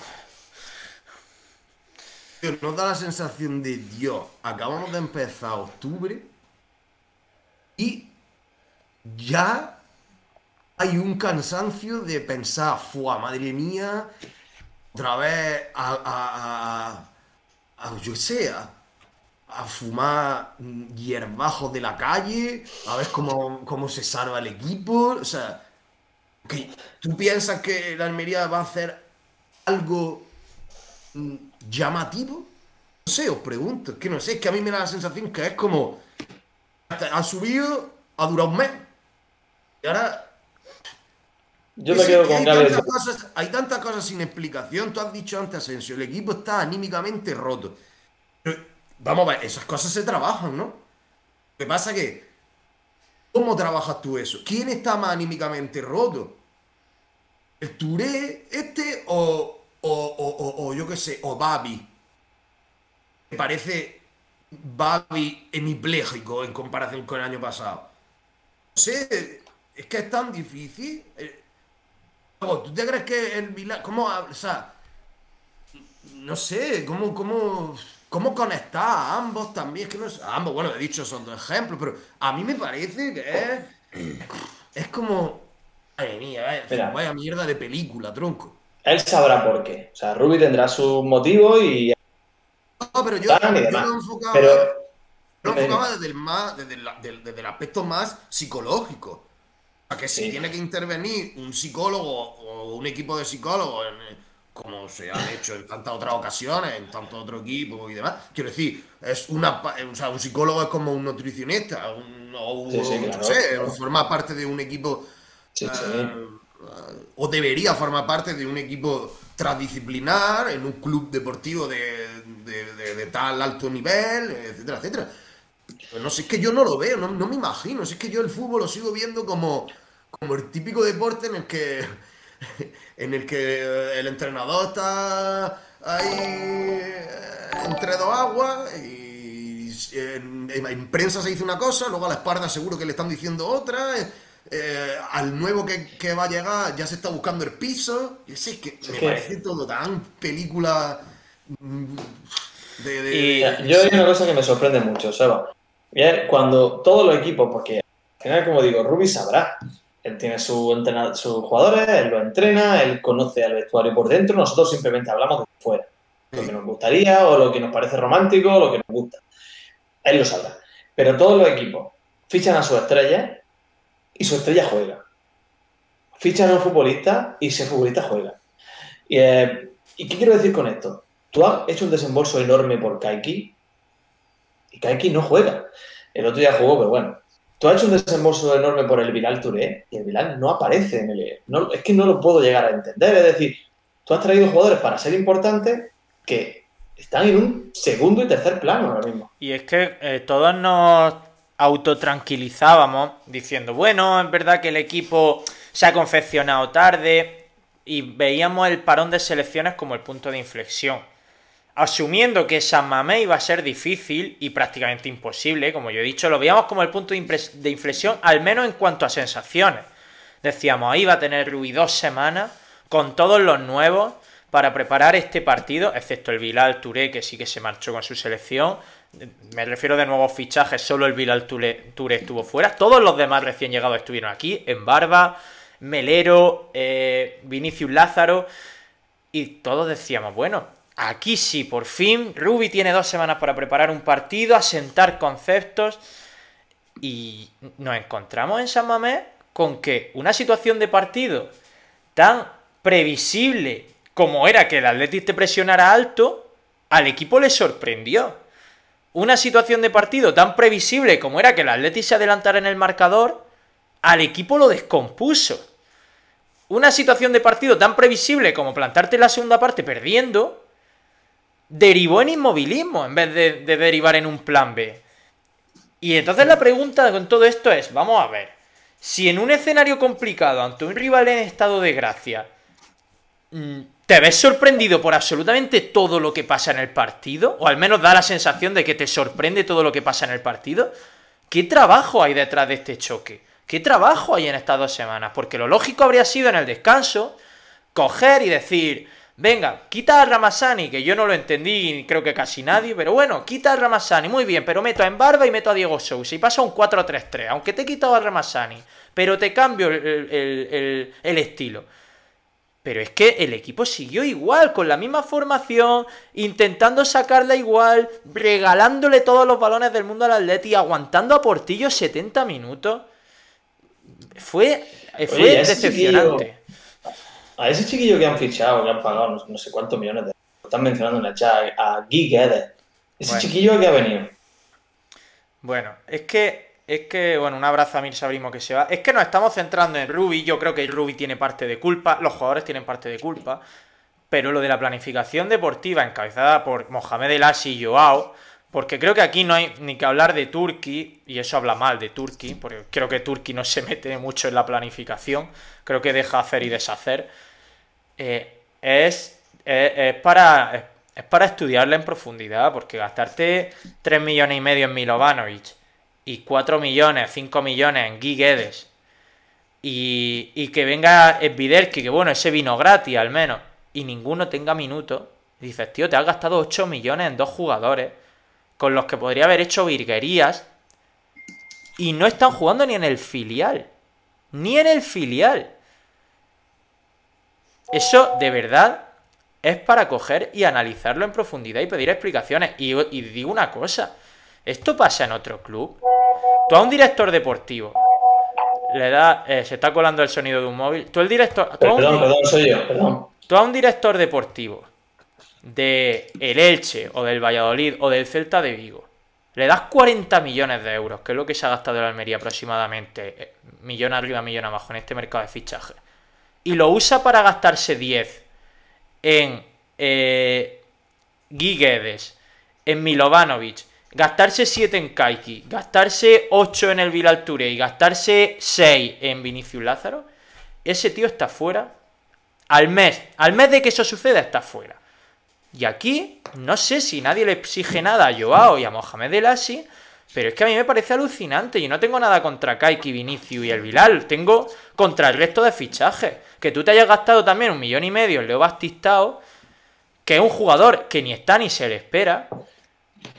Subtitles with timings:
[2.43, 4.25] Nos da la sensación de Dios.
[4.43, 6.21] Acabamos de empezar octubre
[7.77, 8.09] y
[9.15, 9.79] ya
[10.75, 14.09] hay un cansancio de pensar, ¡fua, madre mía!
[14.93, 17.07] Otra vez a,
[17.77, 20.57] a, a, yo sé, a, fumar
[20.95, 25.15] hierbajos de la calle, a ver cómo, cómo se salva el equipo.
[25.21, 25.65] O sea,
[26.45, 26.69] que
[26.99, 29.01] ¿tú piensas que la Almería va a hacer
[29.65, 30.27] algo
[31.13, 32.47] mm, llamativo?
[33.05, 34.87] No sé, os pregunto, es que no sé, es que a mí me da la
[34.87, 35.99] sensación que es como
[36.89, 38.69] ha subido, ha durado un mes.
[39.81, 40.29] Y ahora.
[41.75, 44.93] Yo me quedo con hay, tantas cosas, hay tantas cosas sin explicación.
[44.93, 47.75] Tú has dicho antes, Asensio, el equipo está anímicamente roto.
[48.99, 50.65] vamos a ver, esas cosas se trabajan, ¿no?
[50.65, 52.33] Lo que pasa es que.
[53.31, 54.39] ¿Cómo trabajas tú eso?
[54.45, 56.37] ¿Quién está más anímicamente roto?
[57.59, 61.87] ¿El Touré este o, o, o, o yo qué sé, o Babi?
[63.29, 64.01] Me parece
[64.51, 67.89] Babi hemipléjico en comparación con el año pasado.
[68.75, 69.41] No sé,
[69.75, 71.03] es que es tan difícil.
[71.17, 71.43] Eh,
[72.39, 73.81] ¿Tú te crees que el.
[73.83, 74.73] ¿Cómo, o sea,
[76.15, 77.75] no sé, cómo, cómo,
[78.09, 79.87] cómo conectar a ambos también?
[79.87, 82.55] Es que no sé, ambos, bueno, he dicho, son dos ejemplos, pero a mí me
[82.55, 83.59] parece que es,
[84.75, 85.41] es como...
[85.97, 88.55] Ay, mía, vaya mierda de película, tronco.
[88.83, 89.91] Él sabrá por qué.
[89.93, 91.93] O sea, Ruby tendrá su motivo y
[92.93, 93.99] no, pero yo, lo
[95.51, 99.27] enfocaba, desde, el más, desde, el aspecto más psicológico.
[99.89, 103.85] A que si tiene que intervenir un psicólogo o un equipo de psicólogos,
[104.53, 108.49] como se ha hecho en tantas otras ocasiones, en tantos otros equipos y demás, quiero
[108.49, 112.69] decir, es una, o sea, un psicólogo es como un nutricionista, o no
[113.23, 115.05] sé, forma parte de un equipo,
[115.59, 115.67] eh,
[117.15, 123.41] o debería formar parte de un equipo transdisciplinar, en un club deportivo de, de, tal
[123.41, 125.11] alto nivel, etcétera, etcétera.
[126.01, 127.83] No sé, es que yo no lo veo, no, me imagino.
[127.83, 129.67] es que yo el fútbol lo sigo viendo como,
[130.09, 131.85] como el típico deporte en el que
[132.97, 137.07] en el que el entrenador está ahí eh,
[137.65, 142.77] entre dos aguas y en, prensa se dice una cosa, luego a la espalda seguro
[142.77, 143.95] que le están diciendo otra.
[144.51, 148.19] Eh, al nuevo que, va a llegar ya se está buscando el piso.
[148.27, 150.99] Y es que me parece todo tan película
[151.59, 151.95] mm,
[152.85, 155.51] y yo hay una cosa que me sorprende mucho, Seba.
[156.27, 159.57] cuando todos los equipos, porque al final, como digo, Rubi sabrá.
[160.03, 160.83] Él tiene su
[161.13, 165.45] sus jugadores, él lo entrena, él conoce al vestuario por dentro, nosotros simplemente hablamos de
[165.59, 165.85] fuera.
[166.31, 169.19] Lo que nos gustaría, o lo que nos parece romántico, o lo que nos gusta.
[170.03, 170.57] Él lo sabrá.
[170.93, 171.93] Pero todos los equipos
[172.27, 173.42] fichan a su estrella
[174.13, 175.03] y su estrella juega.
[176.17, 178.35] Fichan a un futbolista y ese futbolista juega.
[179.07, 181.03] ¿Y, eh, ¿y qué quiero decir con esto?
[181.31, 183.53] Tú has hecho un desembolso enorme por Kaiki
[184.71, 185.65] y Kaiki no juega.
[186.13, 187.17] El otro día jugó, pero bueno.
[187.59, 190.99] Tú has hecho un desembolso enorme por el Bilal Touré y el Bilal no aparece
[190.99, 191.39] en el.
[191.47, 193.15] No, es que no lo puedo llegar a entender.
[193.15, 193.55] Es decir,
[194.03, 195.91] tú has traído jugadores para ser importantes
[196.25, 199.31] que están en un segundo y tercer plano ahora mismo.
[199.39, 201.13] Y es que eh, todos nos
[201.63, 207.47] autotranquilizábamos diciendo, bueno, es verdad que el equipo se ha confeccionado tarde
[207.85, 210.99] y veíamos el parón de selecciones como el punto de inflexión
[211.75, 216.29] asumiendo que San Mamé iba a ser difícil y prácticamente imposible, como yo he dicho,
[216.29, 219.81] lo veíamos como el punto de inflexión, al menos en cuanto a sensaciones.
[220.41, 222.51] Decíamos, ahí va a tener Rui dos semanas
[222.89, 224.13] con todos los nuevos
[224.53, 228.13] para preparar este partido, excepto el Bilal Touré, que sí que se marchó con su
[228.13, 228.77] selección.
[229.55, 232.75] Me refiero de nuevos fichajes, solo el Bilal Touré, estuvo fuera.
[232.75, 235.41] Todos los demás recién llegados estuvieron aquí, en Barba,
[235.79, 238.45] Melero, eh, Vinicius Lázaro.
[239.31, 244.01] Y todos decíamos, bueno, Aquí sí, por fin, Ruby tiene dos semanas para preparar un
[244.01, 245.97] partido, asentar conceptos
[247.01, 247.49] y
[247.79, 249.21] nos encontramos en San Mamés
[249.53, 251.49] con que una situación de partido
[252.13, 252.47] tan
[252.83, 256.51] previsible como era que el Atlético te presionara alto,
[256.89, 258.35] al equipo le sorprendió.
[259.13, 262.75] Una situación de partido tan previsible como era que el Atlético se adelantara en el
[262.75, 263.45] marcador,
[264.01, 265.73] al equipo lo descompuso.
[266.69, 270.65] Una situación de partido tan previsible como plantarte la segunda parte perdiendo,
[271.69, 275.01] derivó en inmovilismo en vez de, derivar en un plan B.
[275.99, 278.49] Y entonces la pregunta con todo esto es, vamos a ver,
[278.99, 282.47] si en un escenario complicado, ante un rival en estado de gracia,
[283.51, 283.81] mm,
[284.13, 287.57] ¿te ves sorprendido por absolutamente todo lo que pasa en el partido?
[287.59, 290.31] O al menos da la sensación de que te sorprende todo lo que pasa en
[290.31, 290.93] el partido.
[291.49, 293.41] ¿Qué trabajo hay detrás de este choque?
[293.65, 295.31] ¿Qué trabajo hay en estas dos semanas?
[295.33, 297.35] Porque lo lógico habría sido en el descanso
[297.93, 302.61] coger y decir, venga, quita a Ramasani, que yo no lo entendí, creo que casi
[302.61, 305.73] nadie, pero bueno, quita a Ramasani, muy bien, pero meto a Embarba y meto a
[305.73, 308.77] Diego Sousa y pasa un 4-3-3, aunque te he quitado a Ramasani,
[309.11, 311.85] pero te cambio el estilo.
[312.83, 319.21] Pero es que el equipo siguió igual, con la misma formación, intentando sacarla igual, regalándole
[319.21, 323.03] todos los balones del mundo al Atleti, aguantando a Portillo 70 minutos.
[324.35, 324.85] Fue,
[325.29, 326.57] fue decepcionante.
[327.55, 330.63] a ese chiquillo que han fichado, que han pagado no, sé cuántos millones de euros,
[330.65, 332.35] están mencionando en el chat, a Guy.
[333.17, 334.27] Ese chiquillo que ha venido.
[335.61, 338.87] Bueno, es que es que, bueno, un abrazo a Mir Sabrimo que se va.
[338.89, 340.43] Es que nos estamos centrando en Ruby.
[340.43, 342.19] Yo creo que Ruby tiene parte de culpa.
[342.21, 343.61] Los jugadores tienen parte de culpa.
[344.29, 348.33] Pero lo de la planificación deportiva encabezada por Mohamed El y Joao.
[348.69, 351.21] Porque creo que aquí no hay ni que hablar de Turki.
[351.25, 352.55] Y eso habla mal de Turki.
[352.55, 355.49] Porque creo que Turki no se mete mucho en la planificación.
[355.85, 357.29] Creo que deja hacer y deshacer.
[358.17, 360.89] Eh, es, es, para.
[361.15, 362.73] Es, para estudiarla en profundidad.
[362.73, 363.71] Porque gastarte
[364.01, 365.82] 3 millones y medio en Milovanovic
[366.25, 368.89] y 4 millones, 5 millones en Guiguedes
[369.81, 373.59] y, y que venga Viderki, que bueno, ese vino gratis al menos,
[373.93, 375.23] y ninguno tenga minutos,
[375.59, 378.11] dices, tío, te has gastado 8 millones en dos jugadores
[378.77, 380.65] con los que podría haber hecho virguerías
[381.97, 383.87] y no están jugando ni en el filial.
[384.51, 385.71] Ni en el filial.
[387.91, 389.05] Eso de verdad
[389.61, 392.71] es para coger y analizarlo en profundidad y pedir explicaciones.
[392.77, 394.15] Y digo una cosa,
[394.65, 395.99] ¿esto pasa en otro club?
[396.69, 397.93] Tú a un director deportivo
[398.95, 399.43] le da.
[399.47, 401.05] Eh, se está colando el sonido de un móvil.
[401.07, 401.77] Tú el director.
[401.77, 403.27] perdón, perdón, soy yo, perdón.
[403.47, 404.83] Tú a un director deportivo
[405.61, 409.13] de el Elche o del Valladolid o del Celta de Vigo
[409.55, 412.09] le das 40 millones de euros, que es lo que se ha gastado en la
[412.09, 415.93] Almería aproximadamente, eh, millón arriba, millón abajo en este mercado de fichaje,
[416.63, 418.43] y lo usa para gastarse 10
[419.21, 419.63] en
[419.97, 420.81] eh,
[421.49, 422.37] Guiguedes,
[422.85, 429.15] en Milovanovic, gastarse 7 en Kaiki, gastarse 8 en el Vilal Touré y gastarse 6
[429.21, 430.25] en Vinicius Lázaro,
[430.83, 431.93] ese tío está fuera.
[432.67, 434.95] Al mes, al mes de que eso suceda, está fuera.
[435.77, 439.45] Y aquí, no sé si nadie le exige nada a Joao y a Mohamed El
[439.47, 439.85] Asi,
[440.33, 441.79] pero es que a mí me parece alucinante.
[441.79, 444.25] y no tengo nada contra Kaiki, Vinicius y el Vilal.
[444.25, 446.33] Tengo contra el resto de fichajes.
[446.59, 449.41] Que tú te hayas gastado también un millón y medio en Leo Bastistao,
[450.25, 452.47] que es un jugador que ni está ni se le espera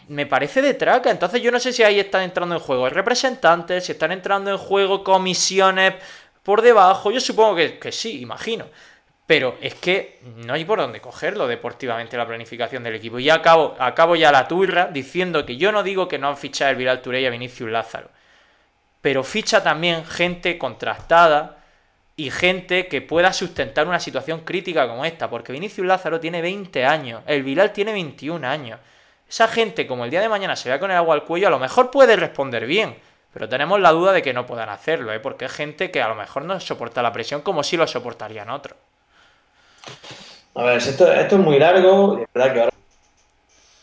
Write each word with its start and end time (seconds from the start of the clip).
me 0.09 0.26
parece 0.26 0.62
de 0.62 0.74
traca. 0.74 1.11
Entonces 1.11 1.43
yo 1.43 1.51
no 1.51 1.61
sé 1.61 1.72
si 1.72 1.82
ahí 1.82 1.99
están 1.99 2.22
entrando 2.22 2.55
en 2.55 2.61
juego 2.61 2.89
representantes, 2.89 3.85
si 3.85 3.93
están 3.93 4.12
entrando 4.12 4.51
en 4.51 4.59
juego 4.59 5.05
comisiones 5.05 5.95
por 6.43 6.62
debajo. 6.62 7.11
Yo 7.11 7.20
supongo 7.20 7.57
que, 7.57 7.93
sí, 7.93 8.20
imagino. 8.20 8.66
Pero 9.26 9.57
es 9.62 9.74
que 9.74 10.20
no 10.22 10.53
hay 10.53 10.66
por 10.66 10.78
dónde 10.78 11.01
cogerlo 11.01 11.47
deportivamente 11.47 12.16
la 12.16 12.26
planificación 12.26 12.82
del 12.82 12.97
equipo. 12.97 13.18
Y 13.18 13.30
acabo, 13.30 13.74
acabo 13.78 14.16
ya 14.16 14.30
la 14.30 14.47
turra 14.47 14.89
diciendo 14.93 15.47
que 15.47 15.57
yo 15.57 15.72
no 15.72 15.82
digo 15.82 16.09
que 16.09 16.18
no 16.18 16.28
han 16.28 16.37
fichado 16.37 16.70
el 16.70 16.76
Viral 16.76 17.01
Touré 17.01 17.22
y 17.22 17.26
a 17.26 17.30
Vinicius 17.30 17.70
Lázaro. 17.70 18.11
Pero 19.01 19.24
ficha 19.24 19.62
también 19.62 20.05
gente 20.05 20.59
contrastada 20.59 21.59
y 22.16 22.30
gente 22.30 22.87
que 22.87 23.01
pueda 23.01 23.32
sustentar 23.32 23.89
una 23.89 23.99
situación 23.99 24.41
crítica 24.41 24.87
como 24.87 25.07
esta. 25.07 25.30
Porque 25.30 25.53
Vinicius 25.53 25.87
Lázaro 25.87 26.20
tiene 26.20 26.43
20 26.43 26.85
años, 26.85 27.22
el 27.26 27.43
Viral 27.43 27.72
tiene 27.72 27.93
21 27.93 28.47
años. 28.47 28.78
Esa 29.29 29.49
gente, 29.49 29.87
como 29.87 30.05
el 30.05 30.11
día 30.11 30.20
de 30.20 30.29
mañana 30.29 30.57
se 30.57 30.68
vea 30.68 30.79
con 30.79 30.91
el 30.91 30.97
agua 30.97 31.14
al 31.14 31.25
cuello, 31.25 31.49
a 31.49 31.51
lo 31.51 31.59
mejor 31.59 31.91
puede 31.91 32.16
responder 32.16 32.66
bien, 32.66 32.97
pero 33.33 33.49
tenemos 33.49 33.81
la 33.81 33.91
duda 33.91 34.12
de 34.12 34.22
que 34.22 34.33
no 34.33 34.47
puedan 34.47 34.68
hacerlo, 34.68 35.12
¿eh? 35.12 35.20
porque 35.20 35.47
es 35.47 35.53
gente 35.53 35.91
que 35.91 36.03
a 36.03 36.09
lo 36.09 36.14
mejor 36.14 36.45
no 36.45 36.59
soporta 36.61 37.03
la 37.03 37.12
presión 37.12 37.41
como 37.41 37.62
si 37.62 37.77
lo 37.77 37.87
soportarían 37.87 38.51
otros. 38.51 38.79
A 40.55 40.62
ver, 40.64 40.79
esto, 40.79 41.12
esto 41.12 41.37
es 41.37 41.43
muy 41.43 41.59
largo, 41.59 42.18
es 42.18 42.29
verdad 42.33 42.53
que 42.53 42.61
ahora 42.61 42.72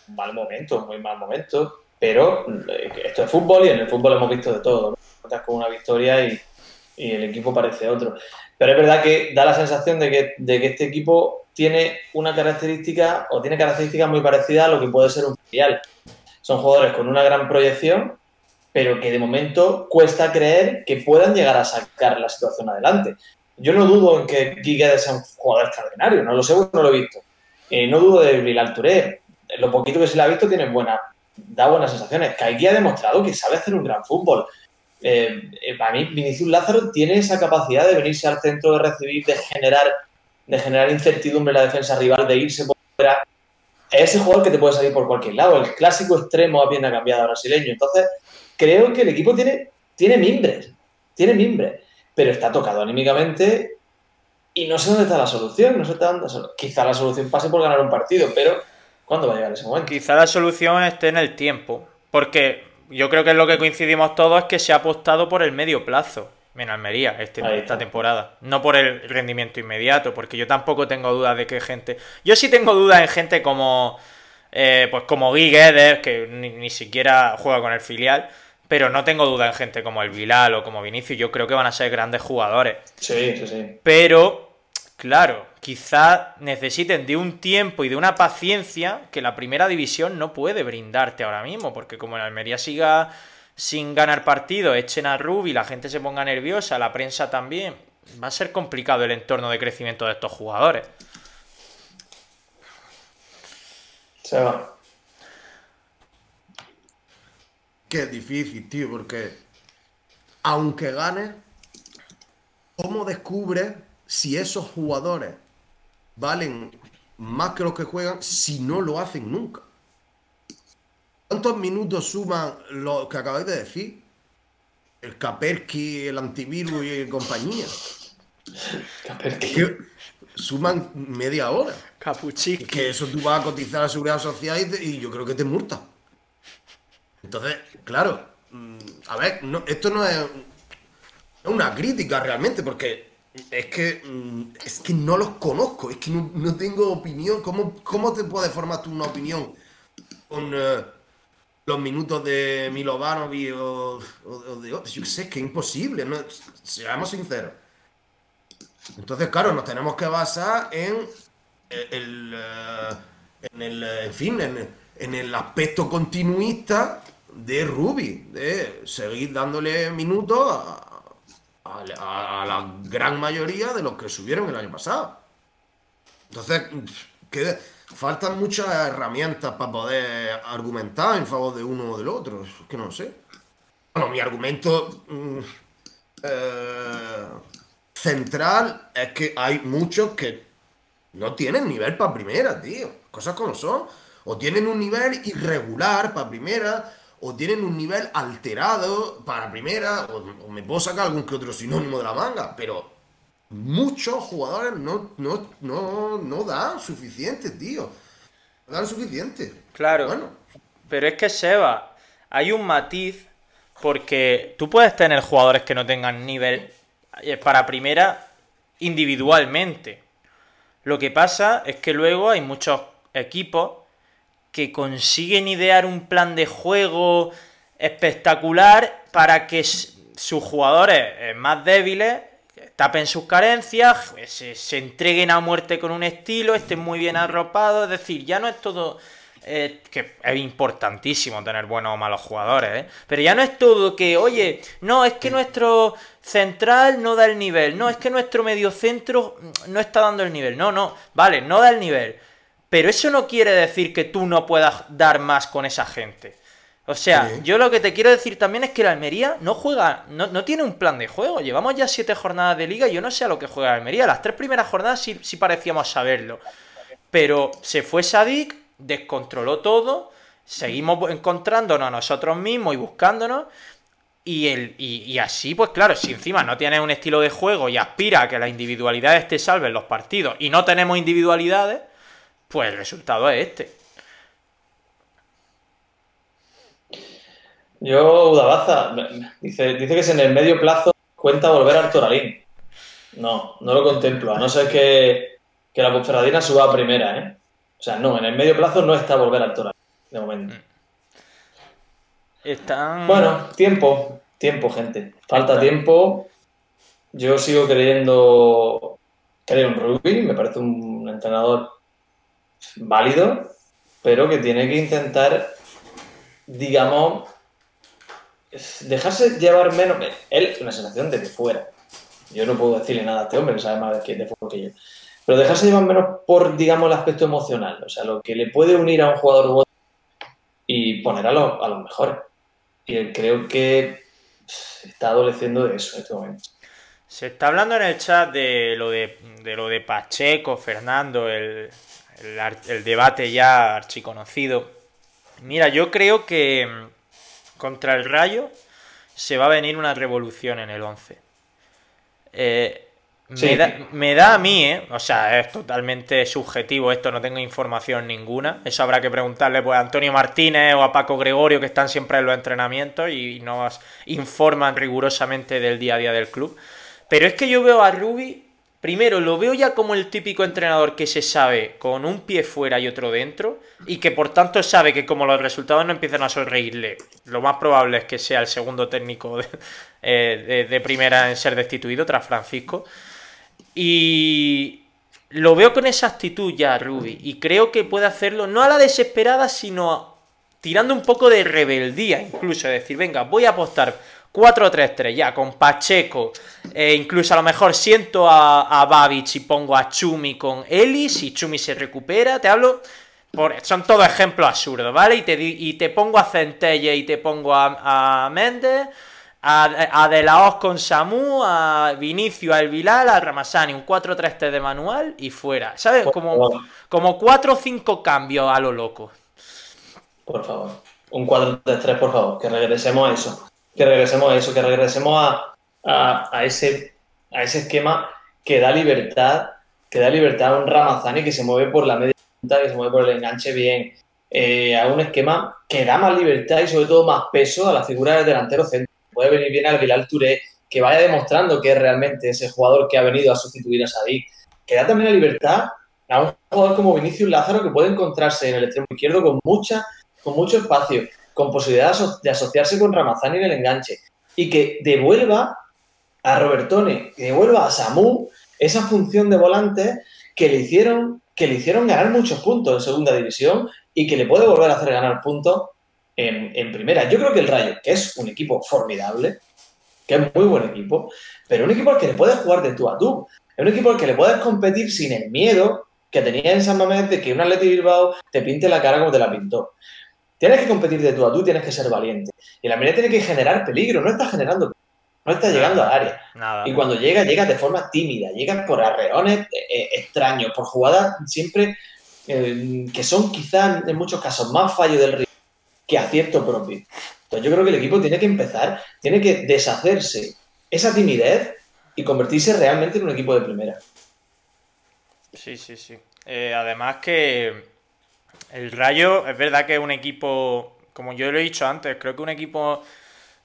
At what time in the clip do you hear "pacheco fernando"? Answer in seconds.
339.82-341.30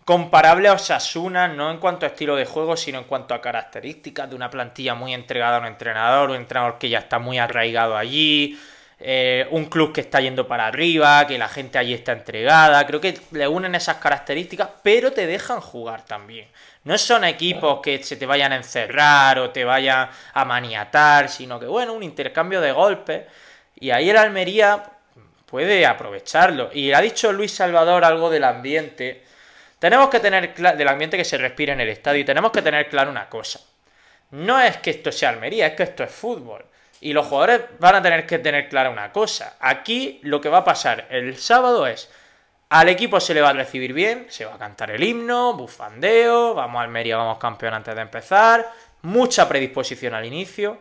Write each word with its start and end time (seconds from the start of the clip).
comparable 0.04 0.68
a 0.68 0.74
Osasuna, 0.74 1.48
no 1.48 1.70
en 1.70 1.78
cuanto 1.78 2.06
a 2.06 2.10
estilo 2.10 2.36
de 2.36 2.46
juego, 2.46 2.76
sino 2.76 2.98
en 2.98 3.04
cuanto 3.04 3.34
a 3.34 3.40
características 3.40 4.30
de 4.30 4.36
una 4.36 4.48
plantilla 4.48 4.94
muy 4.94 5.12
entregada 5.12 5.56
a 5.56 5.60
un 5.60 5.66
entrenador, 5.66 6.30
un 6.30 6.36
entrenador 6.36 6.78
que 6.78 6.88
ya 6.88 7.00
está 7.00 7.18
muy 7.18 7.38
arraigado 7.38 7.96
allí, 7.96 8.56
eh, 8.98 9.46
un 9.50 9.66
club 9.66 9.92
que 9.92 10.00
está 10.00 10.20
yendo 10.20 10.46
para 10.46 10.68
arriba, 10.68 11.26
que 11.26 11.36
la 11.36 11.48
gente 11.48 11.78
allí 11.78 11.92
está 11.92 12.12
entregada. 12.12 12.86
Creo 12.86 13.00
que 13.00 13.18
le 13.32 13.48
unen 13.48 13.74
esas 13.74 13.96
características, 13.96 14.68
pero 14.82 15.12
te 15.12 15.26
dejan 15.26 15.60
jugar 15.60 16.04
también. 16.04 16.48
No 16.84 16.96
son 16.96 17.24
equipos 17.24 17.80
que 17.82 18.02
se 18.02 18.16
te 18.16 18.26
vayan 18.26 18.52
a 18.52 18.56
encerrar 18.56 19.40
o 19.40 19.50
te 19.50 19.64
vayan 19.64 20.08
a 20.32 20.44
maniatar, 20.44 21.28
sino 21.28 21.58
que, 21.58 21.66
bueno, 21.66 21.92
un 21.92 22.04
intercambio 22.04 22.60
de 22.60 22.72
golpes. 22.72 23.24
Y 23.74 23.90
ahí 23.90 24.08
el 24.08 24.16
Almería 24.16 24.95
puede 25.46 25.86
aprovecharlo. 25.86 26.70
Y 26.72 26.92
ha 26.92 27.00
dicho 27.00 27.32
Luis 27.32 27.52
Salvador 27.52 28.04
algo 28.04 28.28
del 28.28 28.44
ambiente. 28.44 29.24
Tenemos 29.78 30.08
que 30.08 30.20
tener 30.20 30.54
del 30.54 30.88
ambiente 30.88 31.16
que 31.16 31.24
se 31.24 31.38
respira 31.38 31.72
en 31.72 31.80
el 31.80 31.88
estadio 31.88 32.20
y 32.20 32.24
tenemos 32.24 32.50
que 32.52 32.62
tener 32.62 32.88
claro 32.88 33.10
una 33.10 33.28
cosa. 33.28 33.60
No 34.32 34.60
es 34.60 34.78
que 34.78 34.90
esto 34.90 35.12
sea 35.12 35.30
Almería, 35.30 35.68
es 35.68 35.74
que 35.74 35.84
esto 35.84 36.02
es 36.02 36.10
fútbol. 36.10 36.64
Y 37.00 37.12
los 37.12 37.26
jugadores 37.26 37.62
van 37.78 37.94
a 37.94 38.02
tener 38.02 38.26
que 38.26 38.38
tener 38.38 38.68
clara 38.68 38.90
una 38.90 39.12
cosa. 39.12 39.56
Aquí 39.60 40.18
lo 40.22 40.40
que 40.40 40.48
va 40.48 40.58
a 40.58 40.64
pasar 40.64 41.06
el 41.10 41.36
sábado 41.36 41.86
es, 41.86 42.10
al 42.68 42.88
equipo 42.88 43.20
se 43.20 43.34
le 43.34 43.42
va 43.42 43.50
a 43.50 43.52
recibir 43.52 43.92
bien, 43.92 44.26
se 44.28 44.44
va 44.44 44.54
a 44.54 44.58
cantar 44.58 44.90
el 44.90 45.02
himno, 45.02 45.54
bufandeo, 45.54 46.54
vamos 46.54 46.80
a 46.80 46.82
Almería, 46.82 47.16
vamos 47.16 47.38
campeón 47.38 47.74
antes 47.74 47.94
de 47.94 48.00
empezar, 48.00 48.72
mucha 49.02 49.48
predisposición 49.48 50.14
al 50.14 50.24
inicio. 50.24 50.80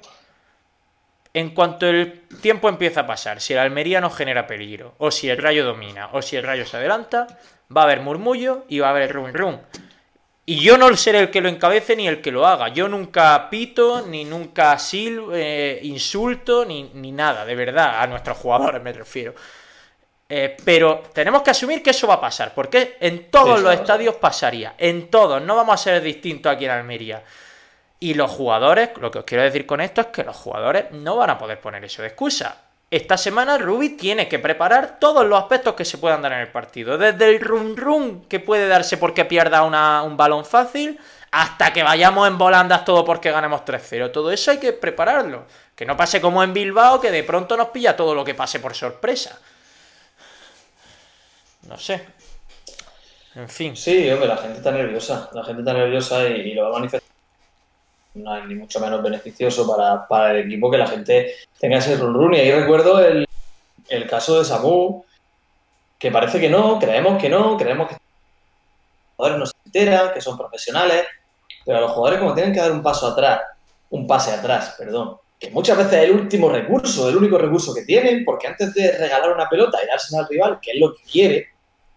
En 1.35 1.49
cuanto 1.49 1.85
el 1.85 2.21
tiempo 2.41 2.69
empieza 2.69 3.01
a 3.01 3.07
pasar, 3.07 3.41
si 3.41 3.51
el 3.51 3.59
Almería 3.59 3.99
no 3.99 4.09
genera 4.09 4.47
peligro, 4.47 4.95
o 4.99 5.11
si 5.11 5.29
el 5.29 5.37
Rayo 5.37 5.65
domina, 5.65 6.07
o 6.13 6.21
si 6.21 6.37
el 6.37 6.43
Rayo 6.43 6.65
se 6.65 6.77
adelanta, 6.77 7.27
va 7.75 7.81
a 7.81 7.83
haber 7.83 7.99
murmullo 7.99 8.63
y 8.69 8.79
va 8.79 8.87
a 8.87 8.91
haber 8.91 9.11
rum 9.11 9.33
rum. 9.33 9.57
Y 10.45 10.61
yo 10.61 10.77
no 10.77 10.95
seré 10.95 11.19
el 11.19 11.31
que 11.31 11.41
lo 11.41 11.49
encabece 11.49 11.97
ni 11.97 12.07
el 12.07 12.21
que 12.21 12.31
lo 12.31 12.47
haga. 12.47 12.69
Yo 12.69 12.87
nunca 12.87 13.49
pito, 13.49 14.07
ni 14.07 14.23
nunca 14.23 14.79
sil, 14.79 15.27
eh, 15.33 15.81
insulto, 15.83 16.63
ni, 16.63 16.91
ni, 16.93 17.11
nada, 17.11 17.43
de 17.43 17.55
verdad, 17.55 18.01
a 18.01 18.07
nuestros 18.07 18.37
jugadores 18.37 18.81
me 18.81 18.93
refiero. 18.93 19.35
Eh, 20.29 20.55
pero 20.63 21.03
tenemos 21.13 21.41
que 21.41 21.51
asumir 21.51 21.83
que 21.83 21.89
eso 21.89 22.07
va 22.07 22.13
a 22.13 22.21
pasar, 22.21 22.53
porque 22.55 22.95
en 23.01 23.29
todos 23.29 23.61
los 23.61 23.73
estadios 23.73 24.15
pasaría, 24.15 24.75
en 24.77 25.09
todos, 25.09 25.41
no 25.41 25.57
vamos 25.57 25.73
a 25.73 25.83
ser 25.83 26.01
distintos 26.01 26.53
aquí 26.53 26.63
en 26.63 26.71
Almería. 26.71 27.21
Y 28.05 28.13
los 28.13 28.29
jugadores, 28.29 28.91
lo 29.01 29.09
que 29.09 29.17
os 29.17 29.25
quiero 29.25 29.43
decir 29.43 29.65
con 29.65 29.81
esto 29.81 30.01
es 30.01 30.07
que 30.07 30.23
los 30.23 30.35
jugadores 30.35 30.91
no 30.91 31.15
van 31.15 31.31
a 31.31 31.39
poder 31.39 31.59
poner 31.59 31.83
eso 31.83 32.03
de 32.03 32.09
excusa. 32.09 32.57
Esta 32.91 33.17
semana 33.17 33.57
Ruby 33.57 33.97
tiene 33.97 34.27
que 34.27 34.37
preparar 34.37 34.99
todos 34.99 35.25
los 35.25 35.39
aspectos 35.39 35.73
que 35.73 35.85
se 35.85 35.97
puedan 35.97 36.21
dar 36.21 36.33
en 36.33 36.41
el 36.41 36.49
partido. 36.49 36.99
Desde 36.99 37.27
el 37.27 37.39
run 37.39 37.75
run 37.75 38.25
que 38.25 38.39
puede 38.39 38.67
darse 38.67 38.97
porque 38.97 39.25
pierda 39.25 39.63
un 40.03 40.17
balón 40.17 40.45
fácil, 40.45 40.99
hasta 41.31 41.73
que 41.73 41.81
vayamos 41.81 42.27
en 42.27 42.37
volandas 42.37 42.85
todo 42.85 43.03
porque 43.03 43.31
ganemos 43.31 43.61
3-0. 43.61 44.11
Todo 44.11 44.31
eso 44.31 44.51
hay 44.51 44.59
que 44.59 44.73
prepararlo. 44.73 45.45
Que 45.75 45.87
no 45.87 45.97
pase 45.97 46.21
como 46.21 46.43
en 46.43 46.53
Bilbao, 46.53 47.01
que 47.01 47.09
de 47.09 47.23
pronto 47.23 47.57
nos 47.57 47.69
pilla 47.69 47.95
todo 47.95 48.13
lo 48.13 48.23
que 48.23 48.35
pase 48.35 48.59
por 48.59 48.75
sorpresa. 48.75 49.39
No 51.67 51.75
sé. 51.79 52.05
En 53.33 53.49
fin. 53.49 53.75
Sí, 53.75 54.07
hombre, 54.11 54.27
la 54.27 54.37
gente 54.37 54.57
está 54.57 54.69
nerviosa. 54.69 55.27
La 55.33 55.43
gente 55.43 55.63
está 55.63 55.73
nerviosa 55.73 56.27
y, 56.27 56.33
y 56.33 56.53
lo 56.53 56.65
va 56.65 56.69
a 56.69 56.73
manifestar 56.73 57.04
no 58.15 58.31
hay 58.33 58.43
ni 58.47 58.55
mucho 58.55 58.79
menos 58.79 59.03
beneficioso 59.03 59.67
para, 60.09 60.31
el 60.31 60.45
equipo 60.45 60.71
que 60.71 60.77
la 60.77 60.87
gente 60.87 61.35
tenga 61.59 61.77
ese 61.77 61.97
run 61.97 62.13
run. 62.13 62.33
Y 62.33 62.39
ahí 62.39 62.51
recuerdo 62.51 62.99
el, 62.99 63.27
caso 64.09 64.39
de 64.39 64.45
Samu, 64.45 65.03
que 65.99 66.11
parece 66.11 66.39
que 66.39 66.49
no, 66.49 66.79
creemos 66.79 67.21
que 67.21 67.29
no, 67.29 67.57
creemos 67.57 67.87
que 67.89 67.93
los 67.93 68.01
jugadores 69.17 69.39
no 69.39 69.45
se 69.45 69.53
enteran, 69.65 70.13
que 70.13 70.21
son 70.21 70.37
profesionales, 70.37 71.05
pero 71.65 71.81
los 71.81 71.91
jugadores 71.91 72.19
como 72.19 72.33
tienen 72.33 72.53
que 72.53 72.59
dar 72.59 72.71
un 72.71 72.81
paso 72.81 73.07
atrás, 73.07 73.41
un 73.89 74.07
pase 74.07 74.31
atrás, 74.31 74.75
perdón, 74.77 75.17
que 75.39 75.49
muchas 75.51 75.77
veces 75.77 75.93
es 75.93 76.03
el 76.05 76.11
último 76.11 76.49
recurso, 76.49 77.09
el 77.09 77.17
único 77.17 77.37
recurso 77.37 77.73
que 77.73 77.83
tienen, 77.83 78.23
porque 78.23 78.47
antes 78.47 78.73
de 78.73 78.97
regalar 78.97 79.31
una 79.33 79.49
pelota 79.49 79.79
y 79.83 79.87
dársela 79.87 80.21
al 80.21 80.29
rival, 80.29 80.59
que 80.61 80.71
es 80.71 80.79
lo 80.79 80.93
que 80.93 81.03
quiere, 81.03 81.49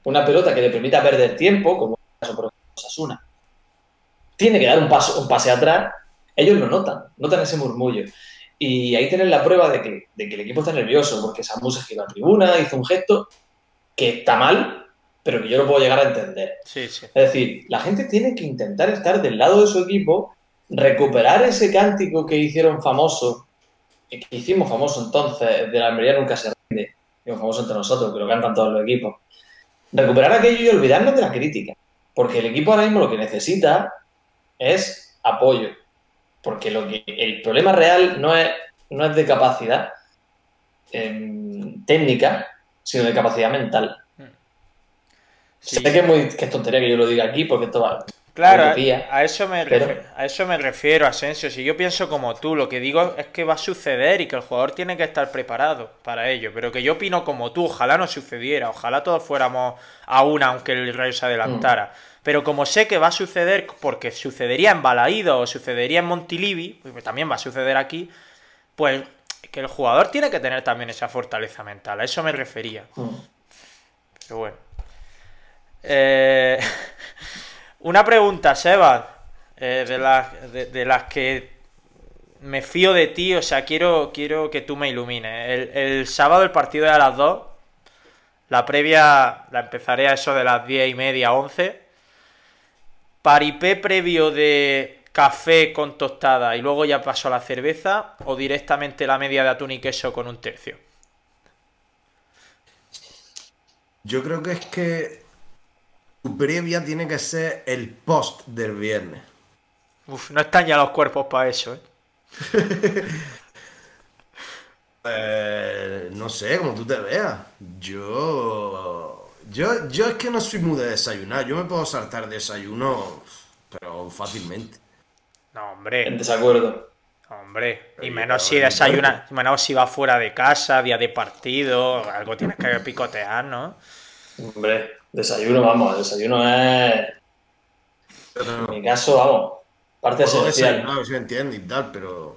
una 0.04 0.24
pelota 0.24 0.54
que 0.54 0.62
le 0.62 0.70
permita 0.70 1.02
perder 1.02 1.36
tiempo, 1.36 1.76
como 1.76 1.96
en 1.96 2.00
el 2.12 2.18
caso 2.20 2.36
por 2.36 2.44
ejemplo 2.46 2.72
Sasuna, 2.74 3.24
tiene 4.36 4.58
que 4.58 4.66
dar 4.66 4.78
un 4.78 4.88
paso, 4.88 5.20
un 5.20 5.28
pase 5.28 5.50
atrás 5.50 5.92
ellos 6.38 6.56
lo 6.56 6.68
notan, 6.68 7.02
notan 7.16 7.40
ese 7.40 7.56
murmullo. 7.56 8.04
Y 8.60 8.94
ahí 8.94 9.08
tienen 9.08 9.28
la 9.28 9.42
prueba 9.42 9.68
de 9.68 9.82
que, 9.82 10.08
el 10.16 10.40
equipo 10.40 10.60
está 10.60 10.72
nervioso, 10.72 11.20
porque 11.20 11.42
Samu 11.42 11.70
se 11.70 11.82
giró 11.82 12.04
a 12.04 12.06
tribuna, 12.06 12.58
hizo 12.60 12.76
un 12.76 12.86
gesto 12.86 13.28
que 13.96 14.20
está 14.20 14.36
mal, 14.36 14.86
pero 15.24 15.42
que 15.42 15.48
yo 15.48 15.58
no 15.58 15.66
puedo 15.66 15.80
llegar 15.80 15.98
a 15.98 16.08
entender. 16.08 16.58
Es 16.74 17.12
decir, 17.12 17.66
la 17.68 17.80
gente 17.80 18.04
tiene 18.04 18.36
que 18.36 18.44
intentar 18.44 18.88
estar 18.88 19.20
del 19.20 19.36
lado 19.36 19.62
de 19.62 19.66
su 19.66 19.80
equipo, 19.80 20.32
recuperar 20.70 21.42
ese 21.42 21.72
cántico 21.72 22.24
que 22.24 22.36
hicieron 22.36 22.80
famoso, 22.80 23.48
que 24.08 24.24
hicimos 24.30 24.68
famoso 24.68 25.06
entonces, 25.06 25.72
de 25.72 25.78
la 25.78 25.88
Almería 25.88 26.20
nunca 26.20 26.36
se 26.36 26.52
rinde, 26.70 26.94
hicimos 27.22 27.40
famoso 27.40 27.62
entre 27.62 27.74
nosotros, 27.74 28.12
que 28.12 28.18
lo 28.20 28.28
cantan 28.28 28.54
todos 28.54 28.72
los 28.72 28.82
equipos. 28.82 29.16
Recuperar 29.90 30.34
aquello 30.34 30.60
y 30.60 30.68
olvidarnos 30.68 31.16
de 31.16 31.20
la 31.20 31.32
crítica, 31.32 31.74
porque 32.14 32.38
el 32.38 32.46
equipo 32.46 32.70
ahora 32.70 32.84
mismo 32.84 33.00
lo 33.00 33.10
que 33.10 33.18
necesita 33.18 33.92
es 34.56 35.18
apoyo 35.24 35.70
porque 36.48 36.70
lo 36.70 36.88
que, 36.88 37.04
el 37.06 37.42
problema 37.42 37.72
real 37.72 38.22
no 38.22 38.34
es, 38.34 38.48
no 38.88 39.04
es 39.04 39.14
de 39.14 39.26
capacidad 39.26 39.92
em, 40.90 41.84
técnica, 41.84 42.48
sino 42.82 43.04
de 43.04 43.12
capacidad 43.12 43.50
mental. 43.50 43.98
Sé 45.60 45.82
que 45.82 45.98
es, 45.98 46.06
muy, 46.06 46.26
que 46.30 46.46
es 46.46 46.50
tontería 46.50 46.80
que 46.80 46.88
yo 46.88 46.96
lo 46.96 47.06
diga 47.06 47.24
aquí 47.24 47.44
porque 47.44 47.66
esto 47.66 47.82
va. 47.82 48.02
Claro, 48.32 48.62
a, 48.62 49.24
eso 49.24 49.46
me 49.46 49.62
refiero, 49.62 50.02
a 50.16 50.24
eso 50.24 50.46
me 50.46 50.56
refiero, 50.56 51.06
Asensio. 51.06 51.50
Si 51.50 51.62
yo 51.62 51.76
pienso 51.76 52.08
como 52.08 52.34
tú, 52.34 52.56
lo 52.56 52.66
que 52.66 52.80
digo 52.80 53.14
es 53.18 53.26
que 53.26 53.44
va 53.44 53.52
a 53.52 53.58
suceder 53.58 54.22
y 54.22 54.26
que 54.26 54.36
el 54.36 54.42
jugador 54.42 54.70
tiene 54.70 54.96
que 54.96 55.04
estar 55.04 55.30
preparado 55.30 55.90
para 56.02 56.30
ello. 56.30 56.50
Pero 56.54 56.72
que 56.72 56.82
yo 56.82 56.94
opino 56.94 57.24
como 57.24 57.52
tú, 57.52 57.66
ojalá 57.66 57.98
no 57.98 58.06
sucediera, 58.06 58.70
ojalá 58.70 59.02
todos 59.02 59.22
fuéramos 59.22 59.78
a 60.06 60.24
una, 60.24 60.46
aunque 60.46 60.72
el 60.72 60.94
Rayo 60.94 61.12
se 61.12 61.26
adelantara. 61.26 61.92
Mm. 61.92 62.17
Pero 62.28 62.44
como 62.44 62.66
sé 62.66 62.86
que 62.86 62.98
va 62.98 63.06
a 63.06 63.10
suceder, 63.10 63.66
porque 63.80 64.10
sucedería 64.10 64.72
en 64.72 64.82
Balaído 64.82 65.38
o 65.38 65.46
sucedería 65.46 66.00
en 66.00 66.04
Montilivi, 66.04 66.78
pues 66.82 67.02
también 67.02 67.30
va 67.30 67.36
a 67.36 67.38
suceder 67.38 67.78
aquí, 67.78 68.10
pues 68.76 69.02
que 69.50 69.60
el 69.60 69.66
jugador 69.66 70.10
tiene 70.10 70.28
que 70.28 70.38
tener 70.38 70.60
también 70.60 70.90
esa 70.90 71.08
fortaleza 71.08 71.64
mental. 71.64 71.98
A 71.98 72.04
eso 72.04 72.22
me 72.22 72.32
refería. 72.32 72.84
Mm. 72.96 73.08
Pero 74.26 74.38
bueno. 74.40 74.56
Eh. 75.82 76.60
Una 77.80 78.04
pregunta, 78.04 78.54
Seba, 78.54 79.20
eh, 79.56 79.86
de, 79.88 79.96
las, 79.96 80.52
de, 80.52 80.84
las 80.84 81.04
que 81.04 81.50
me 82.42 82.60
fío 82.60 82.92
de 82.92 83.06
ti, 83.06 83.36
o 83.36 83.40
sea, 83.40 83.64
quiero, 83.64 84.10
quiero 84.12 84.50
que 84.50 84.60
tú 84.60 84.76
me 84.76 84.90
ilumines. 84.90 85.70
El, 85.74 86.06
sábado 86.06 86.42
el 86.42 86.50
partido 86.50 86.84
es 86.84 86.92
a 86.92 86.98
las 86.98 87.16
2, 87.16 87.42
la 88.50 88.66
previa 88.66 89.46
la 89.50 89.60
empezaré 89.60 90.08
a 90.08 90.12
eso 90.12 90.34
de 90.34 90.44
las 90.44 90.66
10 90.66 90.90
y 90.90 90.94
media, 90.94 91.32
11. 91.32 91.87
Paripé 93.28 93.76
previo 93.76 94.30
de 94.30 95.02
café 95.12 95.70
con 95.74 95.98
tostada 95.98 96.56
y 96.56 96.62
luego 96.62 96.86
ya 96.86 97.02
paso 97.02 97.28
a 97.28 97.32
la 97.32 97.42
cerveza 97.42 98.16
o 98.24 98.34
directamente 98.34 99.06
la 99.06 99.18
media 99.18 99.42
de 99.42 99.50
atún 99.50 99.70
y 99.70 99.80
queso 99.82 100.14
con 100.14 100.26
un 100.28 100.40
tercio. 100.40 100.78
Yo 104.02 104.22
creo 104.22 104.42
que 104.42 104.52
es 104.52 104.64
que 104.64 105.22
tu 106.22 106.38
previa 106.38 106.82
tiene 106.82 107.06
que 107.06 107.18
ser 107.18 107.64
el 107.66 107.90
post 107.90 108.46
del 108.46 108.74
viernes. 108.74 109.20
Uf, 110.06 110.30
no 110.30 110.40
están 110.40 110.66
ya 110.66 110.78
los 110.78 110.88
cuerpos 110.88 111.26
para 111.26 111.50
eso, 111.50 111.74
¿eh? 111.74 111.80
eh 115.04 116.08
no 116.12 116.30
sé, 116.30 116.56
como 116.56 116.74
tú 116.74 116.86
te 116.86 116.96
veas. 116.96 117.40
Yo, 117.78 119.17
yo. 119.50 119.88
Yo 119.88 120.06
es 120.06 120.14
que 120.14 120.30
no 120.30 120.40
soy 120.40 120.60
muy 120.60 120.78
de 120.78 120.90
desayunar. 120.90 121.46
Yo 121.46 121.56
me 121.56 121.64
puedo 121.64 121.84
saltar 121.84 122.28
desayuno, 122.28 123.22
pero 123.70 124.10
fácilmente. 124.10 124.78
No, 125.54 125.72
hombre. 125.72 126.06
En 126.06 126.18
desacuerdo. 126.18 126.88
Hombre, 127.30 127.94
y 128.00 128.10
menos 128.10 128.42
si 128.42 128.58
desayuna, 128.58 129.26
menos 129.30 129.60
si 129.60 129.74
va 129.74 129.86
fuera 129.86 130.18
de 130.18 130.32
casa, 130.32 130.82
día 130.82 130.96
de 130.96 131.10
partido, 131.10 132.02
algo 132.10 132.38
tienes 132.38 132.56
que 132.56 132.80
picotear, 132.80 133.44
¿no? 133.44 133.76
Hombre. 134.38 134.98
Desayuno, 135.12 135.62
vamos, 135.62 135.98
desayuno 135.98 136.48
es. 136.48 137.08
En 138.34 138.70
mi 138.70 138.82
caso, 138.82 139.16
vamos, 139.16 139.52
parte 140.00 140.24
esencial. 140.24 140.82
Claro, 140.82 141.04
se 141.04 141.16
entiende 141.16 141.56
y 141.56 141.60
tal, 141.60 141.90
pero. 141.92 142.36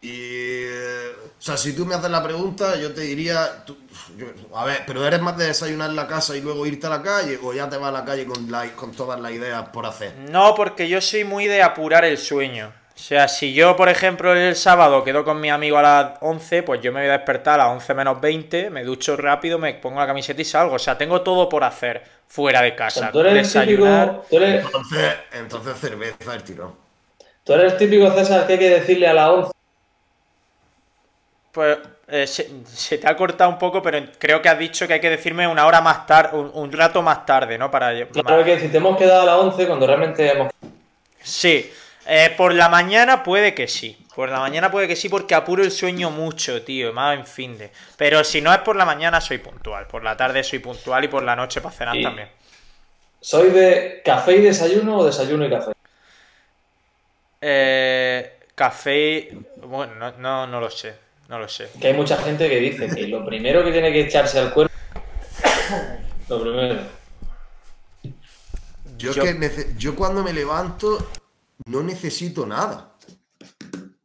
Y. 0.00 0.66
O 0.66 1.42
sea, 1.42 1.56
si 1.56 1.74
tú 1.74 1.84
me 1.84 1.94
haces 1.94 2.10
la 2.10 2.22
pregunta, 2.22 2.76
yo 2.76 2.94
te 2.94 3.02
diría. 3.02 3.64
A 4.54 4.64
ver, 4.64 4.82
pero 4.86 5.06
eres 5.06 5.20
más 5.20 5.36
de 5.36 5.46
desayunar 5.46 5.90
en 5.90 5.96
la 5.96 6.06
casa 6.06 6.36
y 6.36 6.40
luego 6.40 6.66
irte 6.66 6.86
a 6.86 6.90
la 6.90 7.02
calle, 7.02 7.38
o 7.42 7.52
ya 7.52 7.68
te 7.68 7.76
vas 7.76 7.88
a 7.88 7.92
la 7.92 8.04
calle 8.04 8.26
con, 8.26 8.50
con 8.76 8.92
todas 8.92 9.20
las 9.20 9.32
ideas 9.32 9.68
por 9.70 9.86
hacer. 9.86 10.14
No, 10.30 10.54
porque 10.54 10.88
yo 10.88 11.00
soy 11.00 11.24
muy 11.24 11.46
de 11.46 11.62
apurar 11.62 12.04
el 12.04 12.18
sueño. 12.18 12.72
O 13.00 13.02
sea, 13.02 13.28
si 13.28 13.54
yo, 13.54 13.76
por 13.76 13.88
ejemplo, 13.88 14.34
el 14.34 14.54
sábado 14.54 15.02
quedo 15.02 15.24
con 15.24 15.40
mi 15.40 15.48
amigo 15.48 15.78
a 15.78 15.82
las 15.82 16.12
11, 16.20 16.62
pues 16.64 16.82
yo 16.82 16.92
me 16.92 17.00
voy 17.00 17.08
a 17.08 17.12
despertar 17.12 17.58
a 17.58 17.64
las 17.64 17.72
11 17.72 17.94
menos 17.94 18.20
20, 18.20 18.68
me 18.68 18.84
ducho 18.84 19.16
rápido, 19.16 19.58
me 19.58 19.72
pongo 19.72 20.00
la 20.00 20.06
camiseta 20.06 20.42
y 20.42 20.44
salgo. 20.44 20.74
O 20.74 20.78
sea, 20.78 20.98
tengo 20.98 21.22
todo 21.22 21.48
por 21.48 21.64
hacer 21.64 22.02
fuera 22.28 22.60
de 22.60 22.74
casa. 22.74 23.10
¿tú 23.10 23.20
eres 23.20 23.32
Desayunar. 23.32 24.20
entonces, 24.30 25.14
entonces, 25.32 25.78
cerveza 25.80 26.34
el 26.34 26.42
tirón. 26.42 26.74
Tú 27.42 27.54
eres 27.54 27.72
el 27.72 27.78
típico 27.78 28.10
César 28.12 28.46
que 28.46 28.52
hay 28.52 28.58
que 28.58 28.68
decirle 28.70 29.08
a 29.08 29.14
las 29.14 29.28
11. 29.30 29.52
Pues 31.52 31.78
eh, 32.06 32.26
se, 32.26 32.98
te 32.98 33.08
ha 33.08 33.16
cortado 33.16 33.50
un 33.50 33.58
poco, 33.58 33.82
pero 33.82 34.00
creo 34.18 34.40
que 34.40 34.48
has 34.48 34.58
dicho 34.58 34.86
que 34.86 34.94
hay 34.94 35.00
que 35.00 35.10
decirme 35.10 35.48
una 35.48 35.66
hora 35.66 35.80
más 35.80 36.06
tarde, 36.06 36.36
un, 36.36 36.72
rato 36.72 37.02
más 37.02 37.26
tarde, 37.26 37.58
¿no? 37.58 37.70
Para, 37.70 38.06
claro 38.06 38.44
que 38.44 38.58
si 38.60 38.68
te 38.68 38.76
hemos 38.76 38.96
quedado 38.96 39.22
a 39.22 39.24
las 39.24 39.36
11 39.36 39.66
cuando 39.66 39.86
realmente 39.86 40.30
hemos... 40.30 40.52
Sí, 41.22 41.72
eh, 42.06 42.34
por 42.36 42.54
la 42.54 42.68
mañana 42.68 43.22
puede 43.22 43.54
que 43.54 43.68
sí. 43.68 43.96
Por 44.14 44.28
la 44.28 44.40
mañana 44.40 44.70
puede 44.70 44.88
que 44.88 44.96
sí 44.96 45.08
porque 45.08 45.34
apuro 45.34 45.62
el 45.62 45.70
sueño 45.70 46.10
mucho, 46.10 46.62
tío. 46.62 46.92
Más 46.92 47.16
en 47.16 47.26
fin 47.26 47.56
de. 47.56 47.70
Pero 47.96 48.24
si 48.24 48.40
no 48.40 48.52
es 48.52 48.58
por 48.58 48.76
la 48.76 48.84
mañana, 48.84 49.20
soy 49.20 49.38
puntual. 49.38 49.86
Por 49.86 50.02
la 50.02 50.16
tarde 50.16 50.42
soy 50.42 50.58
puntual 50.58 51.04
y 51.04 51.08
por 51.08 51.22
la 51.22 51.36
noche 51.36 51.60
para 51.60 51.74
cenar 51.74 51.96
también. 52.02 52.28
¿Soy 53.20 53.50
de 53.50 54.02
café 54.04 54.36
y 54.36 54.40
desayuno 54.40 54.98
o 54.98 55.04
desayuno 55.04 55.46
y 55.46 55.50
café? 55.50 55.72
Eh, 57.40 58.38
café. 58.54 59.30
Bueno, 59.56 59.94
no, 59.94 60.12
no, 60.12 60.46
no 60.46 60.60
lo 60.60 60.70
sé. 60.70 61.09
No 61.30 61.38
lo 61.38 61.48
sé. 61.48 61.70
Que 61.80 61.86
hay 61.86 61.94
mucha 61.94 62.16
gente 62.16 62.50
que 62.50 62.56
dice 62.56 62.88
que 62.88 63.06
lo 63.06 63.24
primero 63.24 63.62
que 63.62 63.70
tiene 63.70 63.92
que 63.92 64.00
echarse 64.00 64.40
al 64.40 64.52
cuerpo. 64.52 64.74
lo 66.28 66.42
primero. 66.42 66.80
Yo, 68.98 69.14
que 69.14 69.74
yo 69.78 69.94
cuando 69.94 70.24
me 70.24 70.32
levanto 70.32 71.08
no 71.66 71.84
necesito 71.84 72.44
nada. 72.44 72.96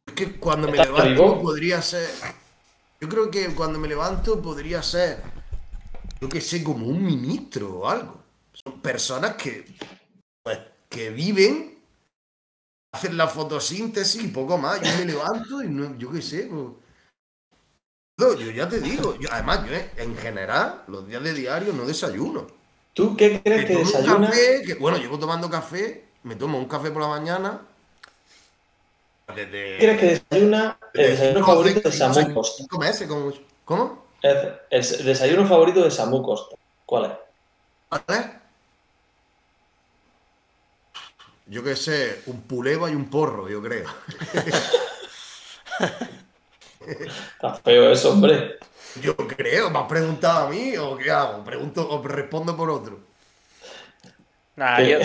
Es 0.06 0.14
que 0.14 0.38
cuando 0.38 0.68
me 0.68 0.78
levanto 0.78 1.42
podría 1.42 1.82
ser. 1.82 2.08
Yo 3.00 3.08
creo 3.08 3.28
que 3.28 3.52
cuando 3.56 3.80
me 3.80 3.88
levanto 3.88 4.40
podría 4.40 4.80
ser. 4.80 5.20
Yo 6.20 6.28
que 6.28 6.40
sé, 6.40 6.62
como 6.62 6.86
un 6.86 7.04
ministro 7.04 7.80
o 7.80 7.88
algo. 7.88 8.22
Son 8.52 8.80
personas 8.80 9.34
que. 9.34 9.64
Pues, 10.44 10.60
que 10.88 11.10
viven, 11.10 11.76
hacen 12.92 13.16
la 13.16 13.26
fotosíntesis 13.26 14.22
y 14.22 14.28
poco 14.28 14.56
más. 14.58 14.80
Yo 14.80 14.96
me 14.96 15.04
levanto 15.06 15.60
y 15.60 15.66
no, 15.66 15.98
yo 15.98 16.12
qué 16.12 16.22
sé. 16.22 16.48
Pues, 16.48 16.85
yo 18.18 18.50
ya 18.50 18.68
te 18.68 18.80
digo, 18.80 19.14
además, 19.30 19.60
yo 19.68 19.76
en 20.02 20.16
general, 20.16 20.82
los 20.88 21.06
días 21.06 21.22
de 21.22 21.34
diario 21.34 21.72
no 21.72 21.84
desayuno. 21.84 22.46
¿Tú 22.94 23.14
qué 23.16 23.42
crees 23.42 23.66
que 23.66 23.76
desayunas? 23.76 24.34
bueno, 24.80 24.96
llevo 24.98 25.18
tomando 25.18 25.50
café 25.50 26.06
me 26.26 26.34
tomo 26.34 26.58
un 26.58 26.66
café 26.66 26.90
por 26.90 27.02
la 27.02 27.08
mañana. 27.08 27.60
Desde, 29.28 29.78
¿Quieres 29.78 30.00
que 30.00 30.06
desayuna 30.06 30.76
el 30.92 31.10
desayuno 31.10 31.46
favorito 31.46 31.88
de 31.88 31.92
Samu 31.96 32.34
Costa? 32.34 32.64
¿Cómo? 33.64 34.06
El, 34.22 35.04
desayuno 35.04 35.46
favorito 35.46 35.84
de 35.84 35.90
Samu 35.92 36.22
Costa. 36.24 36.56
¿Cuál 36.84 37.04
es? 37.04 37.10
¿Cuál 37.88 38.02
es? 38.08 38.26
Yo 41.46 41.62
qué 41.62 41.76
sé, 41.76 42.22
un 42.26 42.42
puleva 42.42 42.90
y 42.90 42.96
un 42.96 43.08
porro, 43.08 43.48
yo 43.48 43.62
creo. 43.62 43.88
Está 46.86 47.54
feo 47.54 47.90
eso, 47.90 48.12
hombre. 48.12 48.58
Yo 49.00 49.16
creo, 49.16 49.70
¿me 49.70 49.78
has 49.78 49.86
preguntado 49.86 50.46
a 50.46 50.50
mí 50.50 50.76
o 50.76 50.96
qué 50.96 51.10
hago? 51.10 51.44
¿Pregunto 51.44 51.88
o 51.88 52.02
respondo 52.02 52.56
por 52.56 52.70
otro? 52.70 52.98
Nada, 54.56 54.80
yo, 54.80 54.98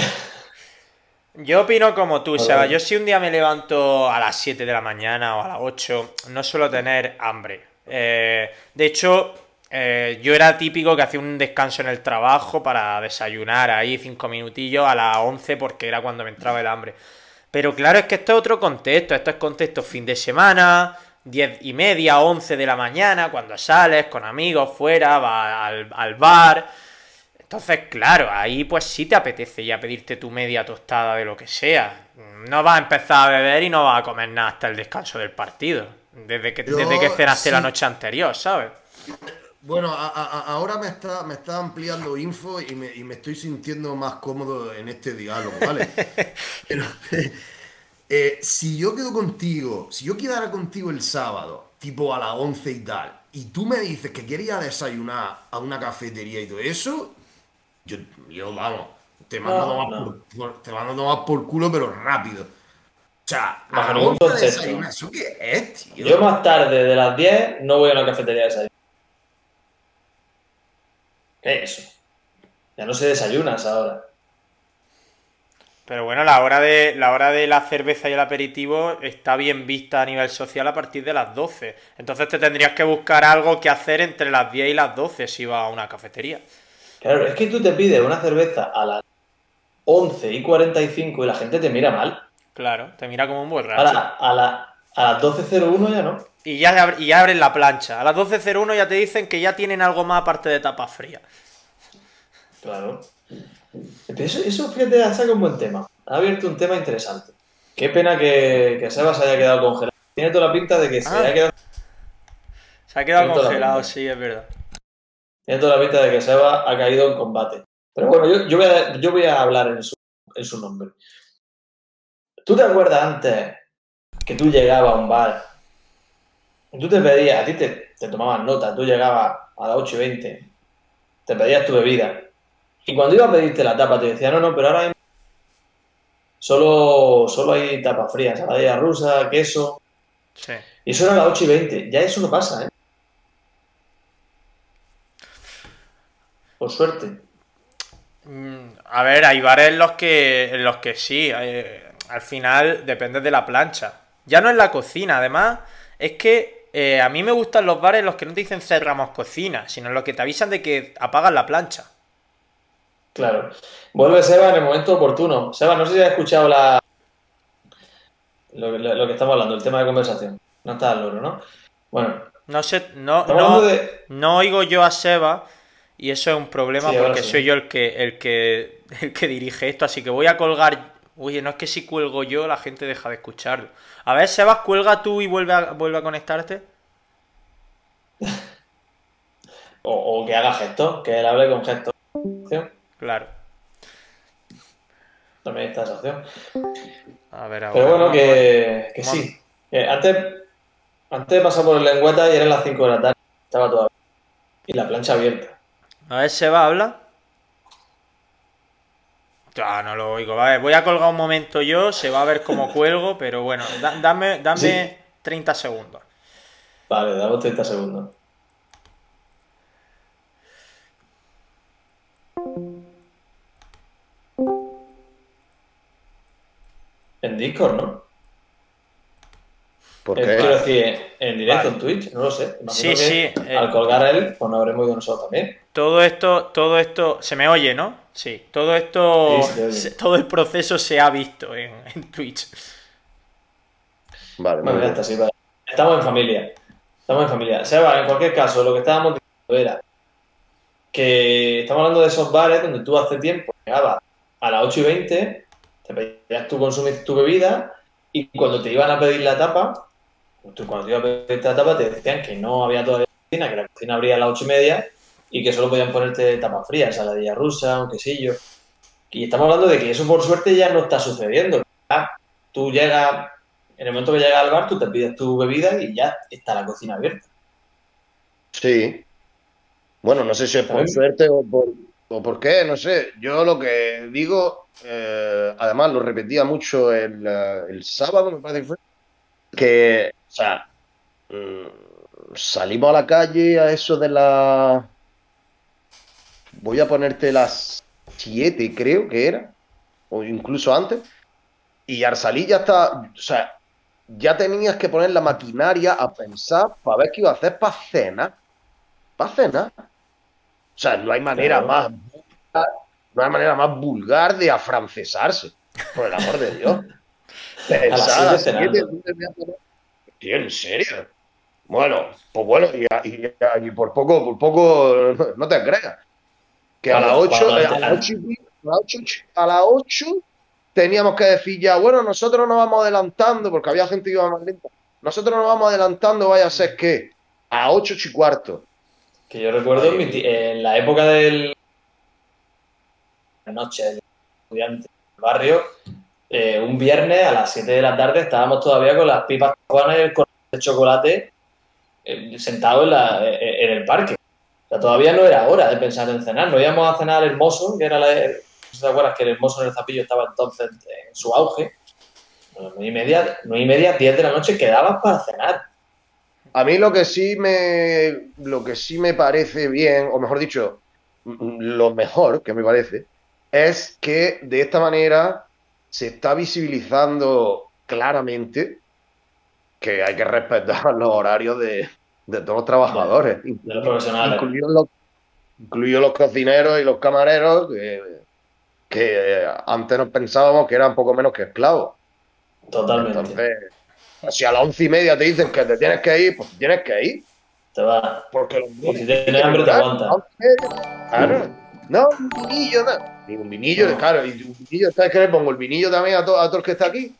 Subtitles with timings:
[1.35, 2.65] yo opino como tú, Seba.
[2.67, 5.57] Yo si un día me levanto a las 7 de la mañana o a las
[5.59, 7.61] 8, no suelo tener hambre.
[7.85, 9.33] Eh, de hecho,
[9.69, 14.27] eh, yo era típico que hacía un descanso en el trabajo para desayunar ahí 5
[14.27, 16.93] minutillos a las 11 porque era cuando me entraba el hambre.
[17.49, 19.15] Pero claro, es que esto es otro contexto.
[19.15, 24.05] Esto es contexto fin de semana, 10 y media, 11 de la mañana, cuando sales
[24.07, 26.67] con amigos fuera, vas al, al bar
[27.51, 31.47] entonces, claro, ahí pues sí te apetece ya pedirte tu media tostada de lo que
[31.47, 32.07] sea.
[32.47, 35.19] No vas a empezar a beber y no vas a comer nada hasta el descanso
[35.19, 35.85] del partido.
[36.13, 38.71] Desde que, desde que cenaste la noche anterior, ¿sabes?
[39.59, 44.87] Bueno, ahora me está, me está ampliando info y me, estoy sintiendo más cómodo en
[44.87, 45.89] este diálogo, ¿vale?
[46.69, 46.85] Pero,
[48.13, 52.71] eh, si yo quedo contigo, si yo quedara contigo el sábado, tipo a las 11
[52.71, 57.13] y tal, y tú me dices que querías desayunar a una cafetería y todo eso,
[57.85, 57.95] yo,
[58.27, 58.87] yo vamos,
[59.29, 62.43] te mando, Por, te mando tomar por culo, pero rápido.
[62.43, 62.47] O
[63.23, 66.05] sea, a de ¿eso qué es, tío?
[66.05, 68.69] Yo más tarde de las 10 no voy a una cafetería de desayuno.
[71.41, 71.89] ¿Qué es eso?
[72.75, 74.10] Ya no se desayuna a esa hora.
[75.91, 79.67] Pero bueno, la hora de la hora de la cerveza y el aperitivo está bien
[79.67, 81.75] vista a nivel social a partir de las 12.
[81.97, 85.45] Entonces te tendrías que buscar algo que hacer entre las 10 y las 12 si
[85.45, 86.39] vas a una cafetería.
[87.01, 89.01] Claro, es que tú te pides una cerveza a las
[89.83, 92.23] 11 y 45 y la gente te mira mal.
[92.53, 93.81] Claro, te mira como un borracho.
[93.89, 96.25] A, la- a, la- a las 12.01 ya no.
[96.45, 97.99] Y ya, y ya abren la plancha.
[97.99, 101.21] A las 12.01 ya te dicen que ya tienen algo más aparte de tapas frías.
[102.61, 103.01] Claro.
[104.07, 105.87] Pero eso, eso, fíjate, ha sacado un buen tema.
[106.05, 107.31] Ha abierto un tema interesante.
[107.75, 109.91] Qué pena que, que Sebas haya quedado congelado.
[110.13, 111.19] Tiene toda la pinta de que se Ah.
[111.19, 111.51] haya quedado.
[112.87, 114.45] Se ha quedado Tiene congelado, sí, es verdad.
[115.45, 117.63] Tiene toda la pinta de que Sebas ha caído en combate.
[117.93, 119.95] Pero bueno, yo, yo, voy, a, yo voy a hablar en su,
[120.35, 120.89] en su nombre.
[122.45, 123.55] ¿Tú te acuerdas antes
[124.25, 125.43] que tú llegabas a un bar?
[126.79, 129.99] Tú te pedías, a ti te, te tomaban nota, tú llegabas a las 8 y
[129.99, 130.49] 20,
[131.25, 132.21] te pedías tu bebida.
[132.85, 134.91] Y cuando ibas a pedirte la tapa te decía, no, no, pero ahora
[136.39, 139.81] solo, solo hay tapas frías, ensaladilla rusa, queso.
[140.33, 140.53] Sí.
[140.85, 141.91] Y eso era a las 8 y 20.
[141.91, 142.69] Ya eso no pasa, ¿eh?
[146.57, 147.21] Por suerte.
[148.23, 151.31] Mm, A ver, hay bares en los que, en los que sí.
[151.33, 153.93] eh, al final depende de la plancha.
[154.25, 155.59] Ya no es la cocina, además,
[155.97, 158.61] es que eh, a mí me gustan los bares en los que no te dicen
[158.61, 161.90] cerramos cocina, sino en los que te avisan de que apagan la plancha.
[163.13, 163.49] Claro.
[163.93, 165.53] Vuelve Seba en el momento oportuno.
[165.53, 166.79] Seba, no sé si has escuchado la...
[168.53, 170.37] lo, lo- lo que estamos hablando, el tema de conversación.
[170.63, 171.39] No está al loro, ¿no?
[171.89, 174.05] Bueno, No sé, no, no, de...
[174.09, 175.47] no oigo yo a Seba
[175.97, 177.29] y eso es un problema Sí, porque sí.
[177.31, 180.91] soy yo el que, el que el que dirige esto, así que voy a colgar.
[181.17, 183.69] Oye, no es que si cuelgo yo la gente deja de escucharlo.
[184.05, 186.61] A ver, Sebas, cuelga tú y vuelve a, vuelve a conectarte.
[189.83, 191.93] O, o que haga gestos, que él hable con gestos.
[192.13, 192.71] Opción.
[193.01, 193.25] Claro.
[195.43, 196.23] También está esa opción.
[197.31, 197.73] A ver ahora.
[197.73, 198.11] Pero bueno, vamos.
[198.15, 199.17] que, que Vamos.
[199.17, 199.39] sí.
[199.71, 200.15] Eh, antes,
[201.09, 203.15] antes de pasar por el lengüeta y eran las 5 de la tarde.
[203.45, 203.89] Estaba todavía.
[204.67, 205.47] Y la plancha abierta.
[206.09, 206.97] A ver, Seba, habla.
[209.63, 210.35] Ah, no lo oigo.
[210.35, 213.63] Vale, voy a colgar un momento yo, se va a ver cómo cuelgo, pero bueno,
[213.81, 214.97] da- dame, dame Sí.
[215.23, 216.01] 30 segundos.
[216.87, 218.09] Vale, damos 30 segundos.
[227.21, 228.03] En Discord, ¿no?
[230.03, 230.37] ¿Por Eh, qué?
[230.37, 231.75] Quiero decir, en directo, Vale.
[231.75, 232.57] en Twitch, no lo sé.
[232.61, 233.55] Imagino Sí, que sí, eh.
[233.57, 235.59] Al colgar a él, pues no habremos ido nosotros también.
[235.73, 237.95] Todo esto, todo esto, se me oye, ¿no?
[238.13, 242.47] Sí, todo esto, Sí, se todo el proceso se ha visto en, en Twitch.
[244.39, 245.31] Vale, Bueno, está, sí, vale.
[245.67, 246.51] Estamos en familia.
[246.99, 247.63] Estamos en familia.
[247.63, 249.81] Seba, en cualquier caso, lo que estábamos diciendo era
[250.91, 253.99] que estamos hablando de esos bares donde tú hace tiempo llegabas
[254.39, 255.45] a las 8 y 20,
[255.93, 257.73] te pedías tu consumir tu bebida
[258.11, 259.87] y cuando te iban a pedir la tapa,
[260.53, 263.49] tú cuando te iban a pedir la tapa te decían que no había todavía cocina,
[263.49, 264.87] que la cocina abría a las 8 y media
[265.29, 268.35] y que solo podían ponerte tapas frías, ensaladilla rusa, un quesillo.
[269.09, 271.63] Y estamos hablando de que eso por suerte ya no está sucediendo.
[271.89, 272.11] Ya
[272.51, 273.29] Tú llegas,
[273.77, 276.53] en el momento que llegas al bar, tú te pides tu bebida y ya está
[276.53, 277.25] la cocina abierta.
[278.51, 279.05] Sí.
[280.01, 280.93] Bueno, no sé si es por ¿Sabes?
[280.93, 281.65] suerte o por,
[282.09, 283.11] o por qué, no sé.
[283.21, 288.61] Yo lo que digo, eh, además lo repetía mucho el, eh, el sábado, me parece
[288.61, 288.77] que fue,
[289.55, 290.67] que, o sea,
[291.29, 294.87] mm, salimos a la calle a eso de la...
[296.53, 297.83] Voy a ponerte las
[298.17, 299.53] 7, creo que era,
[300.09, 300.99] o incluso antes,
[301.85, 303.53] y al salir ya está, o sea,
[304.07, 307.73] ya tenías que poner la maquinaria a pensar para ver qué iba a hacer para
[307.73, 308.35] cenar.
[309.15, 309.71] Para cenar.
[309.77, 311.89] O sea, no hay manera Claro.
[312.51, 312.65] más
[313.13, 315.51] no hay manera más vulgar de afrancesarse.
[315.95, 316.79] Por el amor de Dios.
[320.19, 321.07] Tío, ¿en serio?
[321.65, 323.33] Bueno, pues bueno, y, y-
[323.67, 325.95] y por poco, por poco, no, no te creas.
[326.81, 328.13] Que a las Cuando- 8, cuando a las 8,
[328.63, 328.97] a las 8,
[329.35, 330.05] a las 8
[330.73, 334.41] teníamos que decir ya, bueno, nosotros nos vamos adelantando, porque había gente que iba más
[334.43, 334.67] lenta.
[335.01, 337.11] Nosotros nos vamos adelantando, vaya a ser que
[337.49, 338.63] a 8 y cuarto.
[339.29, 341.55] Que yo recuerdo en, mi ti- en la época del.
[343.51, 343.99] Noche del
[344.43, 345.61] estudiante del barrio,
[346.29, 349.97] eh, un viernes a las 7 de la tarde estábamos todavía con las pipas cubanas
[349.97, 350.13] y el
[350.51, 351.33] de chocolate
[352.05, 354.13] eh, sentados en, la- eh, en el parque.
[354.15, 356.49] O sea, todavía no era hora de pensar en cenar.
[356.49, 358.07] No íbamos a cenar al hermoso, que era la.
[358.07, 361.33] No sé si te acuerdas que el hermoso en el zapillo estaba entonces en su
[361.33, 361.73] auge.
[362.53, 365.61] Bueno, nueve y media, nueve y media, 10 de la noche quedabas para cenar.
[366.53, 370.81] A mí lo que sí me, lo que sí me parece bien, o mejor dicho,
[371.25, 373.05] lo mejor, que me parece,
[373.51, 375.45] es que de esta manera
[375.89, 378.79] se está visibilizando claramente
[379.79, 381.89] que hay que respetar los horarios de,
[382.27, 384.35] de todos los trabajadores, De los profesionales.
[384.35, 384.85] incluidos los,
[385.59, 388.01] incluidos los cocineros y los camareros, que,
[388.87, 391.95] que antes nos pensábamos que eran poco menos que esclavos.
[392.69, 393.19] Totalmente.
[393.19, 393.49] Entonces,
[394.29, 396.83] si a las once y media te dicen que te tienes que ir, pues tienes
[396.83, 397.23] que ir.
[397.73, 398.25] Te va.
[398.31, 400.27] Porque los Pues si tienes hambre, te aguanta.
[401.09, 401.49] Claro.
[401.89, 402.91] No, un vinillo, no.
[403.37, 404.25] Un vinillo, claro.
[404.25, 405.51] Y un vinillo, ¿sabes qué le pongo?
[405.51, 407.15] El vinillo también a, to- a todo el que está aquí.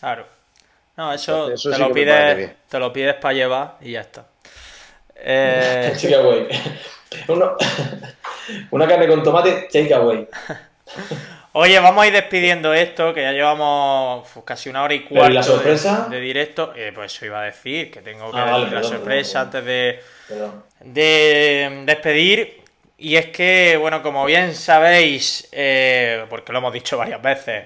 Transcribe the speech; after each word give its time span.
Claro. 0.00 0.26
No, 0.96 1.12
eso, 1.12 1.32
Entonces, 1.46 1.60
eso 1.60 1.70
te, 1.70 1.76
sí 1.76 1.82
lo 1.82 1.92
pides, 1.94 2.50
te 2.68 2.78
lo 2.78 2.92
pides 2.92 3.14
para 3.14 3.34
llevar 3.34 3.76
y 3.80 3.92
ya 3.92 4.00
está. 4.02 4.26
Eh, 5.22 5.92
Takeaway. 6.00 6.48
Uno- 7.28 7.56
Una 8.70 8.88
carne 8.88 9.06
con 9.06 9.22
tomate, 9.22 9.68
takeaway. 9.70 10.26
oye, 11.52 11.78
vamos 11.78 12.02
a 12.02 12.06
ir 12.06 12.12
despidiendo 12.14 12.72
esto, 12.72 13.12
que 13.12 13.22
ya 13.22 13.32
llevamos 13.32 14.26
uf, 14.34 14.44
casi 14.44 14.70
una 14.70 14.82
hora 14.82 14.94
y 14.94 15.00
Pero, 15.00 15.10
¿y 15.14 15.18
cuarto 15.18 15.34
la 15.34 15.42
sorpresa? 15.42 16.06
De, 16.08 16.16
de 16.16 16.22
directo. 16.22 16.72
Eh, 16.74 16.92
pues 16.94 17.14
eso 17.14 17.26
iba 17.26 17.42
a 17.42 17.44
decir, 17.44 17.90
que 17.90 18.00
tengo 18.00 18.30
que 18.32 18.38
Ah, 18.38 18.44
vale, 18.44 18.58
decir 18.64 18.72
la 18.74 18.80
perdón, 18.80 18.96
sorpresa 18.98 19.50
perdón, 19.50 19.62
antes 19.62 19.64
de, 19.66 20.00
de 20.80 21.82
despedir. 21.84 22.59
Y 23.02 23.16
es 23.16 23.26
que, 23.28 23.76
bueno, 23.78 24.02
como 24.02 24.24
bien 24.26 24.54
sabéis, 24.54 25.48
eh, 25.52 26.26
porque 26.28 26.52
lo 26.52 26.58
hemos 26.58 26.72
dicho 26.72 26.98
varias 26.98 27.22
veces, 27.22 27.64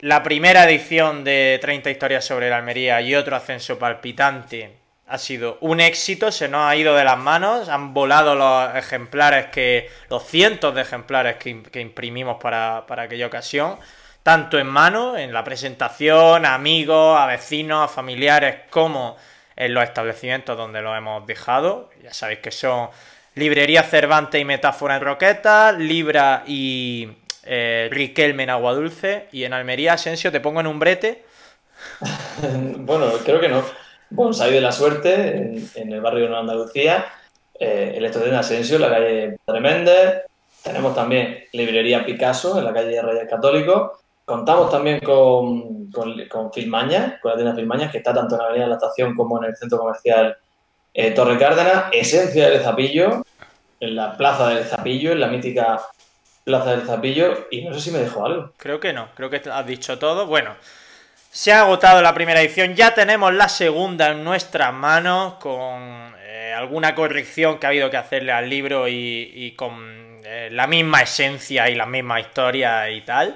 la 0.00 0.22
primera 0.22 0.64
edición 0.64 1.24
de 1.24 1.58
30 1.62 1.90
historias 1.90 2.24
sobre 2.24 2.50
la 2.50 2.58
Almería 2.58 3.00
y 3.00 3.14
otro 3.14 3.36
ascenso 3.36 3.78
palpitante 3.78 4.76
ha 5.06 5.18
sido 5.18 5.58
un 5.60 5.80
éxito, 5.80 6.32
se 6.32 6.48
nos 6.48 6.62
ha 6.68 6.74
ido 6.74 6.96
de 6.96 7.04
las 7.04 7.18
manos, 7.18 7.68
han 7.68 7.94
volado 7.94 8.34
los 8.34 8.74
ejemplares 8.76 9.46
que, 9.46 9.90
los 10.10 10.26
cientos 10.26 10.74
de 10.74 10.82
ejemplares 10.82 11.36
que, 11.36 11.50
im- 11.54 11.64
que 11.70 11.80
imprimimos 11.80 12.38
para, 12.42 12.84
para 12.88 13.02
aquella 13.04 13.26
ocasión, 13.28 13.78
tanto 14.24 14.58
en 14.58 14.66
mano, 14.66 15.16
en 15.16 15.32
la 15.32 15.44
presentación, 15.44 16.46
a 16.46 16.54
amigos, 16.54 17.18
a 17.20 17.26
vecinos, 17.26 17.84
a 17.84 17.94
familiares, 17.94 18.56
como 18.70 19.16
en 19.56 19.74
los 19.74 19.84
establecimientos 19.84 20.56
donde 20.56 20.82
lo 20.82 20.96
hemos 20.96 21.26
dejado. 21.26 21.90
Ya 22.02 22.12
sabéis 22.14 22.40
que 22.40 22.50
son 22.50 22.90
Librería 23.34 23.82
Cervantes 23.82 24.40
y 24.40 24.44
Metáfora 24.44 24.96
en 24.96 25.02
Roqueta, 25.02 25.72
Libra 25.72 26.44
y 26.46 27.08
eh, 27.44 27.88
Riquelme 27.90 28.42
en 28.42 28.50
Agua 28.50 28.74
Dulce, 28.74 29.28
y 29.32 29.44
en 29.44 29.54
Almería, 29.54 29.94
Asensio, 29.94 30.30
te 30.30 30.40
pongo 30.40 30.60
en 30.60 30.66
un 30.66 30.78
brete. 30.78 31.24
Bueno, 32.78 33.06
creo 33.24 33.40
que 33.40 33.48
no. 33.48 33.62
Bonsai 34.10 34.52
de 34.52 34.60
la 34.60 34.72
Suerte, 34.72 35.62
en, 35.74 35.92
el 35.92 36.00
barrio 36.00 36.22
de 36.22 36.26
Nueva 36.26 36.40
Andalucía. 36.40 37.06
Eh, 37.58 37.94
el 37.96 38.04
estudiante 38.04 38.34
de 38.34 38.40
Asensio, 38.40 38.76
en 38.76 38.82
la 38.82 38.90
calle 38.90 39.38
Padre 39.44 39.60
Méndez. 39.60 40.22
Tenemos 40.62 40.94
también 40.94 41.44
Librería 41.52 42.04
Picasso, 42.04 42.58
en 42.58 42.64
la 42.64 42.72
calle 42.72 43.00
Reyes 43.00 43.28
Católicos. 43.28 43.92
Contamos 44.24 44.70
también 44.70 45.00
con, 45.00 45.90
con, 45.90 46.28
con 46.28 46.52
Filmañas, 46.52 47.20
con 47.20 47.30
la 47.30 47.36
tienda 47.36 47.54
Filmañas, 47.54 47.90
que 47.90 47.98
está 47.98 48.12
tanto 48.12 48.34
en 48.34 48.38
la 48.40 48.44
Avenida 48.46 48.64
de 48.64 48.70
la 48.70 48.76
Estación 48.76 49.14
como 49.14 49.42
en 49.42 49.50
el 49.50 49.56
centro 49.56 49.78
comercial 49.78 50.36
eh, 50.94 51.10
Torre 51.12 51.38
Cárdenas. 51.38 51.84
Esencia 51.92 52.50
del 52.50 52.62
Zapillo, 52.62 53.24
en 53.80 53.96
la 53.96 54.16
Plaza 54.16 54.48
del 54.48 54.64
Zapillo, 54.64 55.12
en 55.12 55.20
la 55.20 55.28
mítica 55.28 55.80
Plaza 56.44 56.72
del 56.72 56.86
Zapillo. 56.86 57.48
Y 57.50 57.62
no 57.62 57.74
sé 57.74 57.80
si 57.80 57.90
me 57.90 57.98
dejó 57.98 58.26
algo. 58.26 58.52
Creo 58.56 58.80
que 58.80 58.92
no, 58.92 59.08
creo 59.14 59.30
que 59.30 59.42
has 59.50 59.66
dicho 59.66 59.98
todo. 59.98 60.26
Bueno, 60.26 60.54
se 61.32 61.50
ha 61.50 61.62
agotado 61.62 62.02
la 62.02 62.12
primera 62.12 62.42
edición, 62.42 62.74
ya 62.74 62.92
tenemos 62.92 63.32
la 63.32 63.48
segunda 63.48 64.10
en 64.10 64.22
nuestras 64.22 64.70
manos 64.74 65.34
con 65.40 66.14
eh, 66.18 66.52
alguna 66.54 66.94
corrección 66.94 67.58
que 67.58 67.64
ha 67.64 67.70
habido 67.70 67.90
que 67.90 67.96
hacerle 67.96 68.32
al 68.32 68.50
libro 68.50 68.86
y, 68.86 69.54
con 69.56 70.20
eh, 70.24 70.50
la 70.52 70.66
misma 70.66 71.00
esencia 71.00 71.70
y 71.70 71.74
la 71.74 71.86
misma 71.86 72.20
historia 72.20 72.90
y 72.90 73.00
tal. 73.00 73.34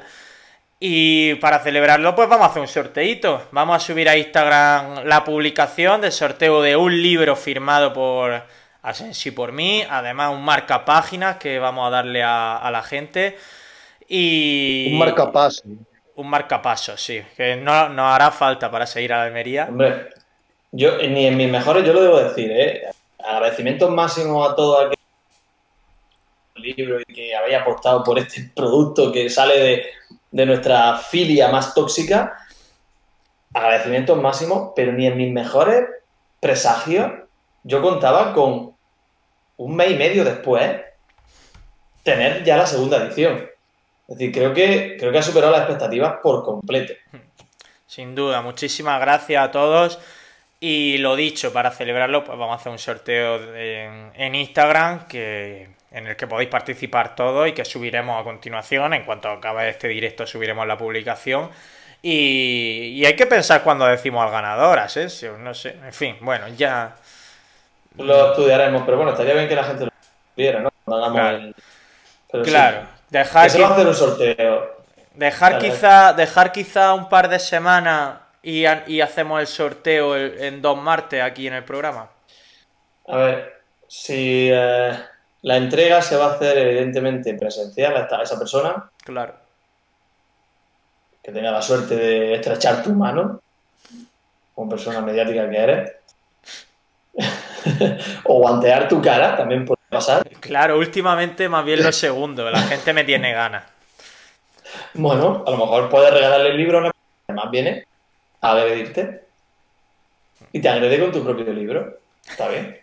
Y 0.78 1.36
para 1.36 1.60
celebrarlo, 1.60 2.14
pues 2.14 2.28
vamos 2.28 2.46
a 2.46 2.50
hacer 2.50 2.60
un 2.60 2.68
sorteito. 2.68 3.48
Vamos 3.50 3.76
a 3.76 3.80
subir 3.80 4.08
a 4.08 4.16
Instagram 4.16 5.04
la 5.04 5.24
publicación 5.24 6.02
del 6.02 6.12
sorteo 6.12 6.60
de 6.60 6.76
un 6.76 7.02
libro 7.02 7.34
firmado 7.34 7.94
por 7.94 8.42
Asensi 8.82 9.30
por 9.30 9.52
mí. 9.52 9.82
Además, 9.88 10.34
un 10.34 10.44
marca 10.44 10.84
páginas 10.84 11.36
que 11.36 11.58
vamos 11.58 11.86
a 11.86 11.90
darle 11.90 12.22
a, 12.22 12.58
a 12.58 12.70
la 12.70 12.82
gente. 12.82 13.38
Y. 14.06 14.90
Un 14.92 14.98
marcapaso. 14.98 15.62
Un 16.14 16.28
marcapaso, 16.28 16.96
sí. 16.98 17.22
Que 17.36 17.56
no 17.56 17.88
nos 17.88 18.12
hará 18.12 18.30
falta 18.30 18.70
para 18.70 18.86
seguir 18.86 19.14
a 19.14 19.18
la 19.18 19.24
Almería. 19.24 19.66
Hombre, 19.70 20.10
yo 20.72 20.98
ni 20.98 21.26
en 21.26 21.38
mis 21.38 21.50
mejores, 21.50 21.84
yo 21.84 21.94
lo 21.94 22.02
debo 22.02 22.18
decir, 22.18 22.50
¿eh? 22.52 22.82
Agradecimientos 23.18 23.90
máximos 23.90 24.50
a 24.50 24.54
todo 24.54 24.78
aquel 24.78 24.96
libro 26.56 27.00
y 27.00 27.14
que 27.14 27.34
habéis 27.34 27.56
apostado 27.56 28.04
por 28.04 28.18
este 28.18 28.50
producto 28.54 29.10
que 29.10 29.28
sale 29.30 29.58
de, 29.58 29.86
de 30.30 30.46
nuestra 30.46 30.96
filia 30.98 31.48
más 31.48 31.74
tóxica. 31.74 32.36
Agradecimientos 33.54 34.20
máximos, 34.20 34.72
pero 34.76 34.92
ni 34.92 35.06
en 35.06 35.16
mis 35.16 35.32
mejores 35.32 35.86
presagios 36.40 37.12
yo 37.62 37.82
contaba 37.82 38.32
con 38.32 38.74
un 39.56 39.76
mes 39.76 39.90
y 39.90 39.94
medio 39.94 40.24
después 40.24 40.80
tener 42.02 42.44
ya 42.44 42.56
la 42.56 42.66
segunda 42.66 42.98
edición. 42.98 43.48
Es 44.08 44.18
decir, 44.18 44.32
creo 44.32 44.54
que, 44.54 44.96
creo 44.98 45.10
que 45.10 45.18
ha 45.18 45.22
superado 45.22 45.52
las 45.52 45.62
expectativas 45.62 46.16
por 46.22 46.44
completo. 46.44 46.92
Sin 47.86 48.14
duda, 48.14 48.42
muchísimas 48.42 49.00
gracias 49.00 49.42
a 49.42 49.50
todos. 49.50 49.98
Y 50.60 50.98
lo 50.98 51.16
dicho, 51.16 51.52
para 51.52 51.70
celebrarlo, 51.70 52.24
pues 52.24 52.38
vamos 52.38 52.54
a 52.54 52.60
hacer 52.60 52.72
un 52.72 52.78
sorteo 52.78 53.54
en, 53.54 54.12
en 54.14 54.34
Instagram 54.34 55.06
que, 55.08 55.75
en 55.90 56.06
el 56.06 56.16
que 56.16 56.26
podéis 56.26 56.48
participar 56.50 57.14
todos 57.14 57.48
y 57.48 57.52
que 57.52 57.64
subiremos 57.64 58.20
a 58.20 58.24
continuación. 58.24 58.92
En 58.94 59.04
cuanto 59.04 59.28
acabe 59.30 59.68
este 59.68 59.88
directo, 59.88 60.26
subiremos 60.26 60.66
la 60.66 60.76
publicación. 60.76 61.50
Y, 62.02 62.92
y 62.94 63.04
hay 63.06 63.16
que 63.16 63.26
pensar 63.26 63.62
cuando 63.62 63.86
decimos 63.86 64.24
al 64.24 64.30
ganador, 64.30 64.78
Asensio. 64.78 65.36
No 65.38 65.54
sé, 65.54 65.70
en 65.84 65.92
fin, 65.92 66.16
bueno, 66.20 66.46
ya. 66.48 66.94
Lo 67.96 68.30
estudiaremos, 68.30 68.82
pero 68.84 68.96
bueno, 68.98 69.12
estaría 69.12 69.34
bien 69.34 69.48
que 69.48 69.56
la 69.56 69.64
gente 69.64 69.84
lo 69.86 69.90
viera, 70.36 70.60
¿no? 70.60 70.70
Cuando 70.84 71.06
hagamos 71.06 71.20
Claro. 71.20 71.36
el- 71.38 71.54
pero 72.30 72.44
sí. 72.44 72.50
Claro, 72.50 72.80
Que 72.80 73.18
dejar, 73.18 73.50
se 73.50 73.60
va 73.60 73.66
a 73.66 73.70
qui- 73.70 73.72
hacer 73.72 73.86
un 73.86 73.94
sorteo. 73.94 74.76
dejar, 75.14 75.52
Vale. 75.54 75.70
quizá, 75.70 76.12
dejar 76.12 76.52
quizá 76.52 76.92
un 76.94 77.08
par 77.08 77.28
de 77.28 77.38
semanas 77.38 78.18
y, 78.42 78.66
ha- 78.66 78.84
y 78.86 79.00
hacemos 79.00 79.40
el 79.40 79.46
sorteo 79.46 80.14
el- 80.14 80.38
en 80.44 80.60
dos 80.60 80.76
martes 80.76 81.22
aquí 81.22 81.46
en 81.46 81.54
el 81.54 81.64
programa. 81.64 82.10
A 83.08 83.16
ver, 83.16 83.62
si 83.88 84.50
eh, 84.52 84.92
la 85.46 85.56
entrega 85.56 86.02
se 86.02 86.16
va 86.16 86.24
a 86.26 86.32
hacer 86.32 86.58
evidentemente 86.58 87.32
presencial 87.34 87.94
a 88.10 88.22
esa 88.22 88.36
persona, 88.36 88.90
Claro. 89.04 89.36
que 91.22 91.30
tenga 91.30 91.52
la 91.52 91.62
suerte 91.62 91.94
de 91.94 92.34
estrechar 92.34 92.82
tu 92.82 92.92
mano, 92.92 93.40
como 94.56 94.68
persona 94.68 95.00
mediática 95.02 95.48
que 95.48 95.56
eres, 95.56 95.92
o 98.24 98.40
guantear 98.40 98.88
tu 98.88 99.00
cara, 99.00 99.36
también 99.36 99.64
puede 99.64 99.80
pasar. 99.88 100.28
Claro, 100.40 100.78
últimamente 100.78 101.48
más 101.48 101.64
bien 101.64 101.80
lo 101.80 101.92
segundo, 101.92 102.50
la 102.50 102.62
gente 102.62 102.92
me 102.92 103.04
tiene 103.04 103.32
ganas. 103.32 103.62
Bueno, 104.94 105.44
a 105.46 105.50
lo 105.52 105.58
mejor 105.58 105.88
puedes 105.88 106.12
regalarle 106.12 106.48
el 106.50 106.56
libro 106.56 106.78
a 106.78 106.80
una 106.80 106.90
persona 106.90 107.04
que 107.24 107.32
además 107.32 107.50
viene 107.52 107.86
a 108.40 108.50
agredirte 108.50 109.24
y 110.50 110.60
te 110.60 110.68
agrede 110.68 110.98
con 110.98 111.12
tu 111.12 111.22
propio 111.22 111.52
libro. 111.52 111.98
Está 112.28 112.48
bien. 112.48 112.80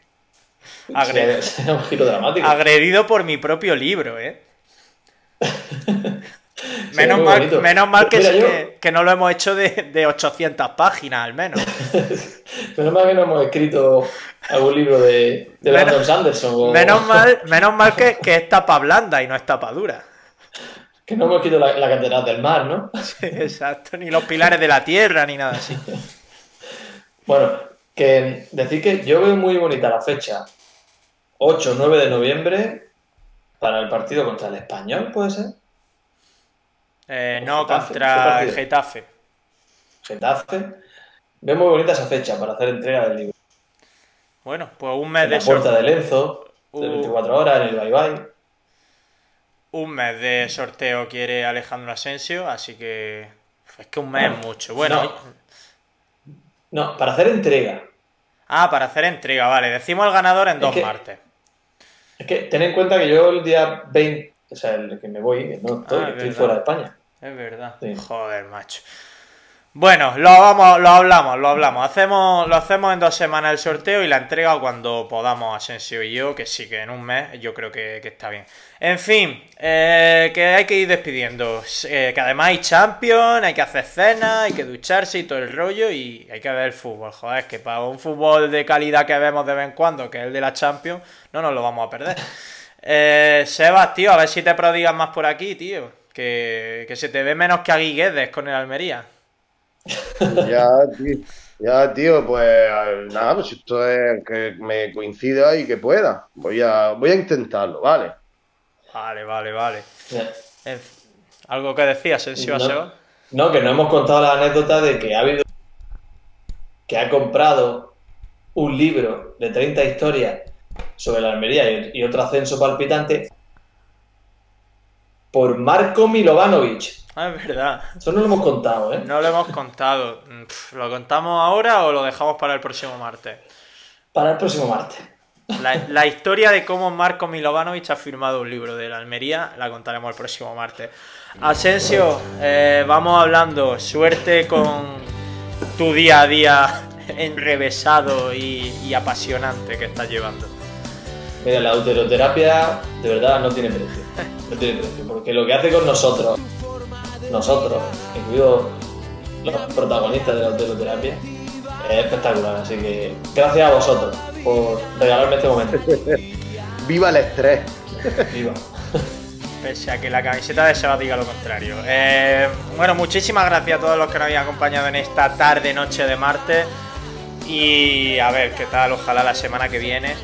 Un 0.88 1.84
giro 1.86 2.06
dramático. 2.06 2.48
Agredido 2.48 3.06
por 3.08 3.24
mi 3.24 3.38
propio 3.38 3.76
libro, 3.76 4.20
¿eh? 4.20 4.42
Menos 6.94 7.20
mal, 7.20 7.62
menos 7.62 7.90
mal 7.90 8.08
que, 8.08 8.18
Mira, 8.20 8.32
yo- 8.32 8.46
que, 8.46 8.78
que 8.80 8.92
no 8.92 9.04
lo 9.04 9.12
hemos 9.12 9.32
hecho 9.32 9.54
de, 9.56 9.90
de 9.92 10.06
800 10.06 10.70
páginas 10.72 11.26
al 11.26 11.34
menos. 11.34 11.60
Menos 12.78 12.94
mal 12.94 13.08
que 13.08 13.14
no 13.16 13.24
hemos 13.24 13.44
escrito 13.44 14.08
algún 14.50 14.76
libro 14.76 15.00
de, 15.02 15.56
de 15.60 15.72
Menos- 15.72 15.84
Brandon 15.86 16.06
Sanderson 16.06 16.54
o 16.56 16.72
Menos 16.72 17.06
mal, 17.08 17.42
menos 17.48 17.74
mal 17.74 17.96
que, 17.96 18.18
que 18.24 18.36
es 18.36 18.50
tapa 18.50 18.80
blanda 18.80 19.22
y 19.24 19.28
no 19.28 19.36
es 19.36 19.46
tapa 19.46 19.72
dura. 19.74 20.04
que 21.06 21.18
no 21.18 21.26
hemos 21.26 21.38
escrito 21.38 21.60
la, 21.60 21.74
la 21.78 21.90
catedral 21.90 22.24
del 22.24 22.42
mar, 22.42 22.66
¿no? 22.66 22.92
Sí, 23.02 23.26
exacto, 23.26 23.98
ni 23.98 24.10
los 24.12 24.24
pilares 24.24 24.60
de 24.60 24.68
la 24.68 24.86
tierra 24.86 25.26
ni 25.26 25.36
nada 25.36 25.54
así. 25.54 25.76
Bueno, 27.26 27.60
que 27.96 28.48
decir 28.52 28.82
que 28.82 29.04
yo 29.06 29.22
veo 29.22 29.36
muy 29.36 29.58
bonita 29.58 29.90
la 29.90 30.02
fecha 30.02 30.46
8 31.38 31.76
9 31.78 31.98
de 31.98 32.10
noviembre 32.10 32.90
para 33.60 33.80
el 33.80 33.90
partido 33.90 34.26
contra 34.26 34.48
el 34.50 34.56
Español, 34.56 35.12
¿puede 35.12 35.30
ser? 35.32 35.46
Eh, 37.08 37.42
no, 37.44 37.66
Getafe, 37.66 37.96
¿qué 38.00 38.00
contra 38.00 38.42
el? 38.42 38.52
Getafe. 38.52 39.06
Getafe. 40.04 40.76
Veo 41.42 41.56
muy 41.56 41.68
bonita 41.68 41.92
esa 41.94 42.08
fecha 42.08 42.40
para 42.40 42.54
hacer 42.54 42.70
entrega 42.70 43.08
del 43.10 43.18
libro. 43.18 43.34
Bueno, 44.44 44.70
pues 44.78 44.94
un 44.96 45.12
mes 45.12 45.24
En 45.24 45.30
de 45.30 45.38
la 45.38 45.42
puerta 45.42 45.70
sorteo. 45.70 45.72
de 45.72 45.84
Lenzo, 45.84 46.54
de 46.78 46.88
Uh. 46.88 46.90
24 46.90 47.38
horas, 47.38 47.62
en 47.62 47.68
el 47.70 47.80
Bye 47.80 47.92
Bye. 47.92 48.28
un 49.72 49.90
mes 49.92 50.20
de 50.22 50.48
sorteo 50.50 51.08
quiere 51.10 51.46
Alejandro 51.46 51.92
Asensio, 51.92 52.48
así 52.50 52.76
que 52.76 53.28
es 53.78 53.88
que 53.88 54.00
un 54.00 54.12
mes 54.12 54.32
es 54.32 54.38
mucho. 54.46 54.76
Bueno, 54.76 55.04
No, 55.04 55.12
para 56.98 57.14
hacer 57.14 57.28
entrega. 57.28 57.84
ah, 58.48 58.70
para 58.70 58.86
hacer 58.86 59.06
entrega, 59.06 59.48
vale. 59.48 59.70
Decimos 59.70 60.06
el 60.08 60.14
ganador 60.14 60.48
en 60.48 60.56
Es 60.56 60.62
dos 60.62 60.74
que- 60.74 60.82
martes. 60.82 61.20
Es 62.20 62.28
que 62.28 62.36
ten 62.44 62.62
en 62.62 62.74
cuenta 62.74 62.98
que 63.00 63.10
yo 63.10 63.30
el 63.30 63.44
día 63.44 63.84
20, 63.88 64.34
o 64.52 64.56
sea, 64.56 64.76
el 64.76 65.00
que 65.00 65.08
me 65.08 65.20
voy, 65.20 65.60
no 65.62 65.82
estoy, 65.82 66.04
Ah, 66.04 66.10
es 66.10 66.16
estoy 66.16 66.32
fuera 66.32 66.54
de 66.54 66.60
España. 66.60 66.96
Es 67.22 67.36
verdad. 67.36 67.76
Sí. 67.82 67.96
Joder, 67.96 68.46
macho. 68.46 68.82
Bueno, 69.76 70.14
lo 70.20 70.30
vamos, 70.30 70.80
lo 70.80 70.90
hablamos, 70.90 71.40
lo 71.40 71.48
hablamos. 71.48 71.84
Hacemos, 71.84 72.48
lo 72.48 72.56
hacemos 72.56 72.94
en 72.94 73.00
dos 73.00 73.16
semanas 73.16 73.54
el 73.54 73.58
sorteo 73.58 74.04
y 74.04 74.08
la 74.08 74.18
entrega 74.18 74.60
cuando 74.60 75.08
podamos 75.10 75.58
Asensio 75.58 76.04
y 76.04 76.14
yo, 76.14 76.36
que 76.36 76.46
sí, 76.46 76.70
que 76.70 76.82
en 76.82 76.92
un 76.92 77.02
mes 77.02 77.40
yo 77.42 77.56
creo 77.56 77.72
que, 77.72 77.98
está 77.98 78.30
bien. 78.30 78.46
En 78.80 79.00
fin, 79.00 79.44
eh, 79.58 80.30
que 80.32 80.46
hay 80.46 80.66
que 80.66 80.76
ir 80.76 80.88
despidiendo. 80.88 81.64
Eh, 81.86 82.12
que 82.14 82.22
además 82.22 82.50
hay 82.50 82.60
Champions, 82.60 83.44
hay 83.44 83.56
que 83.56 83.64
hacer 83.64 83.84
cena, 83.84 84.44
hay 84.44 84.54
que 84.54 84.64
ducharse 84.64 85.18
y 85.18 85.24
todo 85.24 85.40
el 85.40 85.52
rollo 85.52 85.90
y 85.90 86.28
hay 86.32 86.40
que 86.40 86.52
ver 86.52 86.68
el 86.68 86.74
fútbol. 86.74 87.12
Joder, 87.12 87.40
es 87.40 87.46
que 87.46 87.58
para 87.58 87.82
un 87.82 87.98
fútbol 87.98 88.52
de 88.52 88.66
calidad 88.66 89.08
que 89.08 89.18
vemos 89.18 89.44
de 89.44 89.56
vez 89.56 89.66
en 89.70 89.72
cuando, 89.72 90.08
que 90.08 90.20
es 90.20 90.26
el 90.26 90.34
de 90.34 90.42
la 90.42 90.54
Champions, 90.54 91.02
no 91.32 91.42
nos 91.42 91.52
lo 91.52 91.64
vamos 91.64 91.88
a 91.88 91.90
perder. 91.90 92.18
Eh, 92.86 93.46
Sebas, 93.48 93.94
tío, 93.94 94.12
a 94.12 94.18
ver 94.18 94.28
si 94.28 94.44
te 94.44 94.54
prodigas 94.54 94.94
más 94.94 95.10
por 95.10 95.26
aquí, 95.26 95.56
tío. 95.56 95.90
Que, 96.14 96.86
que 96.88 96.96
se 96.96 97.10
te 97.10 97.24
ve 97.24 97.34
menos 97.34 97.62
que 97.62 97.72
a 97.72 97.78
Guiguedes 97.78 98.30
con 98.30 98.48
el 98.48 98.54
Almería. 98.54 99.06
Ya, 99.86 100.70
tío. 100.98 101.18
Ya, 101.60 101.94
tío, 101.94 102.26
pues 102.26 103.14
nada, 103.14 103.36
pues 103.36 103.54
esto 103.54 103.88
es 103.88 104.24
que 104.26 104.56
me 104.60 104.92
coincida 104.94 105.56
y 105.56 105.66
que 105.66 105.78
pueda. 105.78 106.28
Voy 106.36 106.62
a, 106.62 106.92
voy 106.92 107.12
a 107.12 107.16
intentarlo, 107.16 107.80
¿vale? 107.80 108.12
Vale, 108.94 109.24
vale, 109.24 109.52
vale. 109.54 109.84
¿Algo 111.48 111.74
que 111.74 111.84
decías, 111.84 112.22
Asensio, 112.22 112.56
a 112.56 112.58
No. 112.58 112.66
Sebas? 112.66 112.94
No, 113.32 113.52
que 113.52 113.62
no 113.62 113.72
hemos 113.72 113.90
contado 113.90 114.22
la 114.22 114.34
anécdota 114.34 114.82
de 114.82 115.00
que 115.00 115.16
ha 115.16 115.22
habido 115.22 115.44
que 116.86 116.98
ha 116.98 117.10
comprado 117.10 117.94
un 118.54 118.78
libro 118.78 119.36
de 119.40 119.50
30 119.50 119.84
historias 119.86 120.42
sobre 120.96 121.22
la 121.22 121.32
Almería 121.32 121.70
y, 121.72 121.92
y 121.94 122.04
otro 122.04 122.24
ascenso 122.24 122.60
palpitante 122.60 123.30
por 125.32 125.58
Marco 125.58 126.08
Milovanovic. 126.08 127.03
Ah, 127.16 127.30
es 127.30 127.48
verdad. 127.48 127.84
Eso 127.96 128.12
no 128.12 128.22
lo 128.22 128.26
hemos 128.26 128.42
contado, 128.42 128.92
¿eh? 128.92 129.04
No 129.06 129.22
lo 129.22 129.28
hemos 129.28 129.48
contado. 129.50 130.22
Mm, 130.28 130.76
¿Lo 130.78 130.90
contamos 130.90 131.40
ahora 131.40 131.86
o 131.86 131.92
lo 131.92 132.02
dejamos 132.04 132.38
para 132.38 132.56
el 132.56 132.60
próximo 132.60 132.98
martes? 132.98 133.38
Para 134.12 134.32
el 134.32 134.38
próximo 134.38 134.68
martes. 134.68 135.00
La, 135.62 135.76
la 135.90 136.08
historia 136.08 136.52
de 136.52 136.66
cómo 136.66 136.90
Marco 136.90 137.28
Milovanovic 137.28 137.90
ha 137.92 137.96
firmado 137.96 138.42
un 138.42 138.50
libro 138.50 138.76
de 138.76 138.88
la 138.90 138.98
Almería 138.98 139.54
la 139.58 139.70
contaremos 139.70 140.10
el 140.10 140.16
próximo 140.16 140.56
martes. 140.56 140.90
Asensio, 141.42 142.20
eh, 142.40 142.84
vamos 142.88 143.22
hablando. 143.22 143.80
Suerte 143.80 144.48
con 144.48 144.96
tu 145.78 145.94
día 145.94 146.22
a 146.22 146.28
día 146.28 146.82
enrevesado 147.10 148.34
y, 148.34 148.74
y 148.84 148.94
apasionante 148.94 149.78
que 149.78 149.86
estás 149.86 150.10
llevando. 150.10 150.48
Mira, 151.46 151.60
la 151.60 151.72
autoterapia 151.72 152.80
de 153.02 153.10
verdad 153.10 153.42
no 153.42 153.50
tiene 153.50 153.70
precio. 153.70 154.04
No 154.50 154.58
tiene 154.58 154.80
precio. 154.80 155.06
Porque 155.08 155.34
lo 155.34 155.46
que 155.46 155.54
hace 155.54 155.72
con 155.72 155.86
nosotros, 155.86 156.40
nosotros, 157.34 157.82
incluidos 158.16 158.68
los 159.44 159.56
protagonistas 159.74 160.36
de 160.36 160.42
la 160.42 160.48
autoterapia, 160.48 161.18
es 161.90 162.06
espectacular. 162.06 162.56
Así 162.58 162.76
que 162.78 163.16
gracias 163.36 163.70
a 163.70 163.74
vosotros 163.74 164.16
por 164.44 164.80
regalarme 165.00 165.36
este 165.36 165.48
momento. 165.48 165.78
¡Viva 166.88 167.10
el 167.10 167.18
estrés! 167.18 167.62
Viva. 168.34 168.54
Pese 169.64 169.92
a 169.92 170.00
que 170.00 170.10
la 170.10 170.22
camiseta 170.22 170.66
de 170.66 170.76
Seba 170.76 170.98
diga 170.98 171.16
lo 171.16 171.26
contrario. 171.26 171.78
Eh, 171.86 172.48
bueno, 172.76 172.96
muchísimas 172.96 173.46
gracias 173.46 173.78
a 173.78 173.82
todos 173.82 173.98
los 173.98 174.12
que 174.12 174.20
nos 174.20 174.26
habían 174.26 174.44
acompañado 174.44 174.88
en 174.88 174.96
esta 174.96 175.36
tarde, 175.36 175.74
noche 175.74 176.06
de 176.06 176.16
martes. 176.18 176.66
Y 177.48 178.20
a 178.20 178.30
ver 178.32 178.54
qué 178.56 178.66
tal, 178.66 178.92
ojalá 178.92 179.24
la 179.24 179.34
semana 179.34 179.70
que 179.70 179.80
viene. 179.80 180.16